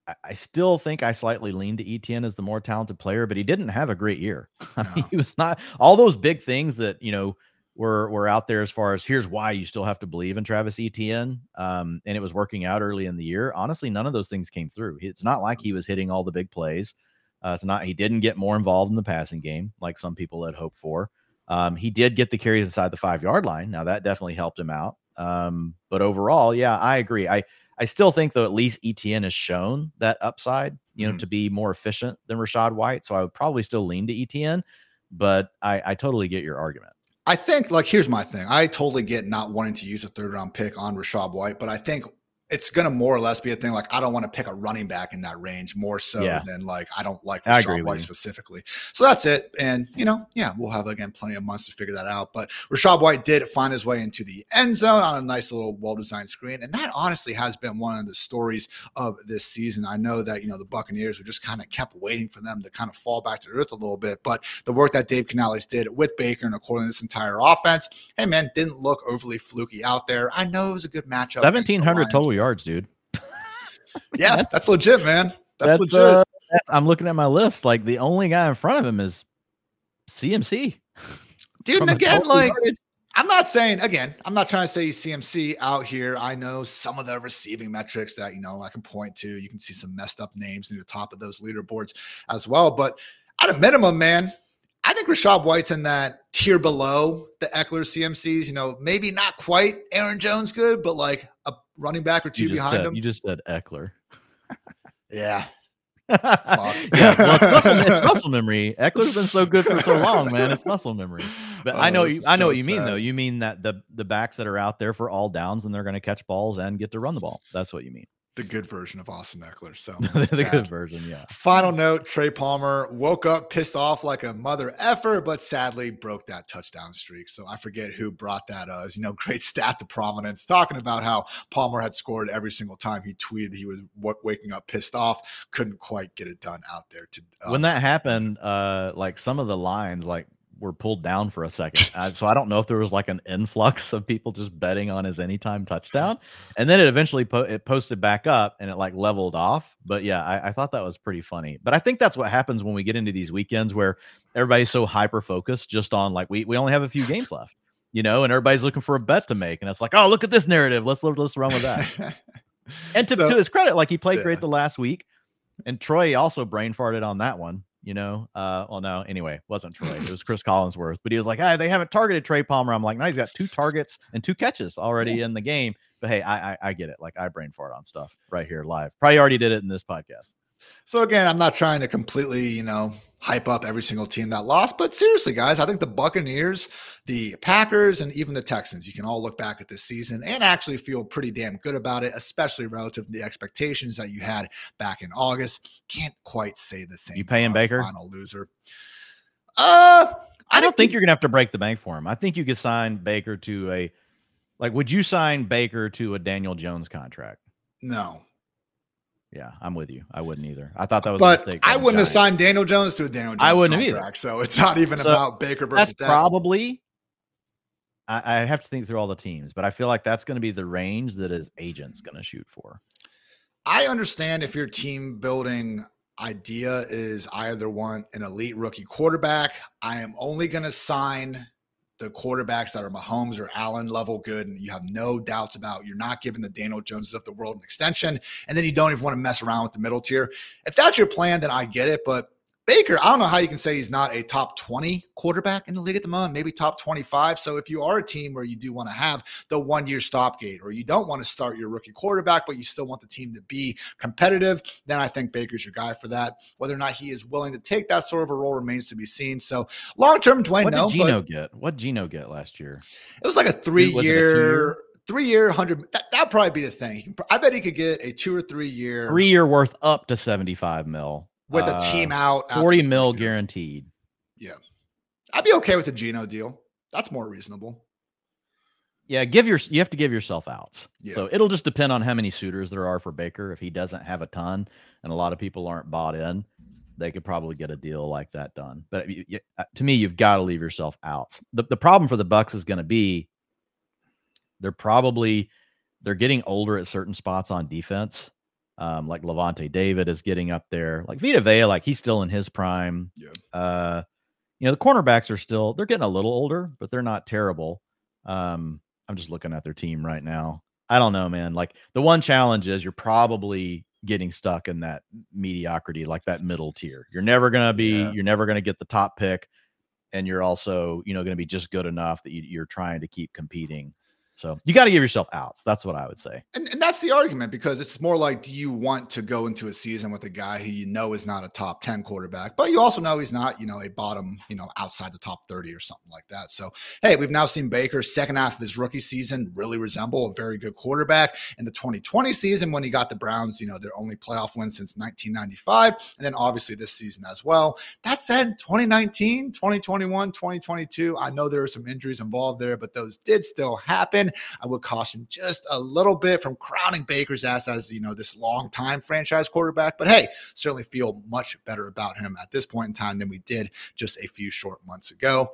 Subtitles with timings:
[0.08, 3.38] I, I still think I slightly lean to ETN as the more talented player, but
[3.38, 4.50] he didn't have a great year.
[4.76, 7.38] I mean, he was not all those big things that you know
[7.76, 10.44] were were out there as far as here's why you still have to believe in
[10.44, 11.42] Travis Etienne.
[11.56, 13.54] Um, and it was working out early in the year.
[13.56, 14.98] Honestly, none of those things came through.
[15.02, 16.94] It's not like he was hitting all the big plays.
[17.42, 20.46] Uh, it's not he didn't get more involved in the passing game like some people
[20.46, 21.10] had hoped for.
[21.48, 23.72] Um, he did get the carries inside the five yard line.
[23.72, 24.98] Now that definitely helped him out.
[25.18, 27.28] Um, but overall, yeah, I agree.
[27.28, 27.44] I
[27.80, 31.20] I still think though at least ETN has shown that upside, you know, mm.
[31.20, 33.06] to be more efficient than Rachaad White.
[33.06, 34.62] So I would probably still lean to ETN,
[35.12, 36.94] but I, I totally get your argument.
[37.32, 38.46] I think like here's my thing.
[38.50, 41.70] I totally get not wanting to use a third round pick on Rachaad White, but
[41.70, 42.04] I think
[42.52, 44.48] it's going to more or less be a thing like I don't want to pick
[44.48, 46.44] a running back in that range more so yeah.
[46.46, 48.62] than like I don't like Rachaad White specifically.
[48.94, 49.56] So that's it.
[49.60, 52.34] And you know, yeah, we'll have again plenty of months to figure that out.
[52.34, 55.78] But Rachaad White did find his way into the end zone on a nice little
[55.78, 59.86] well-designed screen, and that honestly has been one of the stories of this season.
[59.86, 62.62] I know that you know the Buccaneers were just kind of kept waiting for them
[62.64, 65.28] to kind of fall back to earth a little bit, but the work that Dave
[65.28, 67.88] Canales did with Baker and according to this entire offense,
[68.18, 70.30] hey man, didn't look overly fluky out there.
[70.34, 71.42] I know it was a good matchup.
[71.42, 72.88] Seventeen hundred total yards, dude.
[74.18, 75.28] yeah, that's legit, man.
[75.60, 76.00] That's, that's legit.
[76.00, 77.66] Uh, that's, I'm looking at my list.
[77.66, 79.26] Like the only guy in front of him is
[80.10, 80.76] CMC.
[81.64, 82.76] Dude, again, like yardage.
[83.16, 86.16] I'm not saying again, I'm not trying to say CMC out here.
[86.18, 89.28] I know some of the receiving metrics that you know I can point to.
[89.28, 91.94] You can see some messed up names near the top of those leaderboards
[92.30, 92.72] as well.
[92.72, 92.98] But
[93.42, 94.32] at a minimum, man,
[94.84, 98.46] I think Rachaad White's in that tier below the Ekeler CMCs.
[98.46, 101.30] You know, maybe not quite Aaron Jones good, but like a
[101.82, 102.96] running back or two behind said, him.
[102.96, 103.92] You just said Ekeler.
[105.10, 105.46] yeah.
[106.10, 108.76] yeah, well, it's, muscle, it's muscle memory.
[108.78, 110.52] Ekeler's been so good for so long, man.
[110.52, 111.24] It's muscle memory.
[111.64, 112.72] But oh, I know, you, I know so what you sad.
[112.72, 112.96] mean, though.
[112.96, 115.84] You mean that the the backs that are out there for all downs and they're
[115.84, 117.42] going to catch balls and get to run the ball.
[117.54, 119.78] That's what you mean the good version of Austin Ekeler.
[119.78, 121.26] So the good version, yeah.
[121.30, 126.26] Final note: Trey Palmer woke up pissed off like a mother effer, but sadly broke
[126.28, 127.28] that touchdown streak.
[127.28, 128.70] So I forget who brought that.
[128.70, 132.78] Uh, you know, great stat to prominence, talking about how Palmer had scored every single
[132.78, 133.80] time he tweeted he was
[134.24, 135.48] waking up pissed off.
[135.52, 137.08] Couldn't quite get it done out there.
[137.12, 140.28] To uh, when that happened, uh, like some of the lines, like
[140.62, 141.92] were pulled down for a second.
[141.94, 144.90] Uh, so I don't know if there was like an influx of people just betting
[144.90, 146.18] on his anytime touchdown,
[146.58, 149.76] and then it eventually po- it posted back up and it like leveled off.
[149.86, 151.60] But yeah, I, I thought that was pretty funny.
[151.62, 153.98] But I think that's what happens when we get into these weekends where
[154.36, 157.56] everybody's so hyper focused just on like we we only have a few games left,
[157.92, 160.24] you know, and everybody's looking for a bet to make, and it's like, oh, look
[160.24, 160.86] at this narrative.
[160.86, 162.16] Let's let's run with that.
[162.96, 164.24] and to, so, to his credit, like he played yeah.
[164.24, 165.06] great the last week,
[165.66, 168.28] and Troy also brain farted on that one you know.
[168.36, 169.90] Uh, well, no, anyway, wasn't Troy.
[169.90, 172.84] It was Chris Collinsworth, but he was like, "Hey, they haven't targeted Trey Palmer." I'm
[172.84, 175.26] like, "No, he's got two targets and two catches already yeah.
[175.26, 176.98] in the game." But hey, I, I, I get it.
[177.00, 178.92] Like I brain fart on stuff right here live.
[179.00, 180.34] Probably already did it in this podcast.
[180.86, 184.46] So again, I'm not trying to completely, you know, hype up every single team that
[184.46, 186.70] lost, but seriously, guys, I think the Buccaneers,
[187.06, 190.44] the Packers, and even the Texans, you can all look back at this season and
[190.44, 194.50] actually feel pretty damn good about it, especially relative to the expectations that you had
[194.80, 195.84] back in August.
[195.88, 197.16] Can't quite say the same.
[197.16, 197.82] You paying Baker?
[197.84, 198.50] Final loser.
[199.56, 200.14] Uh,
[200.52, 202.08] I, I don't think you're gonna have to break the bank for him.
[202.08, 203.92] I think you could sign Baker to a
[204.58, 204.74] like.
[204.74, 207.40] Would you sign Baker to a Daniel Jones contract?
[207.84, 208.24] No.
[209.32, 210.04] Yeah, I'm with you.
[210.12, 210.74] I wouldn't either.
[210.76, 211.62] I thought that was but a mistake.
[211.64, 214.36] I wouldn't have signed Daniel Jones to a Daniel Jones I wouldn't contract, either.
[214.36, 215.96] So it's not even so about Baker versus.
[215.96, 216.82] That's probably.
[218.10, 220.36] I, I have to think through all the teams, but I feel like that's going
[220.36, 222.82] to be the range that his agent's going to shoot for.
[223.66, 225.86] I understand if you're team building
[226.20, 229.54] idea is I either want an elite rookie quarterback.
[229.82, 231.48] I am only going to sign
[232.02, 235.86] the quarterbacks that are Mahomes or Allen level good, and you have no doubts about.
[235.86, 238.92] You're not giving the Daniel Joneses of the world an extension, and then you don't
[238.92, 240.32] even want to mess around with the middle tier.
[240.66, 242.02] If that's your plan, then I get it.
[242.06, 242.32] But
[242.72, 245.76] Baker, I don't know how you can say he's not a top 20 quarterback in
[245.76, 247.38] the league at the moment, maybe top 25.
[247.38, 250.00] So if you are a team where you do want to have the one year
[250.00, 253.08] stopgate or you don't want to start your rookie quarterback, but you still want the
[253.08, 256.38] team to be competitive, then I think Baker's your guy for that.
[256.60, 258.96] Whether or not he is willing to take that sort of a role remains to
[258.96, 259.42] be seen.
[259.42, 259.68] So
[259.98, 260.90] long term, Dwain, what no.
[260.90, 261.54] did Geno get?
[261.54, 262.82] What did Geno get last year?
[263.22, 265.92] It was like a three year three year, hundred.
[265.92, 267.18] That, that'd probably be the thing.
[267.30, 270.16] I bet he could get a two or three year, three year worth up to
[270.16, 272.52] seventy five mil with a team uh, out.
[272.52, 273.86] 40 mil guaranteed.
[274.38, 274.54] Yeah.
[275.34, 276.62] I'd be okay with a Geno deal.
[276.92, 277.86] That's more reasonable.
[279.08, 280.88] Yeah, give your you have to give yourself outs.
[281.02, 281.16] Yeah.
[281.16, 283.52] So it'll just depend on how many suitors there are for Baker.
[283.52, 284.68] If he doesn't have a ton
[285.04, 286.46] and a lot of people aren't bought in,
[286.98, 288.86] they could probably get a deal like that done.
[288.90, 291.42] But you, you, uh, to me, you've got to leave yourself outs.
[291.52, 293.28] The the problem for the Bucs is going to be
[294.62, 295.50] they're probably
[296.04, 298.32] they're getting older at certain spots on defense
[298.82, 301.06] um, like Lavonte David is getting up there.
[301.08, 303.12] Like Vita Vea, like he's still in his prime.
[303.16, 303.30] Yeah.
[303.54, 304.02] Uh,
[304.60, 307.80] you know, the cornerbacks are still they're getting a little older, but they're not terrible.
[308.26, 310.64] Um, I'm just looking at their team right now.
[310.90, 311.54] I don't know, man.
[311.54, 316.74] Like the one challenge is you're probably getting stuck in that mediocrity, like that middle
[316.74, 317.08] tier.
[317.14, 318.12] You're never gonna be, yeah.
[318.12, 319.48] you're never gonna get the top pick,
[320.12, 323.08] and you're also, you know, gonna be just good enough that you, you're trying to
[323.08, 323.94] keep competing.
[324.42, 325.62] So you got to give yourself outs.
[325.64, 326.44] That's what I would say.
[326.56, 329.68] And, and, that's the argument because it's more like, do you want to go into
[329.68, 332.72] a season with a guy who you know is not a top 10 quarterback, but
[332.72, 335.72] you also know he's not, you know, a bottom, you know, outside the top 30
[335.76, 336.50] or something like that.
[336.50, 336.72] So,
[337.04, 340.58] hey, we've now seen Baker second half of his rookie season really resemble a very
[340.58, 341.36] good quarterback.
[341.60, 344.72] In the 2020 season, when he got the Browns, you know, their only playoff win
[344.72, 346.16] since 1995.
[346.18, 347.78] And then obviously this season as well.
[348.04, 353.20] That said, 2019, 2021, 2022, I know there are some injuries involved there, but those
[353.20, 354.31] did still happen.
[354.62, 358.36] I would caution just a little bit from crowning Baker's ass as, you know, this
[358.38, 359.98] long time franchise quarterback.
[359.98, 363.40] But hey, certainly feel much better about him at this point in time than we
[363.40, 365.54] did just a few short months ago.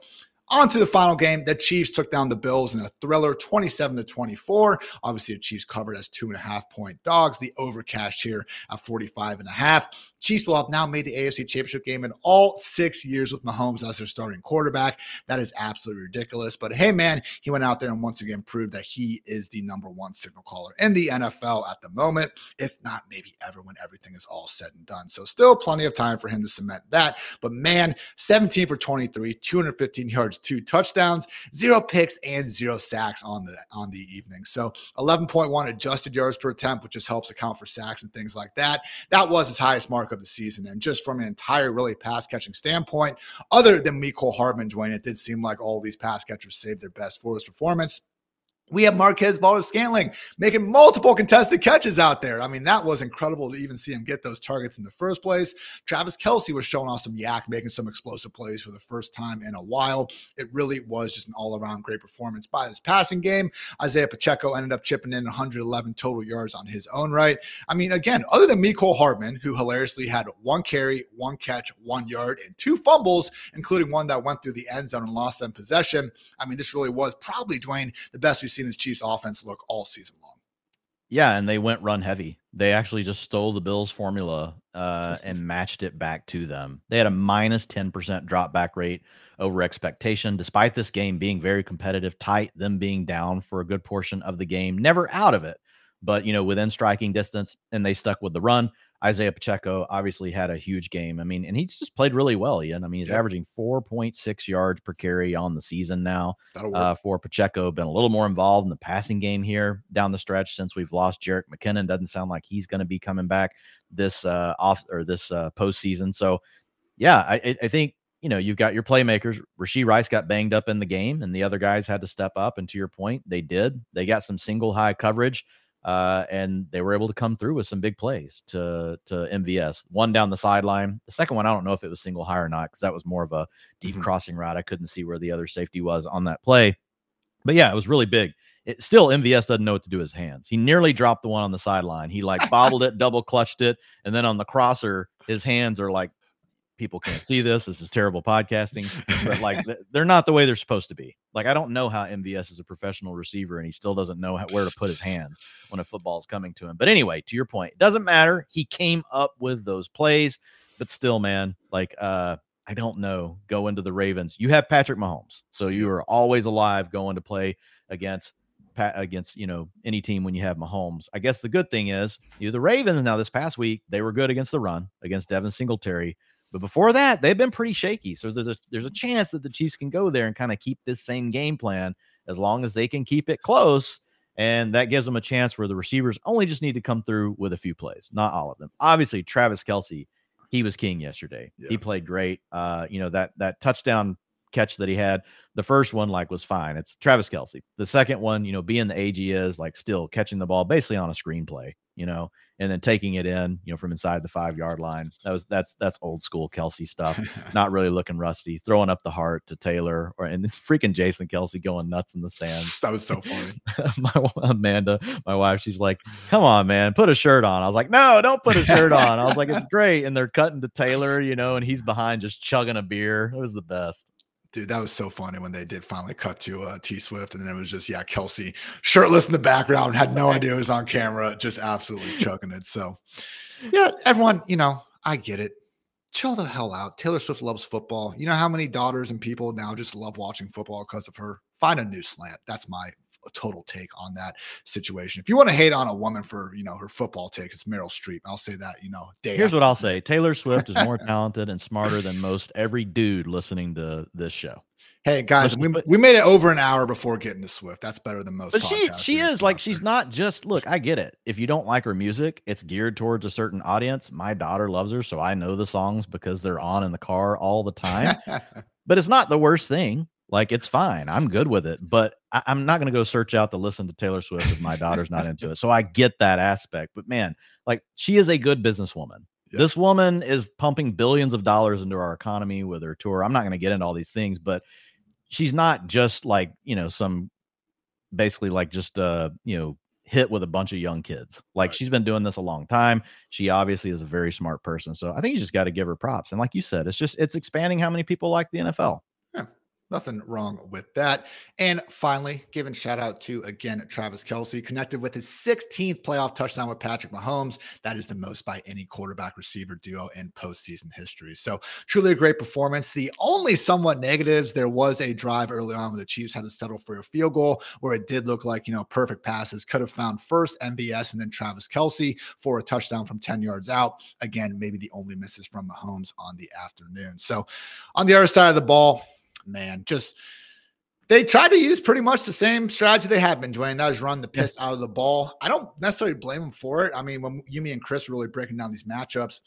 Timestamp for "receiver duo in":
309.38-310.32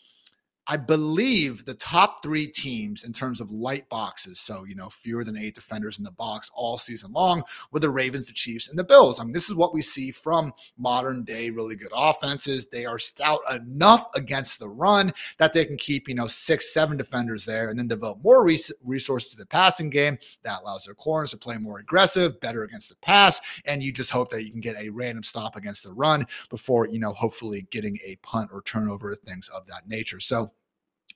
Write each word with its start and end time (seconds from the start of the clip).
I 0.70 0.76
believe 0.76 1.64
the 1.64 1.74
top 1.74 2.22
three 2.22 2.46
teams 2.46 3.02
in 3.02 3.12
terms 3.12 3.40
of 3.40 3.50
light 3.50 3.88
boxes, 3.88 4.38
so 4.38 4.62
you 4.62 4.76
know, 4.76 4.88
fewer 4.88 5.24
than 5.24 5.36
eight 5.36 5.56
defenders 5.56 5.98
in 5.98 6.04
the 6.04 6.12
box 6.12 6.48
all 6.54 6.78
season 6.78 7.10
long, 7.10 7.42
were 7.72 7.80
the 7.80 7.90
Ravens, 7.90 8.28
the 8.28 8.32
Chiefs, 8.32 8.68
and 8.68 8.78
the 8.78 8.84
Bills. 8.84 9.18
I 9.18 9.24
mean, 9.24 9.32
this 9.32 9.48
is 9.48 9.56
what 9.56 9.74
we 9.74 9.82
see 9.82 10.12
from 10.12 10.52
modern 10.78 11.24
day 11.24 11.50
really 11.50 11.74
good 11.74 11.90
offenses. 11.92 12.68
They 12.68 12.86
are 12.86 13.00
stout 13.00 13.40
enough 13.52 14.06
against 14.14 14.60
the 14.60 14.68
run 14.68 15.12
that 15.38 15.52
they 15.52 15.64
can 15.64 15.76
keep, 15.76 16.08
you 16.08 16.14
know, 16.14 16.28
six, 16.28 16.72
seven 16.72 16.96
defenders 16.96 17.44
there 17.44 17.70
and 17.70 17.76
then 17.76 17.88
develop 17.88 18.22
more 18.22 18.44
res- 18.44 18.72
resources 18.84 19.32
to 19.32 19.38
the 19.38 19.46
passing 19.46 19.90
game. 19.90 20.18
That 20.44 20.60
allows 20.62 20.84
their 20.84 20.94
corners 20.94 21.32
to 21.32 21.36
play 21.36 21.58
more 21.58 21.80
aggressive, 21.80 22.40
better 22.40 22.62
against 22.62 22.90
the 22.90 22.96
pass. 23.02 23.40
And 23.64 23.82
you 23.82 23.90
just 23.90 24.12
hope 24.12 24.30
that 24.30 24.44
you 24.44 24.52
can 24.52 24.60
get 24.60 24.80
a 24.80 24.90
random 24.90 25.24
stop 25.24 25.56
against 25.56 25.82
the 25.82 25.92
run 25.92 26.28
before, 26.48 26.86
you 26.86 27.00
know, 27.00 27.12
hopefully 27.12 27.66
getting 27.72 27.98
a 28.04 28.14
punt 28.22 28.50
or 28.52 28.62
turnover, 28.62 29.16
things 29.16 29.48
of 29.48 29.66
that 29.66 29.88
nature. 29.88 30.20
So, 30.20 30.52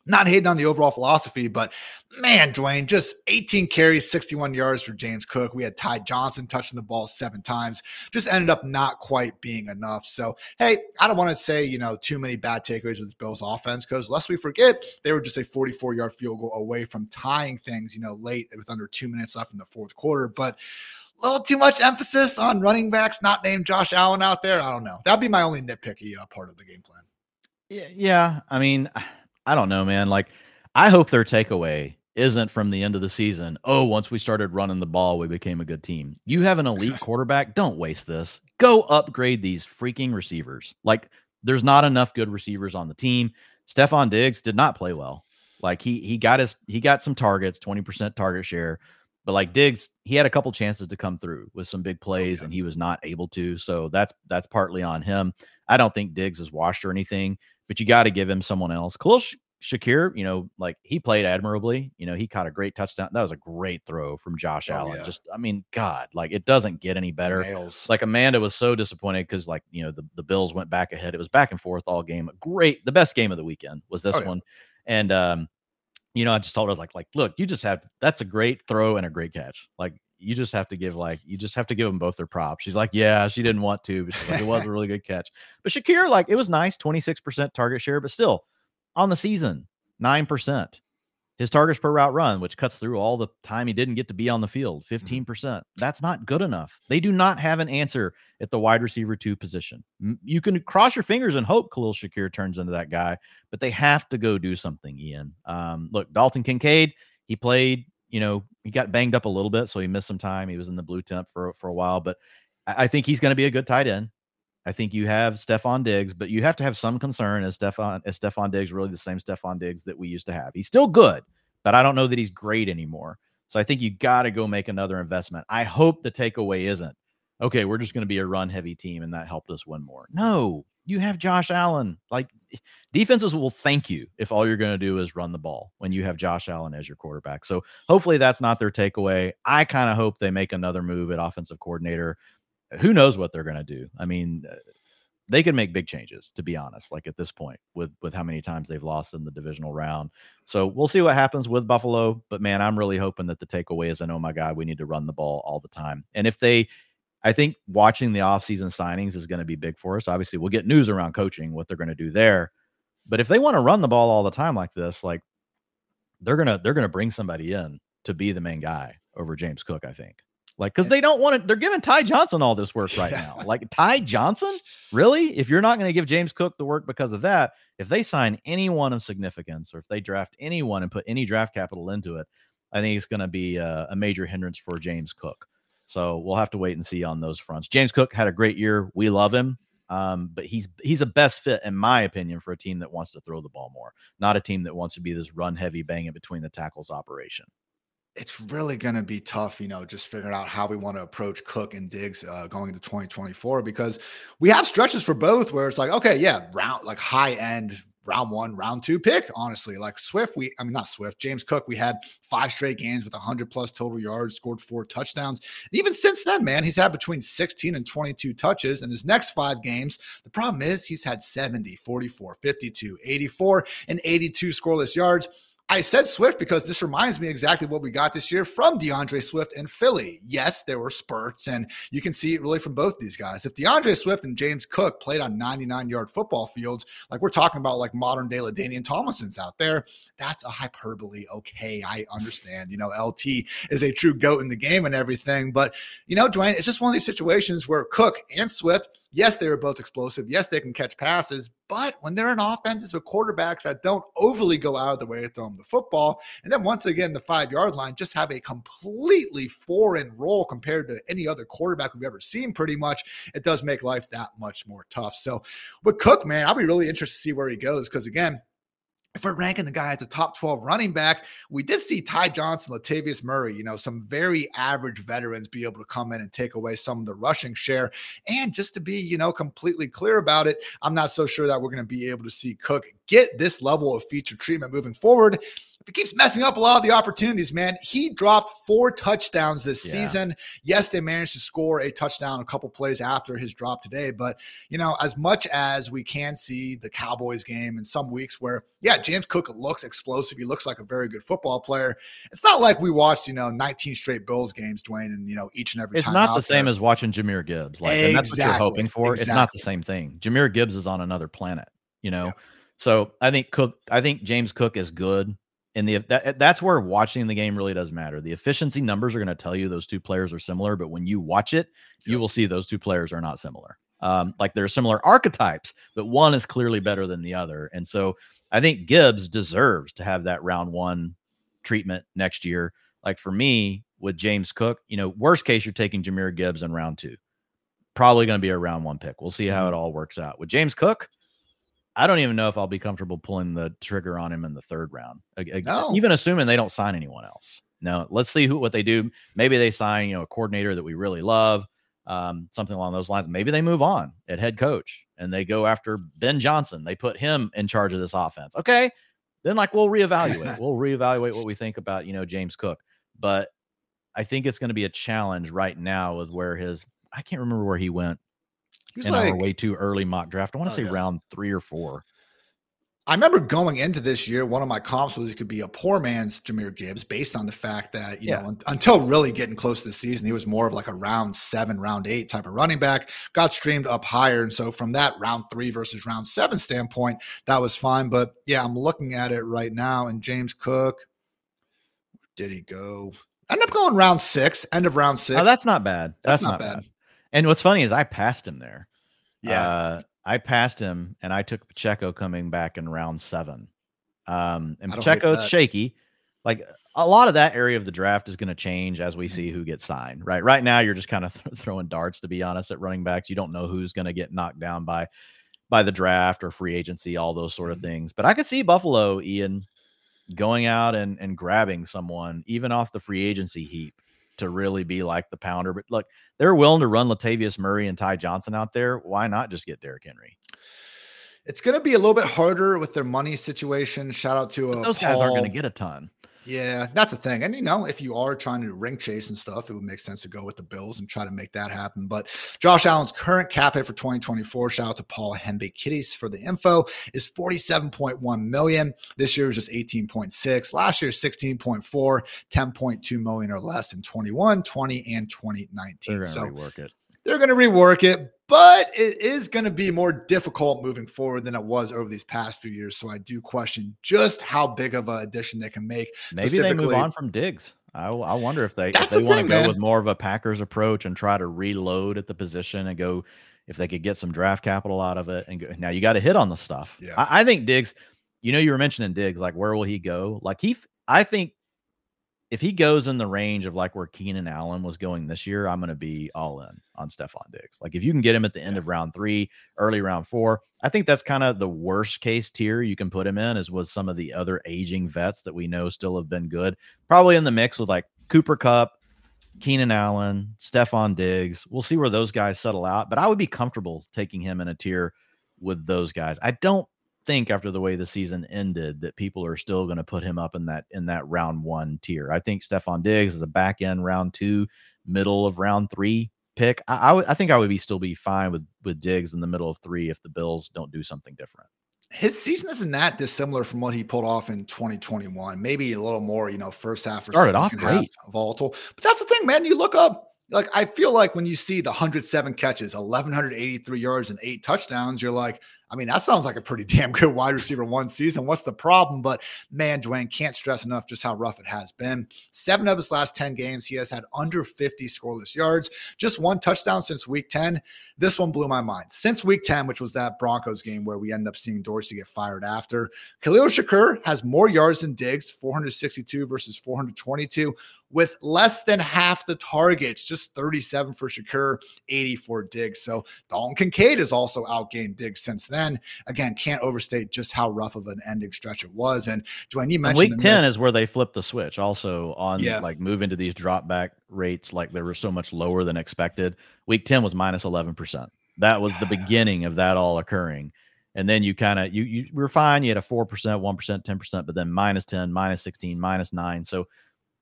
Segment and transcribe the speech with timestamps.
[0.07, 1.73] not hating on the overall philosophy, but
[2.19, 5.55] man, Dwain, just 18 carries, 61 yards for James Cook.
[5.55, 7.83] We had Ty Johnson touching the ball seven times,
[8.13, 10.05] just ended up not quite being enough.
[10.07, 13.43] So, hey, I don't want to say, you know, too many bad takeaways with Bills
[13.43, 17.07] offense because lest we forget, they were just a 44 yard field goal away from
[17.09, 20.29] tying things, you know, late with under two minutes left in the fourth quarter.
[20.29, 20.59] But
[21.23, 24.61] a little too much emphasis on running backs not named Josh Allen out there.
[24.61, 25.01] I don't know.
[25.05, 27.03] That'd be my only nitpicky uh, part of the game plan.
[27.69, 28.41] Yeah, yeah.
[28.51, 28.91] I mean,
[29.47, 30.09] I don't know, man.
[30.09, 30.29] Like,
[30.75, 33.59] I hope their takeaway isn't from the end of the season.
[33.65, 36.17] Oh, once we started running the ball, we became a good team.
[36.25, 37.55] You have an elite quarterback.
[37.55, 38.41] Don't waste this.
[38.59, 40.75] Go upgrade these freaking receivers.
[40.85, 41.09] Like,
[41.43, 43.33] there's not enough good receivers on the team.
[43.69, 45.25] Stefon Diggs did not play well.
[45.65, 48.81] Like he he got his he got some targets, 20% target share.
[49.25, 52.05] But like Diggs, he had a couple chances to come through with some big oh,
[52.05, 53.57] plays and he was not able to.
[53.57, 55.33] So that's that's partly on him.
[55.67, 57.39] I don't think Diggs is washed or anything
[57.69, 58.97] but you got to give him someone else.
[58.97, 59.23] Khalil
[59.63, 61.91] Shakir, you know, like he played admirably.
[61.97, 63.09] You know, he caught a great touchdown.
[63.13, 64.99] That was a great throw from Josh oh, Allen.
[64.99, 65.05] Yeah.
[65.05, 67.43] Just, I mean, God, like it doesn't get any better.
[67.43, 67.89] Nails.
[67.89, 71.15] Like Amanda was so disappointed because, like, you know, the, the Bills went back ahead.
[71.15, 72.31] It was back and forth all game.
[72.41, 72.85] Great.
[72.85, 74.29] The best game of the weekend was this oh, yeah.
[74.29, 74.43] one.
[74.85, 75.49] And, um,
[76.13, 78.21] you know, I just told her, I was like, like, look, you just have that's
[78.21, 79.69] a great throw and a great catch.
[79.79, 79.95] Like,
[80.25, 82.65] you just have to give like you just have to give them both their props.
[82.65, 85.31] She's like, yeah, she didn't want to, but like, it was a really good catch.
[85.63, 88.45] But Shakir, like, it was nice, 26% target share, but still
[88.97, 89.67] on the season,
[90.03, 90.81] 9%.
[91.37, 94.15] His targets per route run, which cuts through all the time he didn't get to
[94.15, 95.25] be on the field, 15%.
[95.25, 95.59] Mm-hmm.
[95.77, 96.79] That's not good enough.
[96.89, 99.83] They do not have an answer at the wide receiver two position.
[100.23, 103.19] You can cross your fingers and hope Khalil Shakir turns into that guy,
[103.51, 105.35] but they have to go do something, Ian.
[105.45, 106.95] Um, look, Dalton Kincaid,
[107.27, 110.19] he played, you know, he got banged up a little bit, so he missed some
[110.19, 110.49] time.
[110.49, 112.17] He was in the blue tent for, for a while, but
[112.65, 114.11] I, I think he's going to be a good tight end.
[114.65, 118.03] I think you have Stefon Diggs, but you have to have some concern as Stefon
[118.05, 120.53] as Stefon Diggs really the same Stefon Diggs that we used to have.
[120.55, 121.25] He's still good,
[121.65, 123.19] but I don't know that he's great anymore.
[123.49, 125.45] So I think you got to go make another investment.
[125.49, 126.95] I hope the takeaway isn't
[127.43, 127.65] okay.
[127.65, 130.07] We're just going to be a run heavy team, and that helped us win more.
[130.13, 131.99] No, you have Josh Allen.
[132.13, 132.29] Like
[132.93, 135.93] defenses will thank you if all you're going to do is run the ball when
[135.93, 137.45] you have Josh Allen as your quarterback.
[137.45, 139.33] So hopefully that's not their takeaway.
[139.45, 142.17] I kind of hope they make another move at offensive coordinator
[142.81, 143.89] who knows what they're going to do?
[143.99, 144.57] I mean, uh,
[145.29, 148.23] they can make big changes to be honest like at this point with with how
[148.23, 150.11] many times they've lost in the divisional round
[150.45, 153.91] so we'll see what happens with buffalo but man i'm really hoping that the takeaway
[153.91, 156.27] is and oh my god we need to run the ball all the time and
[156.27, 156.69] if they
[157.25, 160.49] i think watching the offseason signings is going to be big for us obviously we'll
[160.49, 162.53] get news around coaching what they're going to do there
[163.07, 165.21] but if they want to run the ball all the time like this like
[166.21, 169.85] they're gonna they're gonna bring somebody in to be the main guy over james cook
[169.85, 170.17] i think
[170.57, 173.41] like, because they don't want to, they're giving Ty Johnson all this work right now.
[173.45, 174.57] Like, Ty Johnson,
[174.93, 175.37] really?
[175.37, 178.03] If you're not going to give James Cook the work because of that, if they
[178.03, 182.17] sign anyone of significance or if they draft anyone and put any draft capital into
[182.17, 182.29] it,
[182.73, 185.47] I think it's going to be a, a major hindrance for James Cook.
[185.87, 187.69] So we'll have to wait and see on those fronts.
[187.69, 188.91] James Cook had a great year.
[188.95, 189.59] We love him.
[189.91, 193.13] Um, but he's he's a best fit, in my opinion, for a team that wants
[193.13, 195.83] to throw the ball more, not a team that wants to be this run heavy,
[195.83, 197.45] banging between the tackles operation
[198.17, 201.03] it's really going to be tough, you know, just figuring out how we want to
[201.03, 203.99] approach Cook and Diggs uh, going into 2024 because
[204.39, 208.31] we have stretches for both where it's like, okay, yeah, round like high end round
[208.31, 209.77] one, round two pick, honestly.
[209.77, 213.13] Like Swift, we, I mean, not Swift, James Cook, we had five straight games with
[213.13, 215.41] 100 plus total yards, scored four touchdowns.
[215.71, 218.83] And even since then, man, he's had between 16 and 22 touches.
[218.83, 224.01] In his next five games, the problem is he's had 70, 44, 52, 84, and
[224.05, 225.29] 82 scoreless yards.
[225.71, 229.21] I said Swift because this reminds me exactly what we got this year from D'Andre
[229.21, 230.21] Swift and Philly.
[230.27, 233.47] Yes, there were spurts, and you can see it really from both these guys.
[233.47, 237.61] If D'Andre Swift and James Cook played on 99 yard football fields, like we're talking
[237.61, 239.87] about, like modern day LaDainian Tomlinson's out there,
[240.19, 241.25] that's a hyperbole.
[241.35, 242.71] Okay, I understand.
[242.71, 243.27] You know, LT
[243.71, 245.75] is a true goat in the game and everything, but
[246.07, 249.49] you know, Dwain, it's just one of these situations where Cook and Swift Yes, they
[249.49, 250.29] were both explosive.
[250.29, 254.59] Yes, they can catch passes, but when they're in offenses with quarterbacks that don't overly
[254.59, 257.21] go out of the way to throw them the football, and then once again, the
[257.21, 262.03] five yard line just have a completely foreign role compared to any other quarterback we've
[262.03, 263.05] ever seen, pretty much,
[263.37, 265.15] it does make life that much more tough.
[265.15, 265.45] So
[265.85, 268.43] with Cook, man, I'll be really interested to see where he goes because, again,
[269.15, 272.31] if we're ranking the guy as a top 12 running back, we did see Ty
[272.31, 276.33] Johnson, Latavius Murray, you know, some very average veterans be able to come in and
[276.33, 277.93] take away some of the rushing share.
[278.27, 281.61] And just to be, you know, completely clear about it, I'm not so sure that
[281.61, 284.95] we're going to be able to see Cook get this level of feature treatment moving
[284.95, 285.39] forward
[285.87, 287.77] he keeps messing up a lot of the opportunities, man.
[287.83, 289.93] He dropped four touchdowns this yeah.
[289.93, 290.35] season.
[290.63, 294.41] Yes, they managed to score a touchdown a couple plays after his drop today, but
[294.71, 298.65] you know, as much as we can see the Cowboys game in some weeks where,
[298.81, 301.97] yeah, James Cook looks explosive, he looks like a very good football player.
[302.33, 305.51] It's not like we watched, you know, 19 straight Bills games, Dwain, and you know,
[305.53, 306.01] each and every.
[306.01, 306.09] Time.
[306.09, 308.07] It's not the same as watching Jahmyr Gibbs, like, exactly.
[308.07, 309.13] and that's what you're hoping for.
[309.13, 309.31] Exactly.
[309.31, 310.17] It's not the same thing.
[310.21, 311.69] Jahmyr Gibbs is on another planet,
[312.01, 312.27] you know.
[312.27, 312.33] Yeah.
[312.77, 315.37] So I think Cook, I think James Cook is good
[315.75, 318.21] and the that, that's where watching the game really does matter.
[318.21, 321.07] The efficiency numbers are going to tell you those two players are similar, but when
[321.07, 321.69] you watch it,
[322.07, 323.79] you will see those two players are not similar.
[324.01, 327.71] Um, like they're similar archetypes, but one is clearly better than the other.
[327.73, 328.17] And so
[328.53, 331.15] I think Gibbs deserves to have that round one
[331.63, 332.73] treatment next year.
[333.05, 336.73] Like for me, with James Cook, you know, worst case, you're taking Jahmyr Gibbs in
[336.73, 337.17] round two.
[337.95, 339.23] Probably going to be a round one pick.
[339.23, 339.75] We'll see how mm-hmm.
[339.75, 340.39] it all works out.
[340.39, 341.09] With James Cook,
[341.97, 344.63] I don't even know if I'll be comfortable pulling the trigger on him in the
[344.63, 345.21] third round.
[345.65, 345.95] No.
[345.95, 347.63] Even assuming they don't sign anyone else.
[347.81, 349.11] No, let's see who what they do.
[349.37, 351.67] Maybe they sign, you know, a coordinator that we really love,
[352.07, 353.29] um, something along those lines.
[353.29, 356.83] Maybe they move on at head coach and they go after Ben Johnson.
[356.83, 358.57] They put him in charge of this offense.
[358.57, 358.91] Okay,
[359.43, 360.59] then like we'll reevaluate.
[360.59, 362.81] we'll reevaluate what we think about you know James Cook.
[363.19, 363.49] But
[364.17, 367.41] I think it's going to be a challenge right now with where his I can't
[367.41, 368.19] remember where he went
[368.97, 370.55] in like, our way too early mock draft.
[370.55, 370.95] I want to oh, say yeah.
[370.95, 372.05] round three or four.
[373.07, 375.69] I remember going into this year, one of my comps was he could be a
[375.69, 378.41] poor man's Jahmyr Gibbs based on the fact that, you yeah.
[378.41, 380.95] know, un- until really getting close to the season, he was more of like a
[380.95, 384.43] round seven, round eight type of running back, got streamed up higher.
[384.45, 388.09] And so from that round three versus round seven standpoint, that was fine.
[388.09, 390.07] But yeah, I'm looking at it right now.
[390.07, 390.97] And James Cook,
[392.37, 393.13] did he go?
[393.51, 395.41] End up going round six, end of round oh, six.
[395.41, 396.15] Oh, that's not bad.
[396.23, 396.75] That's, that's not, not bad.
[396.77, 396.85] bad.
[397.35, 398.89] And what's funny is I passed him there.
[399.43, 399.69] Yeah.
[399.69, 403.69] Uh, I passed him and I took Pacheco coming back in round seven.
[404.27, 405.97] Um, and Pacheco's shaky.
[406.45, 406.63] Like
[406.95, 409.51] a lot of that area of the draft is going to change as we see
[409.51, 410.25] who gets signed.
[410.25, 410.43] Right.
[410.45, 412.21] Right now, you're just kind of th- throwing darts.
[412.21, 414.85] To be honest, at running backs, you don't know who's going to get knocked down
[414.85, 415.09] by
[415.69, 417.87] by the draft or free agency, all those sort of mm-hmm.
[417.87, 418.13] things.
[418.13, 419.67] But I could see Buffalo, Ian,
[420.37, 424.01] going out and and grabbing someone even off the free agency heap
[424.39, 425.73] to really be like the pounder.
[425.73, 426.07] But look,
[426.39, 428.99] they're willing to run Latavius Murray and Ty Johnson out there.
[428.99, 430.37] Why not just get Derrick Henry?
[431.47, 434.11] It's going to be a little bit harder with their money situation.
[434.11, 435.13] Shout out to uh, those Paul.
[435.13, 436.11] guys aren't going to get a ton.
[436.47, 437.43] Yeah, that's the thing.
[437.43, 440.01] And you know, if you are trying to ring chase and stuff, it would make
[440.01, 442.07] sense to go with the Bills and try to make that happen.
[442.07, 446.41] But Josh Allen's current cap hit for 2024, shout out to Paul Hembekides for the
[446.41, 448.95] info, is 47.1 million.
[449.17, 450.73] This year was just 18.6.
[450.73, 456.17] Last year, 16.4, 10.2 million or less in 21, 20, and 2019.
[456.17, 456.93] They're so work it.
[457.25, 461.45] They're going to rework it, but it is going to be more difficult moving forward
[461.45, 462.97] than it was over these past few years.
[462.97, 466.09] So I do question just how big of an addition they can make.
[466.33, 467.75] Maybe they move on from Diggs.
[467.95, 469.69] I, I wonder if they if they the want to go man.
[469.69, 473.25] with more of a Packers approach and try to reload at the position and go
[473.67, 475.69] if they could get some draft capital out of it and go.
[475.79, 476.99] Now you got to hit on the stuff.
[477.01, 477.15] Yeah.
[477.17, 477.95] I, I think Diggs.
[478.43, 479.41] You know, you were mentioning Diggs.
[479.41, 480.39] Like, where will he go?
[480.43, 480.77] Like he,
[481.09, 481.53] I think
[482.55, 485.67] if he goes in the range of like where Keenan Allen was going this year,
[485.67, 487.81] I'm going to be all in on Stefon Diggs.
[487.83, 490.61] Like if you can get him at the end of round three, early round four,
[490.81, 493.73] I think that's kind of the worst case tier you can put him in, as
[493.73, 496.77] was some of the other aging vets that we know still have been good.
[497.09, 498.93] Probably in the mix with like Cooper Kupp,
[499.59, 501.67] Keenan Allen, Stefon Diggs.
[501.69, 504.69] We'll see where those guys settle out, but I would be comfortable taking him in
[504.69, 505.13] a tier
[505.59, 506.39] with those guys.
[506.41, 506.87] I don't
[507.27, 510.39] think after the way the season ended that people are still going to put him
[510.39, 512.31] up in that in that round one tier.
[512.31, 514.67] I think Stefon Diggs is a back end round two,
[515.07, 516.83] middle of round three pick.
[516.89, 519.41] I, I, w- I think I would be still be fine with with Diggs in
[519.41, 521.69] the middle of three if the Bills don't do something different.
[522.11, 525.61] His season isn't that dissimilar from what he pulled off in 2021.
[525.61, 528.75] Maybe a little more, you know, first half started off great, volatile.
[528.95, 529.65] But that's the thing, man.
[529.65, 534.31] You look up like I feel like when you see the 107 catches, 1183 yards,
[534.31, 535.61] and eight touchdowns, you're like,
[535.95, 538.47] I mean, that sounds like a pretty damn good wide receiver one season.
[538.47, 539.23] What's the problem?
[539.23, 542.27] But man, Dwain can't stress enough just how rough it has been.
[542.51, 546.59] Seven of his last 10 games, he has had under 50 scoreless yards, just one
[546.59, 547.81] touchdown since week 10.
[548.19, 549.05] This one blew my mind.
[549.11, 552.27] Since week 10, which was that Broncos game where we end up seeing Dorsey get
[552.27, 553.11] fired after,
[553.43, 557.73] Khalil Shakir has more yards than Diggs, 462 versus 422
[558.11, 561.79] with less than half the targets, just 37 for Shakir,
[562.09, 563.03] 80 for Diggs.
[563.03, 565.99] So Dalton Kincaid has also outgained Diggs since then.
[566.27, 569.29] Again, can't overstate just how rough of an ending stretch it was.
[569.29, 572.79] And Dwain, you mentioned week 10 is where they flip the switch also on yeah.
[572.79, 576.57] like move into these drop back rates like they were so much lower than expected.
[576.87, 578.29] Week 10 was minus 11%.
[578.59, 580.73] That was the beginning of that all occurring
[581.15, 582.83] and then you kind of you you were fine.
[582.83, 585.99] You had a four percent, one percent, ten percent, but then minus ten, minus sixteen,
[585.99, 586.65] minus nine.
[586.65, 586.89] So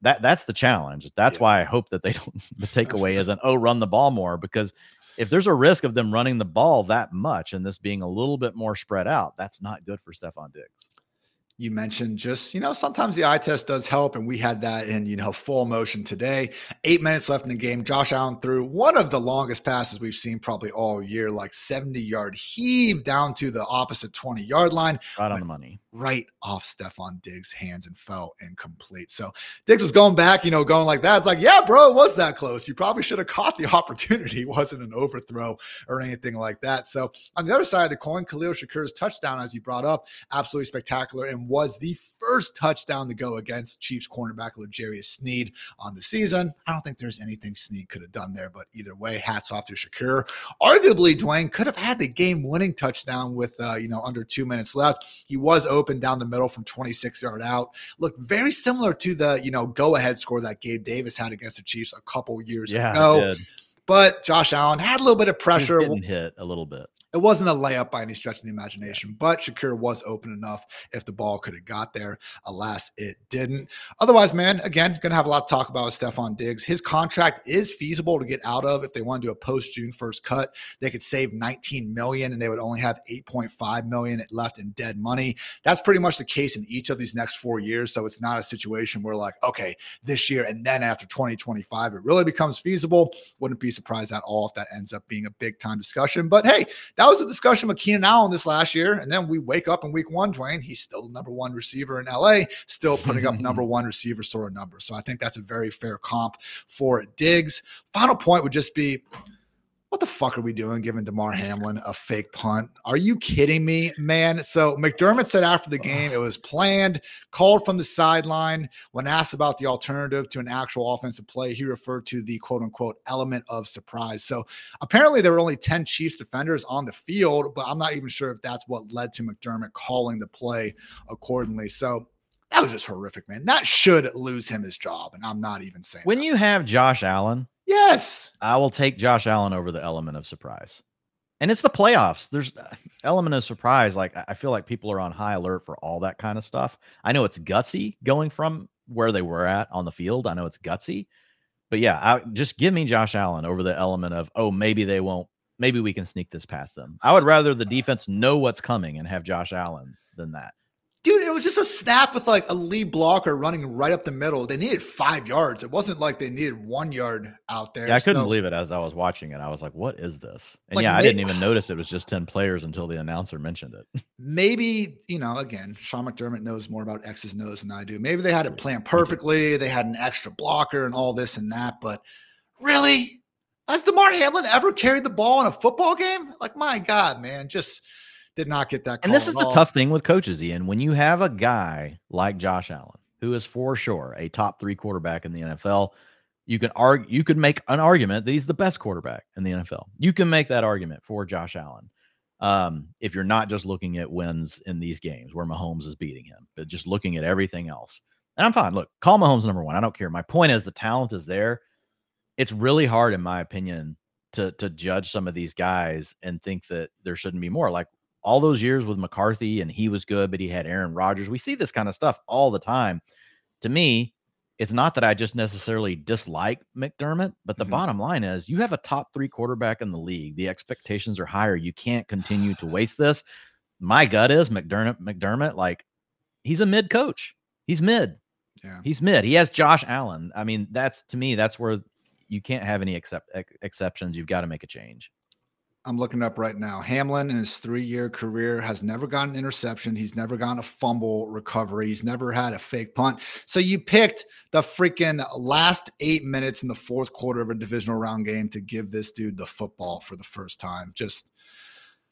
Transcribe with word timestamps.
that 0.02 0.22
that's 0.22 0.44
the 0.44 0.52
challenge. 0.52 1.10
That's 1.16 1.38
yeah. 1.38 1.42
why 1.42 1.60
I 1.60 1.64
hope 1.64 1.88
that 1.90 2.02
they 2.02 2.12
don't. 2.12 2.42
The 2.58 2.66
takeaway 2.66 3.14
isn't 3.14 3.40
oh 3.42 3.54
run 3.54 3.80
the 3.80 3.86
ball 3.86 4.10
more 4.10 4.36
because 4.36 4.72
if 5.16 5.30
there's 5.30 5.46
a 5.46 5.54
risk 5.54 5.84
of 5.84 5.94
them 5.94 6.12
running 6.12 6.38
the 6.38 6.44
ball 6.44 6.84
that 6.84 7.12
much 7.12 7.52
and 7.52 7.64
this 7.64 7.78
being 7.78 8.02
a 8.02 8.08
little 8.08 8.38
bit 8.38 8.54
more 8.54 8.74
spread 8.74 9.06
out, 9.06 9.36
that's 9.36 9.60
not 9.60 9.84
good 9.84 10.00
for 10.00 10.12
Stefon 10.12 10.52
Diggs 10.52 10.88
you 11.58 11.70
mentioned 11.70 12.18
just 12.18 12.54
you 12.54 12.60
know 12.60 12.72
sometimes 12.72 13.14
the 13.14 13.24
eye 13.24 13.38
test 13.38 13.66
does 13.66 13.86
help 13.86 14.16
and 14.16 14.26
we 14.26 14.38
had 14.38 14.60
that 14.60 14.88
in 14.88 15.04
you 15.04 15.16
know 15.16 15.30
full 15.30 15.64
motion 15.66 16.02
today 16.02 16.50
eight 16.84 17.02
minutes 17.02 17.28
left 17.28 17.44
in 17.44 17.50
the 17.50 17.56
game 17.56 17.84
josh 17.84 18.12
allen 18.12 18.38
threw 18.40 18.64
one 18.64 18.96
of 18.96 19.10
the 19.10 19.20
longest 19.20 19.64
passes 19.64 20.00
we've 20.00 20.14
seen 20.14 20.38
probably 20.38 20.70
all 20.70 21.02
year 21.02 21.30
like 21.30 21.52
70 21.52 22.00
yard 22.00 22.34
heave 22.34 23.04
down 23.04 23.34
to 23.34 23.50
the 23.50 23.64
opposite 23.66 24.12
20 24.12 24.42
yard 24.42 24.72
line 24.72 24.98
right 25.18 25.30
on 25.30 25.40
the 25.40 25.44
money 25.44 25.78
right 25.92 26.26
off 26.42 26.64
stefon 26.64 27.20
diggs 27.22 27.52
hands 27.52 27.86
and 27.86 27.96
fell 27.96 28.34
incomplete. 28.40 29.10
So 29.10 29.30
diggs 29.66 29.82
was 29.82 29.92
going 29.92 30.14
back 30.14 30.44
you 30.44 30.50
know 30.50 30.64
going 30.64 30.86
like 30.86 31.02
that. 31.02 31.18
It's 31.18 31.26
like 31.26 31.40
yeah 31.40 31.60
bro 31.66 31.90
it 31.90 31.94
was 31.94 32.16
that 32.16 32.36
close. 32.36 32.66
You 32.66 32.74
probably 32.74 33.02
should 33.02 33.18
have 33.18 33.28
caught 33.28 33.58
the 33.58 33.66
opportunity. 33.72 34.42
It 34.42 34.48
wasn't 34.48 34.82
an 34.82 34.92
overthrow 34.94 35.56
or 35.88 36.00
anything 36.00 36.34
like 36.34 36.60
that. 36.62 36.86
So 36.86 37.12
on 37.36 37.46
the 37.46 37.54
other 37.54 37.64
side 37.64 37.84
of 37.84 37.90
the 37.90 37.96
coin 37.96 38.24
khalil 38.24 38.52
Shakir's 38.52 38.92
touchdown 38.92 39.40
as 39.40 39.52
you 39.52 39.60
brought 39.60 39.84
up 39.84 40.06
absolutely 40.32 40.66
spectacular 40.66 41.26
and 41.26 41.48
was 41.48 41.78
the 41.78 41.96
first 42.26 42.56
touchdown 42.56 43.08
to 43.08 43.14
go 43.14 43.36
against 43.36 43.80
Chiefs 43.80 44.08
cornerback 44.08 44.56
L'Jarius 44.56 45.04
Sneed 45.04 45.52
on 45.78 45.94
the 45.94 46.02
season. 46.02 46.52
I 46.66 46.72
don't 46.72 46.82
think 46.82 46.98
there's 46.98 47.20
anything 47.20 47.54
Sneed 47.54 47.88
could 47.88 48.02
have 48.02 48.12
done 48.12 48.32
there, 48.32 48.50
but 48.50 48.66
either 48.72 48.94
way, 48.94 49.18
hats 49.18 49.50
off 49.50 49.66
to 49.66 49.74
Shakir. 49.74 50.28
Arguably, 50.62 51.14
Dwain 51.14 51.50
could 51.50 51.66
have 51.66 51.76
had 51.76 51.98
the 51.98 52.08
game-winning 52.08 52.74
touchdown 52.74 53.34
with 53.34 53.54
uh, 53.60 53.74
you 53.74 53.88
know 53.88 54.00
under 54.02 54.24
two 54.24 54.46
minutes 54.46 54.74
left. 54.74 55.24
He 55.26 55.36
was 55.36 55.66
open 55.66 56.00
down 56.00 56.18
the 56.18 56.26
middle 56.26 56.48
from 56.48 56.64
26 56.64 57.22
yard 57.22 57.42
out. 57.42 57.70
Looked 57.98 58.20
very 58.20 58.52
similar 58.52 58.94
to 58.94 59.14
the 59.14 59.40
you 59.42 59.50
know 59.50 59.66
go-ahead 59.66 60.18
score 60.18 60.40
that 60.42 60.60
Gabe 60.60 60.84
Davis 60.84 61.16
had 61.16 61.32
against 61.32 61.56
the 61.56 61.62
Chiefs 61.62 61.92
a 61.96 62.00
couple 62.02 62.40
years 62.42 62.72
yeah, 62.72 62.92
ago. 62.92 63.34
But 63.86 64.22
Josh 64.22 64.52
Allen 64.52 64.78
had 64.78 65.00
a 65.00 65.02
little 65.02 65.18
bit 65.18 65.28
of 65.28 65.38
pressure. 65.38 65.80
hit 66.02 66.34
a 66.38 66.44
little 66.44 66.66
bit. 66.66 66.86
It 67.12 67.18
wasn't 67.18 67.50
a 67.50 67.52
layup 67.52 67.90
by 67.90 68.02
any 68.02 68.14
stretch 68.14 68.38
of 68.38 68.44
the 68.44 68.50
imagination, 68.50 69.14
but 69.18 69.40
Shakir 69.40 69.76
was 69.76 70.02
open 70.06 70.32
enough 70.32 70.64
if 70.92 71.04
the 71.04 71.12
ball 71.12 71.38
could 71.38 71.54
have 71.54 71.64
got 71.64 71.92
there. 71.92 72.18
Alas, 72.46 72.90
it 72.96 73.16
didn't. 73.28 73.68
Otherwise, 74.00 74.32
man, 74.32 74.60
again, 74.60 74.98
going 75.02 75.10
to 75.10 75.16
have 75.16 75.26
a 75.26 75.28
lot 75.28 75.46
to 75.46 75.54
talk 75.54 75.68
about 75.68 75.86
with 75.86 75.98
Stefon 75.98 76.36
Diggs. 76.36 76.64
His 76.64 76.80
contract 76.80 77.46
is 77.46 77.72
feasible 77.72 78.18
to 78.18 78.24
get 78.24 78.40
out 78.44 78.64
of 78.64 78.84
if 78.84 78.92
they 78.92 79.02
want 79.02 79.22
to 79.22 79.28
do 79.28 79.32
a 79.32 79.36
post 79.36 79.74
June 79.74 79.92
1st 79.92 80.22
cut. 80.22 80.54
They 80.80 80.90
could 80.90 81.02
save 81.02 81.32
19 81.32 81.92
million 81.92 82.32
and 82.32 82.40
they 82.40 82.48
would 82.48 82.58
only 82.58 82.80
have 82.80 83.00
8.5 83.10 83.86
million 83.86 84.24
left 84.30 84.58
in 84.58 84.70
dead 84.70 84.98
money. 84.98 85.36
That's 85.64 85.80
pretty 85.80 86.00
much 86.00 86.18
the 86.18 86.24
case 86.24 86.56
in 86.56 86.64
each 86.68 86.88
of 86.90 86.98
these 86.98 87.14
next 87.14 87.36
four 87.36 87.58
years. 87.58 87.92
So 87.92 88.06
it's 88.06 88.20
not 88.20 88.38
a 88.38 88.42
situation 88.42 89.02
where 89.02 89.16
like, 89.16 89.34
okay, 89.42 89.76
this 90.02 90.30
year 90.30 90.44
and 90.44 90.64
then 90.64 90.82
after 90.82 91.06
2025, 91.06 91.94
it 91.94 92.04
really 92.04 92.24
becomes 92.24 92.58
feasible. 92.58 93.12
Wouldn't 93.38 93.60
be 93.60 93.70
surprised 93.70 94.12
at 94.12 94.22
all 94.24 94.48
if 94.48 94.54
that 94.54 94.68
ends 94.74 94.92
up 94.92 95.06
being 95.08 95.26
a 95.26 95.30
big 95.30 95.58
time 95.58 95.78
discussion. 95.78 96.28
But 96.28 96.46
hey, 96.46 96.64
that 97.02 97.08
was 97.08 97.20
a 97.20 97.26
discussion 97.26 97.68
with 97.68 97.78
Keenan 97.78 98.04
Allen 98.04 98.30
this 98.30 98.46
last 98.46 98.76
year. 98.76 98.94
And 98.94 99.10
then 99.10 99.26
we 99.26 99.40
wake 99.40 99.66
up 99.66 99.82
in 99.82 99.90
week 99.90 100.08
one, 100.08 100.32
Dwain, 100.32 100.62
he's 100.62 100.78
still 100.78 101.02
the 101.02 101.12
number 101.12 101.32
one 101.32 101.52
receiver 101.52 101.98
in 101.98 102.06
LA, 102.06 102.42
still 102.68 102.96
putting 102.96 103.26
up 103.26 103.34
number 103.40 103.64
one 103.64 103.84
receiver 103.84 104.22
sort 104.22 104.46
of 104.46 104.54
numbers. 104.54 104.84
So 104.84 104.94
I 104.94 105.00
think 105.00 105.18
that's 105.18 105.36
a 105.36 105.40
very 105.40 105.68
fair 105.68 105.98
comp 105.98 106.36
for 106.68 107.04
Diggs. 107.16 107.64
Final 107.92 108.14
point 108.14 108.44
would 108.44 108.52
just 108.52 108.72
be 108.76 109.02
what 109.92 110.00
the 110.00 110.06
fuck 110.06 110.38
are 110.38 110.40
we 110.40 110.54
doing 110.54 110.80
giving 110.80 111.04
Damar 111.04 111.32
Hamlin 111.32 111.78
a 111.84 111.92
fake 111.92 112.32
punt? 112.32 112.70
Are 112.86 112.96
you 112.96 113.14
kidding 113.14 113.62
me, 113.62 113.92
man? 113.98 114.42
So 114.42 114.74
McDermott 114.76 115.26
said 115.26 115.44
after 115.44 115.68
the 115.68 115.78
game 115.78 116.12
it 116.12 116.16
was 116.16 116.38
planned, 116.38 117.02
called 117.30 117.66
from 117.66 117.76
the 117.76 117.84
sideline. 117.84 118.70
When 118.92 119.06
asked 119.06 119.34
about 119.34 119.58
the 119.58 119.66
alternative 119.66 120.30
to 120.30 120.40
an 120.40 120.48
actual 120.48 120.94
offensive 120.94 121.26
play, 121.26 121.52
he 121.52 121.64
referred 121.64 122.06
to 122.06 122.22
the 122.22 122.38
quote 122.38 122.62
unquote 122.62 122.96
element 123.06 123.44
of 123.50 123.68
surprise. 123.68 124.24
So 124.24 124.46
apparently 124.80 125.20
there 125.20 125.32
were 125.32 125.40
only 125.40 125.58
10 125.58 125.84
Chiefs 125.84 126.16
defenders 126.16 126.64
on 126.64 126.86
the 126.86 126.92
field, 126.92 127.54
but 127.54 127.66
I'm 127.68 127.76
not 127.76 127.92
even 127.92 128.08
sure 128.08 128.30
if 128.30 128.40
that's 128.40 128.66
what 128.68 128.94
led 128.94 129.12
to 129.12 129.22
McDermott 129.22 129.74
calling 129.74 130.18
the 130.18 130.26
play 130.26 130.74
accordingly. 131.10 131.68
So 131.68 132.08
that 132.50 132.62
was 132.62 132.72
just 132.72 132.86
horrific, 132.86 133.28
man. 133.28 133.44
That 133.44 133.66
should 133.66 134.08
lose 134.14 134.48
him 134.48 134.62
his 134.62 134.78
job. 134.78 135.12
And 135.12 135.22
I'm 135.22 135.42
not 135.42 135.62
even 135.62 135.82
saying 135.82 136.04
when 136.04 136.20
that. 136.20 136.24
you 136.24 136.34
have 136.36 136.64
Josh 136.64 137.02
Allen 137.02 137.46
Yes. 137.72 138.30
I 138.42 138.56
will 138.58 138.70
take 138.70 138.98
Josh 138.98 139.26
Allen 139.26 139.54
over 139.54 139.72
the 139.72 139.82
element 139.82 140.16
of 140.18 140.26
surprise. 140.26 140.82
And 141.40 141.50
it's 141.50 141.62
the 141.62 141.70
playoffs. 141.70 142.28
There's 142.28 142.54
uh, 142.56 142.74
element 143.02 143.34
of 143.34 143.42
surprise. 143.42 143.96
Like 143.96 144.12
I 144.28 144.34
feel 144.34 144.50
like 144.50 144.66
people 144.66 144.92
are 144.92 145.00
on 145.00 145.10
high 145.10 145.32
alert 145.32 145.64
for 145.64 145.76
all 145.78 145.98
that 146.00 146.18
kind 146.18 146.36
of 146.36 146.44
stuff. 146.44 146.78
I 147.02 147.12
know 147.12 147.24
it's 147.24 147.38
gutsy 147.38 147.96
going 148.04 148.30
from 148.30 148.68
where 148.88 149.10
they 149.10 149.22
were 149.22 149.46
at 149.46 149.68
on 149.72 149.84
the 149.86 149.90
field. 149.90 150.26
I 150.26 150.34
know 150.34 150.46
it's 150.46 150.58
gutsy. 150.58 151.06
But 151.70 151.78
yeah, 151.78 151.98
I, 152.00 152.20
just 152.34 152.58
give 152.58 152.74
me 152.74 152.84
Josh 152.84 153.14
Allen 153.14 153.46
over 153.46 153.62
the 153.62 153.76
element 153.76 154.12
of, 154.12 154.30
oh, 154.36 154.50
maybe 154.50 154.84
they 154.84 155.00
won't, 155.00 155.26
maybe 155.58 155.80
we 155.80 155.94
can 155.94 156.04
sneak 156.04 156.30
this 156.30 156.44
past 156.44 156.76
them. 156.76 156.98
I 157.02 157.14
would 157.14 157.24
rather 157.24 157.54
the 157.54 157.64
defense 157.64 158.06
know 158.06 158.36
what's 158.36 158.60
coming 158.60 158.98
and 158.98 159.08
have 159.08 159.22
Josh 159.22 159.54
Allen 159.54 159.96
than 160.16 160.32
that. 160.32 160.52
Dude, 161.22 161.30
it 161.30 161.34
was 161.34 161.44
just 161.44 161.58
a 161.58 161.64
snap 161.64 162.14
with 162.14 162.26
like 162.26 162.50
a 162.50 162.52
lead 162.52 162.90
blocker 162.90 163.36
running 163.36 163.76
right 163.76 163.92
up 163.92 164.02
the 164.02 164.10
middle. 164.10 164.44
They 164.44 164.56
needed 164.56 164.82
five 164.82 165.28
yards. 165.28 165.62
It 165.62 165.70
wasn't 165.70 166.00
like 166.00 166.18
they 166.18 166.28
needed 166.28 166.66
one 166.66 166.90
yard 166.90 167.32
out 167.48 167.74
there. 167.74 167.86
Yeah, 167.86 167.94
I 167.94 168.00
couldn't 168.00 168.24
believe 168.24 168.44
it 168.44 168.52
as 168.52 168.72
I 168.72 168.78
was 168.78 168.92
watching 168.92 169.30
it. 169.30 169.36
I 169.36 169.48
was 169.48 169.62
like, 169.62 169.72
what 169.72 170.00
is 170.00 170.18
this? 170.18 170.58
And 170.68 170.78
like, 170.78 170.82
yeah, 170.82 170.96
I 170.96 171.00
didn't 171.00 171.20
even 171.20 171.38
notice 171.38 171.70
it 171.70 171.76
was 171.76 171.86
just 171.86 172.08
10 172.08 172.26
players 172.26 172.64
until 172.64 172.88
the 172.88 172.98
announcer 172.98 173.38
mentioned 173.38 173.74
it. 173.74 174.02
Maybe, 174.18 174.98
you 175.06 175.20
know, 175.20 175.38
again, 175.38 175.76
Sean 175.78 176.06
McDermott 176.06 176.42
knows 176.42 176.68
more 176.68 176.82
about 176.82 177.06
X's 177.06 177.36
nose 177.36 177.60
than 177.60 177.70
I 177.70 177.84
do. 177.84 178.00
Maybe 178.00 178.20
they 178.20 178.32
had 178.32 178.46
it 178.46 178.56
planned 178.56 178.84
perfectly. 178.84 179.56
They 179.56 179.68
had 179.68 179.86
an 179.86 179.94
extra 179.94 180.32
blocker 180.32 180.86
and 180.86 180.94
all 180.94 181.12
this 181.12 181.36
and 181.36 181.52
that. 181.52 181.74
But 181.80 182.02
really? 182.60 183.22
Has 183.68 183.84
Damar 183.84 184.10
Hamlin 184.10 184.44
ever 184.46 184.72
carried 184.72 185.04
the 185.04 185.10
ball 185.10 185.40
in 185.42 185.46
a 185.46 185.52
football 185.52 185.94
game? 185.94 186.34
Like, 186.40 186.56
my 186.56 186.80
God, 186.80 187.22
man, 187.22 187.46
just– 187.46 187.80
did 188.36 188.48
not 188.48 188.68
get 188.68 188.84
that. 188.84 189.00
and 189.04 189.12
this 189.12 189.28
is 189.28 189.34
the 189.34 189.40
all. 189.40 189.52
tough 189.52 189.72
thing 189.72 189.90
with 189.90 190.04
coaches, 190.04 190.42
Ian. 190.42 190.66
When 190.66 190.78
you 190.78 190.92
have 190.92 191.20
a 191.20 191.28
guy 191.28 191.98
like 192.10 192.38
Josh 192.38 192.70
Allen, 192.70 192.98
who 193.20 193.34
is 193.34 193.44
for 193.44 193.76
sure 193.76 194.14
a 194.18 194.28
top 194.28 194.58
three 194.58 194.74
quarterback 194.74 195.24
in 195.24 195.32
the 195.32 195.42
NFL, 195.42 195.90
you 196.46 196.58
can 196.58 196.70
argue, 196.74 197.06
you 197.08 197.24
could 197.24 197.36
make 197.36 197.60
an 197.68 197.80
argument 197.80 198.24
that 198.24 198.32
he's 198.32 198.46
the 198.46 198.54
best 198.54 198.80
quarterback 198.80 199.24
in 199.36 199.42
the 199.42 199.52
NFL. 199.52 199.84
You 199.98 200.12
can 200.12 200.28
make 200.28 200.48
that 200.48 200.64
argument 200.64 201.04
for 201.04 201.24
Josh 201.24 201.56
Allen. 201.56 201.90
Um, 202.40 202.88
if 202.98 203.14
you're 203.14 203.22
not 203.22 203.48
just 203.48 203.64
looking 203.64 203.98
at 203.98 204.10
wins 204.10 204.60
in 204.66 204.80
these 204.80 204.98
games 204.98 205.32
where 205.32 205.46
Mahomes 205.46 205.86
is 205.86 205.94
beating 205.94 206.24
him, 206.24 206.48
but 206.56 206.66
just 206.66 206.88
looking 206.88 207.16
at 207.16 207.22
everything 207.22 207.68
else. 207.68 208.02
And 208.36 208.44
I'm 208.44 208.52
fine. 208.52 208.74
Look, 208.74 208.88
call 209.00 209.18
Mahomes 209.18 209.44
number 209.44 209.62
one. 209.62 209.76
I 209.76 209.80
don't 209.80 209.96
care. 209.96 210.10
My 210.10 210.22
point 210.22 210.50
is 210.50 210.64
the 210.64 210.72
talent 210.72 211.12
is 211.12 211.24
there. 211.26 211.60
It's 212.36 212.50
really 212.50 212.86
hard, 212.86 213.14
in 213.14 213.20
my 213.20 213.40
opinion, 213.40 213.96
to 214.32 214.50
to 214.52 214.70
judge 214.70 215.10
some 215.10 215.28
of 215.28 215.34
these 215.34 215.54
guys 215.54 216.16
and 216.22 216.42
think 216.42 216.66
that 216.68 216.90
there 217.04 217.14
shouldn't 217.14 217.42
be 217.42 217.50
more. 217.50 217.70
Like 217.70 217.86
all 218.22 218.40
those 218.40 218.62
years 218.62 218.84
with 218.84 218.98
McCarthy 218.98 219.60
and 219.60 219.70
he 219.70 219.88
was 219.88 220.04
good, 220.04 220.30
but 220.30 220.40
he 220.40 220.48
had 220.48 220.66
Aaron 220.66 220.94
Rodgers. 220.94 221.28
We 221.28 221.38
see 221.38 221.54
this 221.54 221.72
kind 221.72 221.88
of 221.88 221.94
stuff 221.94 222.18
all 222.26 222.50
the 222.50 222.58
time. 222.58 223.00
To 223.62 223.68
me, 223.68 224.14
it's 224.58 224.72
not 224.72 224.94
that 224.94 225.04
I 225.04 225.14
just 225.14 225.34
necessarily 225.34 225.96
dislike 225.96 226.60
McDermott, 226.76 227.32
but 227.44 227.56
the 227.56 227.64
mm-hmm. 227.64 227.70
bottom 227.70 227.98
line 227.98 228.22
is 228.22 228.48
you 228.48 228.58
have 228.58 228.72
a 228.72 228.78
top 228.78 229.12
three 229.12 229.28
quarterback 229.28 229.82
in 229.82 229.90
the 229.90 229.98
league. 229.98 230.36
The 230.36 230.48
expectations 230.48 231.18
are 231.18 231.26
higher. 231.26 231.56
You 231.56 231.72
can't 231.72 232.06
continue 232.06 232.54
to 232.56 232.66
waste 232.66 232.98
this. 232.98 233.24
My 233.80 234.06
gut 234.06 234.30
is 234.30 234.50
McDermott, 234.50 235.00
McDermott, 235.00 235.56
like 235.56 235.84
he's 236.44 236.60
a 236.60 236.66
mid 236.66 236.90
coach. 236.90 237.34
He's 237.66 237.82
mid. 237.82 238.16
Yeah. 238.62 238.80
He's 238.84 239.02
mid. 239.02 239.24
He 239.24 239.34
has 239.34 239.48
Josh 239.48 239.84
Allen. 239.86 240.30
I 240.36 240.44
mean, 240.44 240.68
that's 240.70 241.02
to 241.04 241.16
me, 241.16 241.34
that's 241.34 241.58
where 241.58 241.80
you 242.28 242.40
can't 242.40 242.64
have 242.64 242.82
any 242.82 242.94
except 242.94 243.30
ex- 243.34 243.52
exceptions. 243.62 244.16
You've 244.16 244.26
got 244.26 244.42
to 244.42 244.46
make 244.46 244.62
a 244.62 244.68
change. 244.68 245.10
I'm 245.84 245.98
looking 245.98 246.22
up 246.22 246.38
right 246.38 246.56
now. 246.56 246.80
Hamlin 246.80 247.28
in 247.30 247.36
his 247.36 247.58
three 247.58 247.82
year 247.82 248.08
career 248.08 248.60
has 248.60 248.84
never 248.84 249.08
gotten 249.08 249.30
an 249.30 249.36
interception. 249.36 249.96
He's 249.96 250.14
never 250.14 250.36
gotten 250.36 250.60
a 250.60 250.62
fumble 250.62 251.28
recovery. 251.28 251.88
He's 251.88 252.04
never 252.04 252.30
had 252.30 252.52
a 252.52 252.58
fake 252.58 252.94
punt. 252.94 253.18
So 253.46 253.58
you 253.58 253.80
picked 253.80 254.24
the 254.52 254.62
freaking 254.62 255.24
last 255.36 255.90
eight 255.98 256.22
minutes 256.22 256.62
in 256.62 256.68
the 256.68 256.74
fourth 256.74 257.12
quarter 257.12 257.40
of 257.40 257.50
a 257.50 257.54
divisional 257.54 257.98
round 257.98 258.26
game 258.26 258.48
to 258.50 258.60
give 258.60 258.92
this 258.92 259.10
dude 259.10 259.36
the 259.36 259.46
football 259.46 260.00
for 260.00 260.14
the 260.14 260.24
first 260.24 260.60
time. 260.60 260.92
Just, 260.94 261.28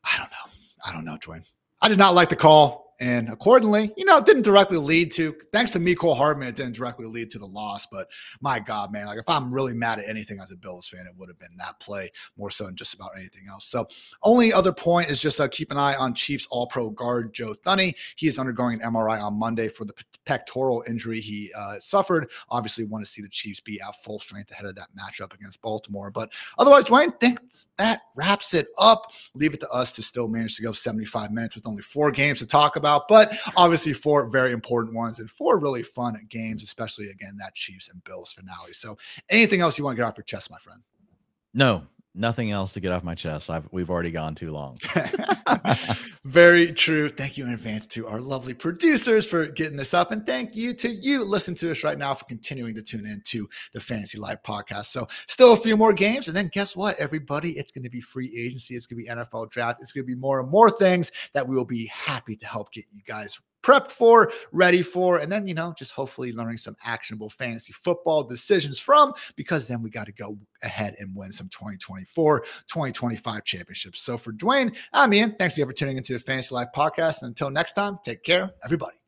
I 0.03 0.17
don't 0.19 0.31
know. 0.31 0.53
I 0.85 0.93
don't 0.93 1.05
know, 1.05 1.19
Dwain. 1.21 1.45
I 1.81 1.89
did 1.89 1.99
not 1.99 2.15
like 2.15 2.29
the 2.29 2.37
call. 2.37 2.90
And 3.01 3.31
accordingly, 3.31 3.93
you 3.97 4.05
know, 4.05 4.19
it 4.19 4.27
didn't 4.27 4.43
directly 4.43 4.77
lead 4.77 5.11
to, 5.13 5.35
thanks 5.53 5.71
to 5.71 5.81
Mecole 5.81 6.15
Hardman, 6.15 6.49
it 6.49 6.57
didn't 6.57 6.75
directly 6.75 7.07
lead 7.07 7.31
to 7.31 7.39
the 7.39 7.47
loss. 7.47 7.87
But 7.87 8.09
my 8.43 8.61
God, 8.61 8.93
man, 8.93 9.07
like 9.07 9.19
if 9.19 9.27
I'm 9.27 9.53
really 9.53 9.73
mad 9.73 9.99
at 10.01 10.07
anything 10.07 10.39
as 10.39 10.53
a 10.53 10.57
Bills 10.57 10.87
fan, 10.87 11.07
it 11.07 11.15
would 11.17 11.31
have 11.31 11.39
been 11.39 11.57
that 11.57 11.81
play 11.81 12.11
more 12.37 12.51
so 12.51 12.67
than 12.67 12.77
just 12.77 12.93
about 12.93 13.13
anything 13.17 13.45
else. 13.49 13.65
So, 13.65 13.89
only 14.23 14.53
other 14.53 14.73
point 14.73 15.09
is 15.09 15.19
just 15.19 15.41
uh, 15.41 15.49
keep 15.49 15.73
an 15.73 15.79
eye 15.79 15.95
on 15.95 16.15
Chiefs 16.15 16.47
All 16.51 16.67
Pro 16.67 16.91
guard 16.91 17.33
Joe 17.33 17.55
Thuney. 17.65 17.95
He 18.17 18.29
is 18.29 18.39
undergoing 18.39 18.83
an 18.83 18.93
MRI 18.93 19.23
on 19.23 19.39
Monday 19.39 19.69
for 19.69 19.87
the 19.87 19.95
pectoral 20.27 20.85
injury 20.87 21.21
he 21.21 21.51
uh, 21.57 21.79
suffered. 21.79 22.31
Obviously, 22.51 22.85
want 22.85 23.03
to 23.03 23.11
see 23.11 23.23
the 23.23 23.29
Chiefs 23.31 23.61
be 23.61 23.81
at 23.81 23.97
full 24.05 24.19
strength 24.19 24.51
ahead 24.51 24.67
of 24.67 24.75
that 24.75 24.89
matchup 24.95 25.33
against 25.33 25.63
Baltimore. 25.63 26.11
But 26.11 26.31
otherwise, 26.59 26.85
Dwain, 26.85 27.19
thinks 27.19 27.69
that 27.79 28.03
wraps 28.15 28.53
it 28.53 28.69
up. 28.79 29.13
Leave 29.35 29.55
it 29.55 29.61
to 29.61 29.71
us 29.71 29.95
to 29.95 30.03
still 30.03 30.29
manage 30.29 30.57
to 30.57 30.63
go 30.63 30.73
75 30.73 31.33
minutes 31.33 31.55
with 31.55 31.67
only 31.67 31.83
four 31.83 32.11
games 32.11 32.41
to 32.41 32.47
talk 32.47 32.77
about 32.77 32.90
about, 32.91 33.09
but 33.09 33.39
obviously 33.57 33.93
four 33.93 34.29
very 34.29 34.53
important 34.53 34.95
ones 34.95 35.21
and 35.21 35.31
four 35.31 35.59
really 35.59 35.83
fun 35.83 36.19
games, 36.29 36.63
especially 36.63 37.11
again 37.11 37.37
that 37.39 37.55
Chiefs 37.55 37.89
and 37.89 38.03
Bills 38.05 38.33
finale. 38.33 38.73
So, 38.73 38.97
anything 39.29 39.61
else 39.61 39.79
you 39.79 39.85
want 39.85 39.97
to 39.97 40.03
get 40.03 40.09
off 40.09 40.17
your 40.17 40.25
chest, 40.25 40.51
my 40.51 40.59
friend? 40.59 40.81
No, 41.55 41.87
nothing 42.15 42.51
else 42.51 42.73
to 42.75 42.81
get 42.81 42.93
off 42.93 43.03
my 43.03 43.15
chest. 43.15 43.51
I've 43.51 43.69
we've 43.73 43.91
already 43.91 44.11
gone 44.11 44.35
too 44.35 44.51
long. 44.51 44.77
Very 46.25 46.73
true. 46.73 47.09
Thank 47.09 47.39
you 47.39 47.45
in 47.45 47.53
advance 47.53 47.87
to 47.89 48.07
our 48.07 48.21
lovely 48.21 48.55
producers 48.55 49.27
for 49.27 49.47
getting 49.47 49.77
this 49.77 49.95
up, 49.95 50.11
and 50.11 50.27
thank 50.27 50.55
you 50.55 50.75
to 50.75 50.89
you 50.89 51.25
listen 51.25 51.55
to 51.57 51.71
us 51.71 51.85
right 51.85 51.99
now 51.99 52.15
for 52.15 52.25
continuing 52.25 52.75
to 52.75 52.83
tune 52.83 53.07
in 53.07 53.23
to 53.27 53.49
the 53.73 53.81
Fantasy 53.81 54.19
Life 54.19 54.39
podcast. 54.45 54.87
So, 54.87 55.07
still 55.29 55.55
a 55.55 55.57
few 55.57 55.77
more 55.77 55.93
games, 55.93 56.29
and 56.29 56.37
then 56.37 56.49
guess 56.53 56.77
what, 56.77 56.99
everybody? 56.99 57.53
It's 57.53 57.71
going 57.71 57.85
to 57.85 57.91
be 57.91 58.01
free 58.01 58.33
agency. 58.37 58.75
It's 58.75 58.87
going 58.87 59.05
to 59.05 59.05
be 59.05 59.11
NFL 59.11 59.51
draft. 59.51 59.81
It's 59.81 59.93
going 59.93 60.05
to 60.05 60.15
be 60.15 60.21
more 60.21 60.41
and 60.41 60.51
more 60.51 60.71
things 60.71 61.13
that 61.35 61.47
we 61.47 61.57
will 61.57 61.65
be 61.65 61.87
happy 61.87 62.37
to 62.37 62.47
help 62.47 62.73
get 62.73 62.85
you 62.93 63.03
guys 63.07 63.41
prepped 63.63 63.91
for, 63.91 64.33
ready 64.53 64.83
for, 64.83 65.19
and 65.19 65.31
then, 65.31 65.47
you 65.47 65.55
know, 65.55 65.75
just 65.77 65.93
hopefully 65.93 66.33
learning 66.33 66.57
some 66.57 66.77
actionable 66.85 67.31
fantasy 67.31 67.73
football 67.73 68.23
decisions 68.23 68.79
from, 68.79 69.13
because 69.37 69.69
then 69.69 69.83
we 69.83 69.91
got 69.91 70.07
to 70.07 70.13
go 70.13 70.39
ahead 70.63 70.95
and 70.99 71.15
win 71.15 71.33
some 71.33 71.49
2024, 71.49 72.41
2025 72.41 73.45
championships. 73.45 74.03
So 74.03 74.17
for 74.17 74.33
Dwain, 74.33 74.75
I'm 74.93 75.13
Ian. 75.13 75.35
Thanks 75.39 75.57
again 75.57 75.67
for 75.67 75.73
tuning 75.73 75.97
into 75.97 76.13
the 76.13 76.21
Fantasy 76.21 76.55
Life 76.55 76.69
podcast. 76.75 77.23
And 77.23 77.29
until 77.29 77.51
next 77.51 77.73
time, 77.73 77.99
take 78.05 78.23
care, 78.23 78.51
everybody. 78.65 79.00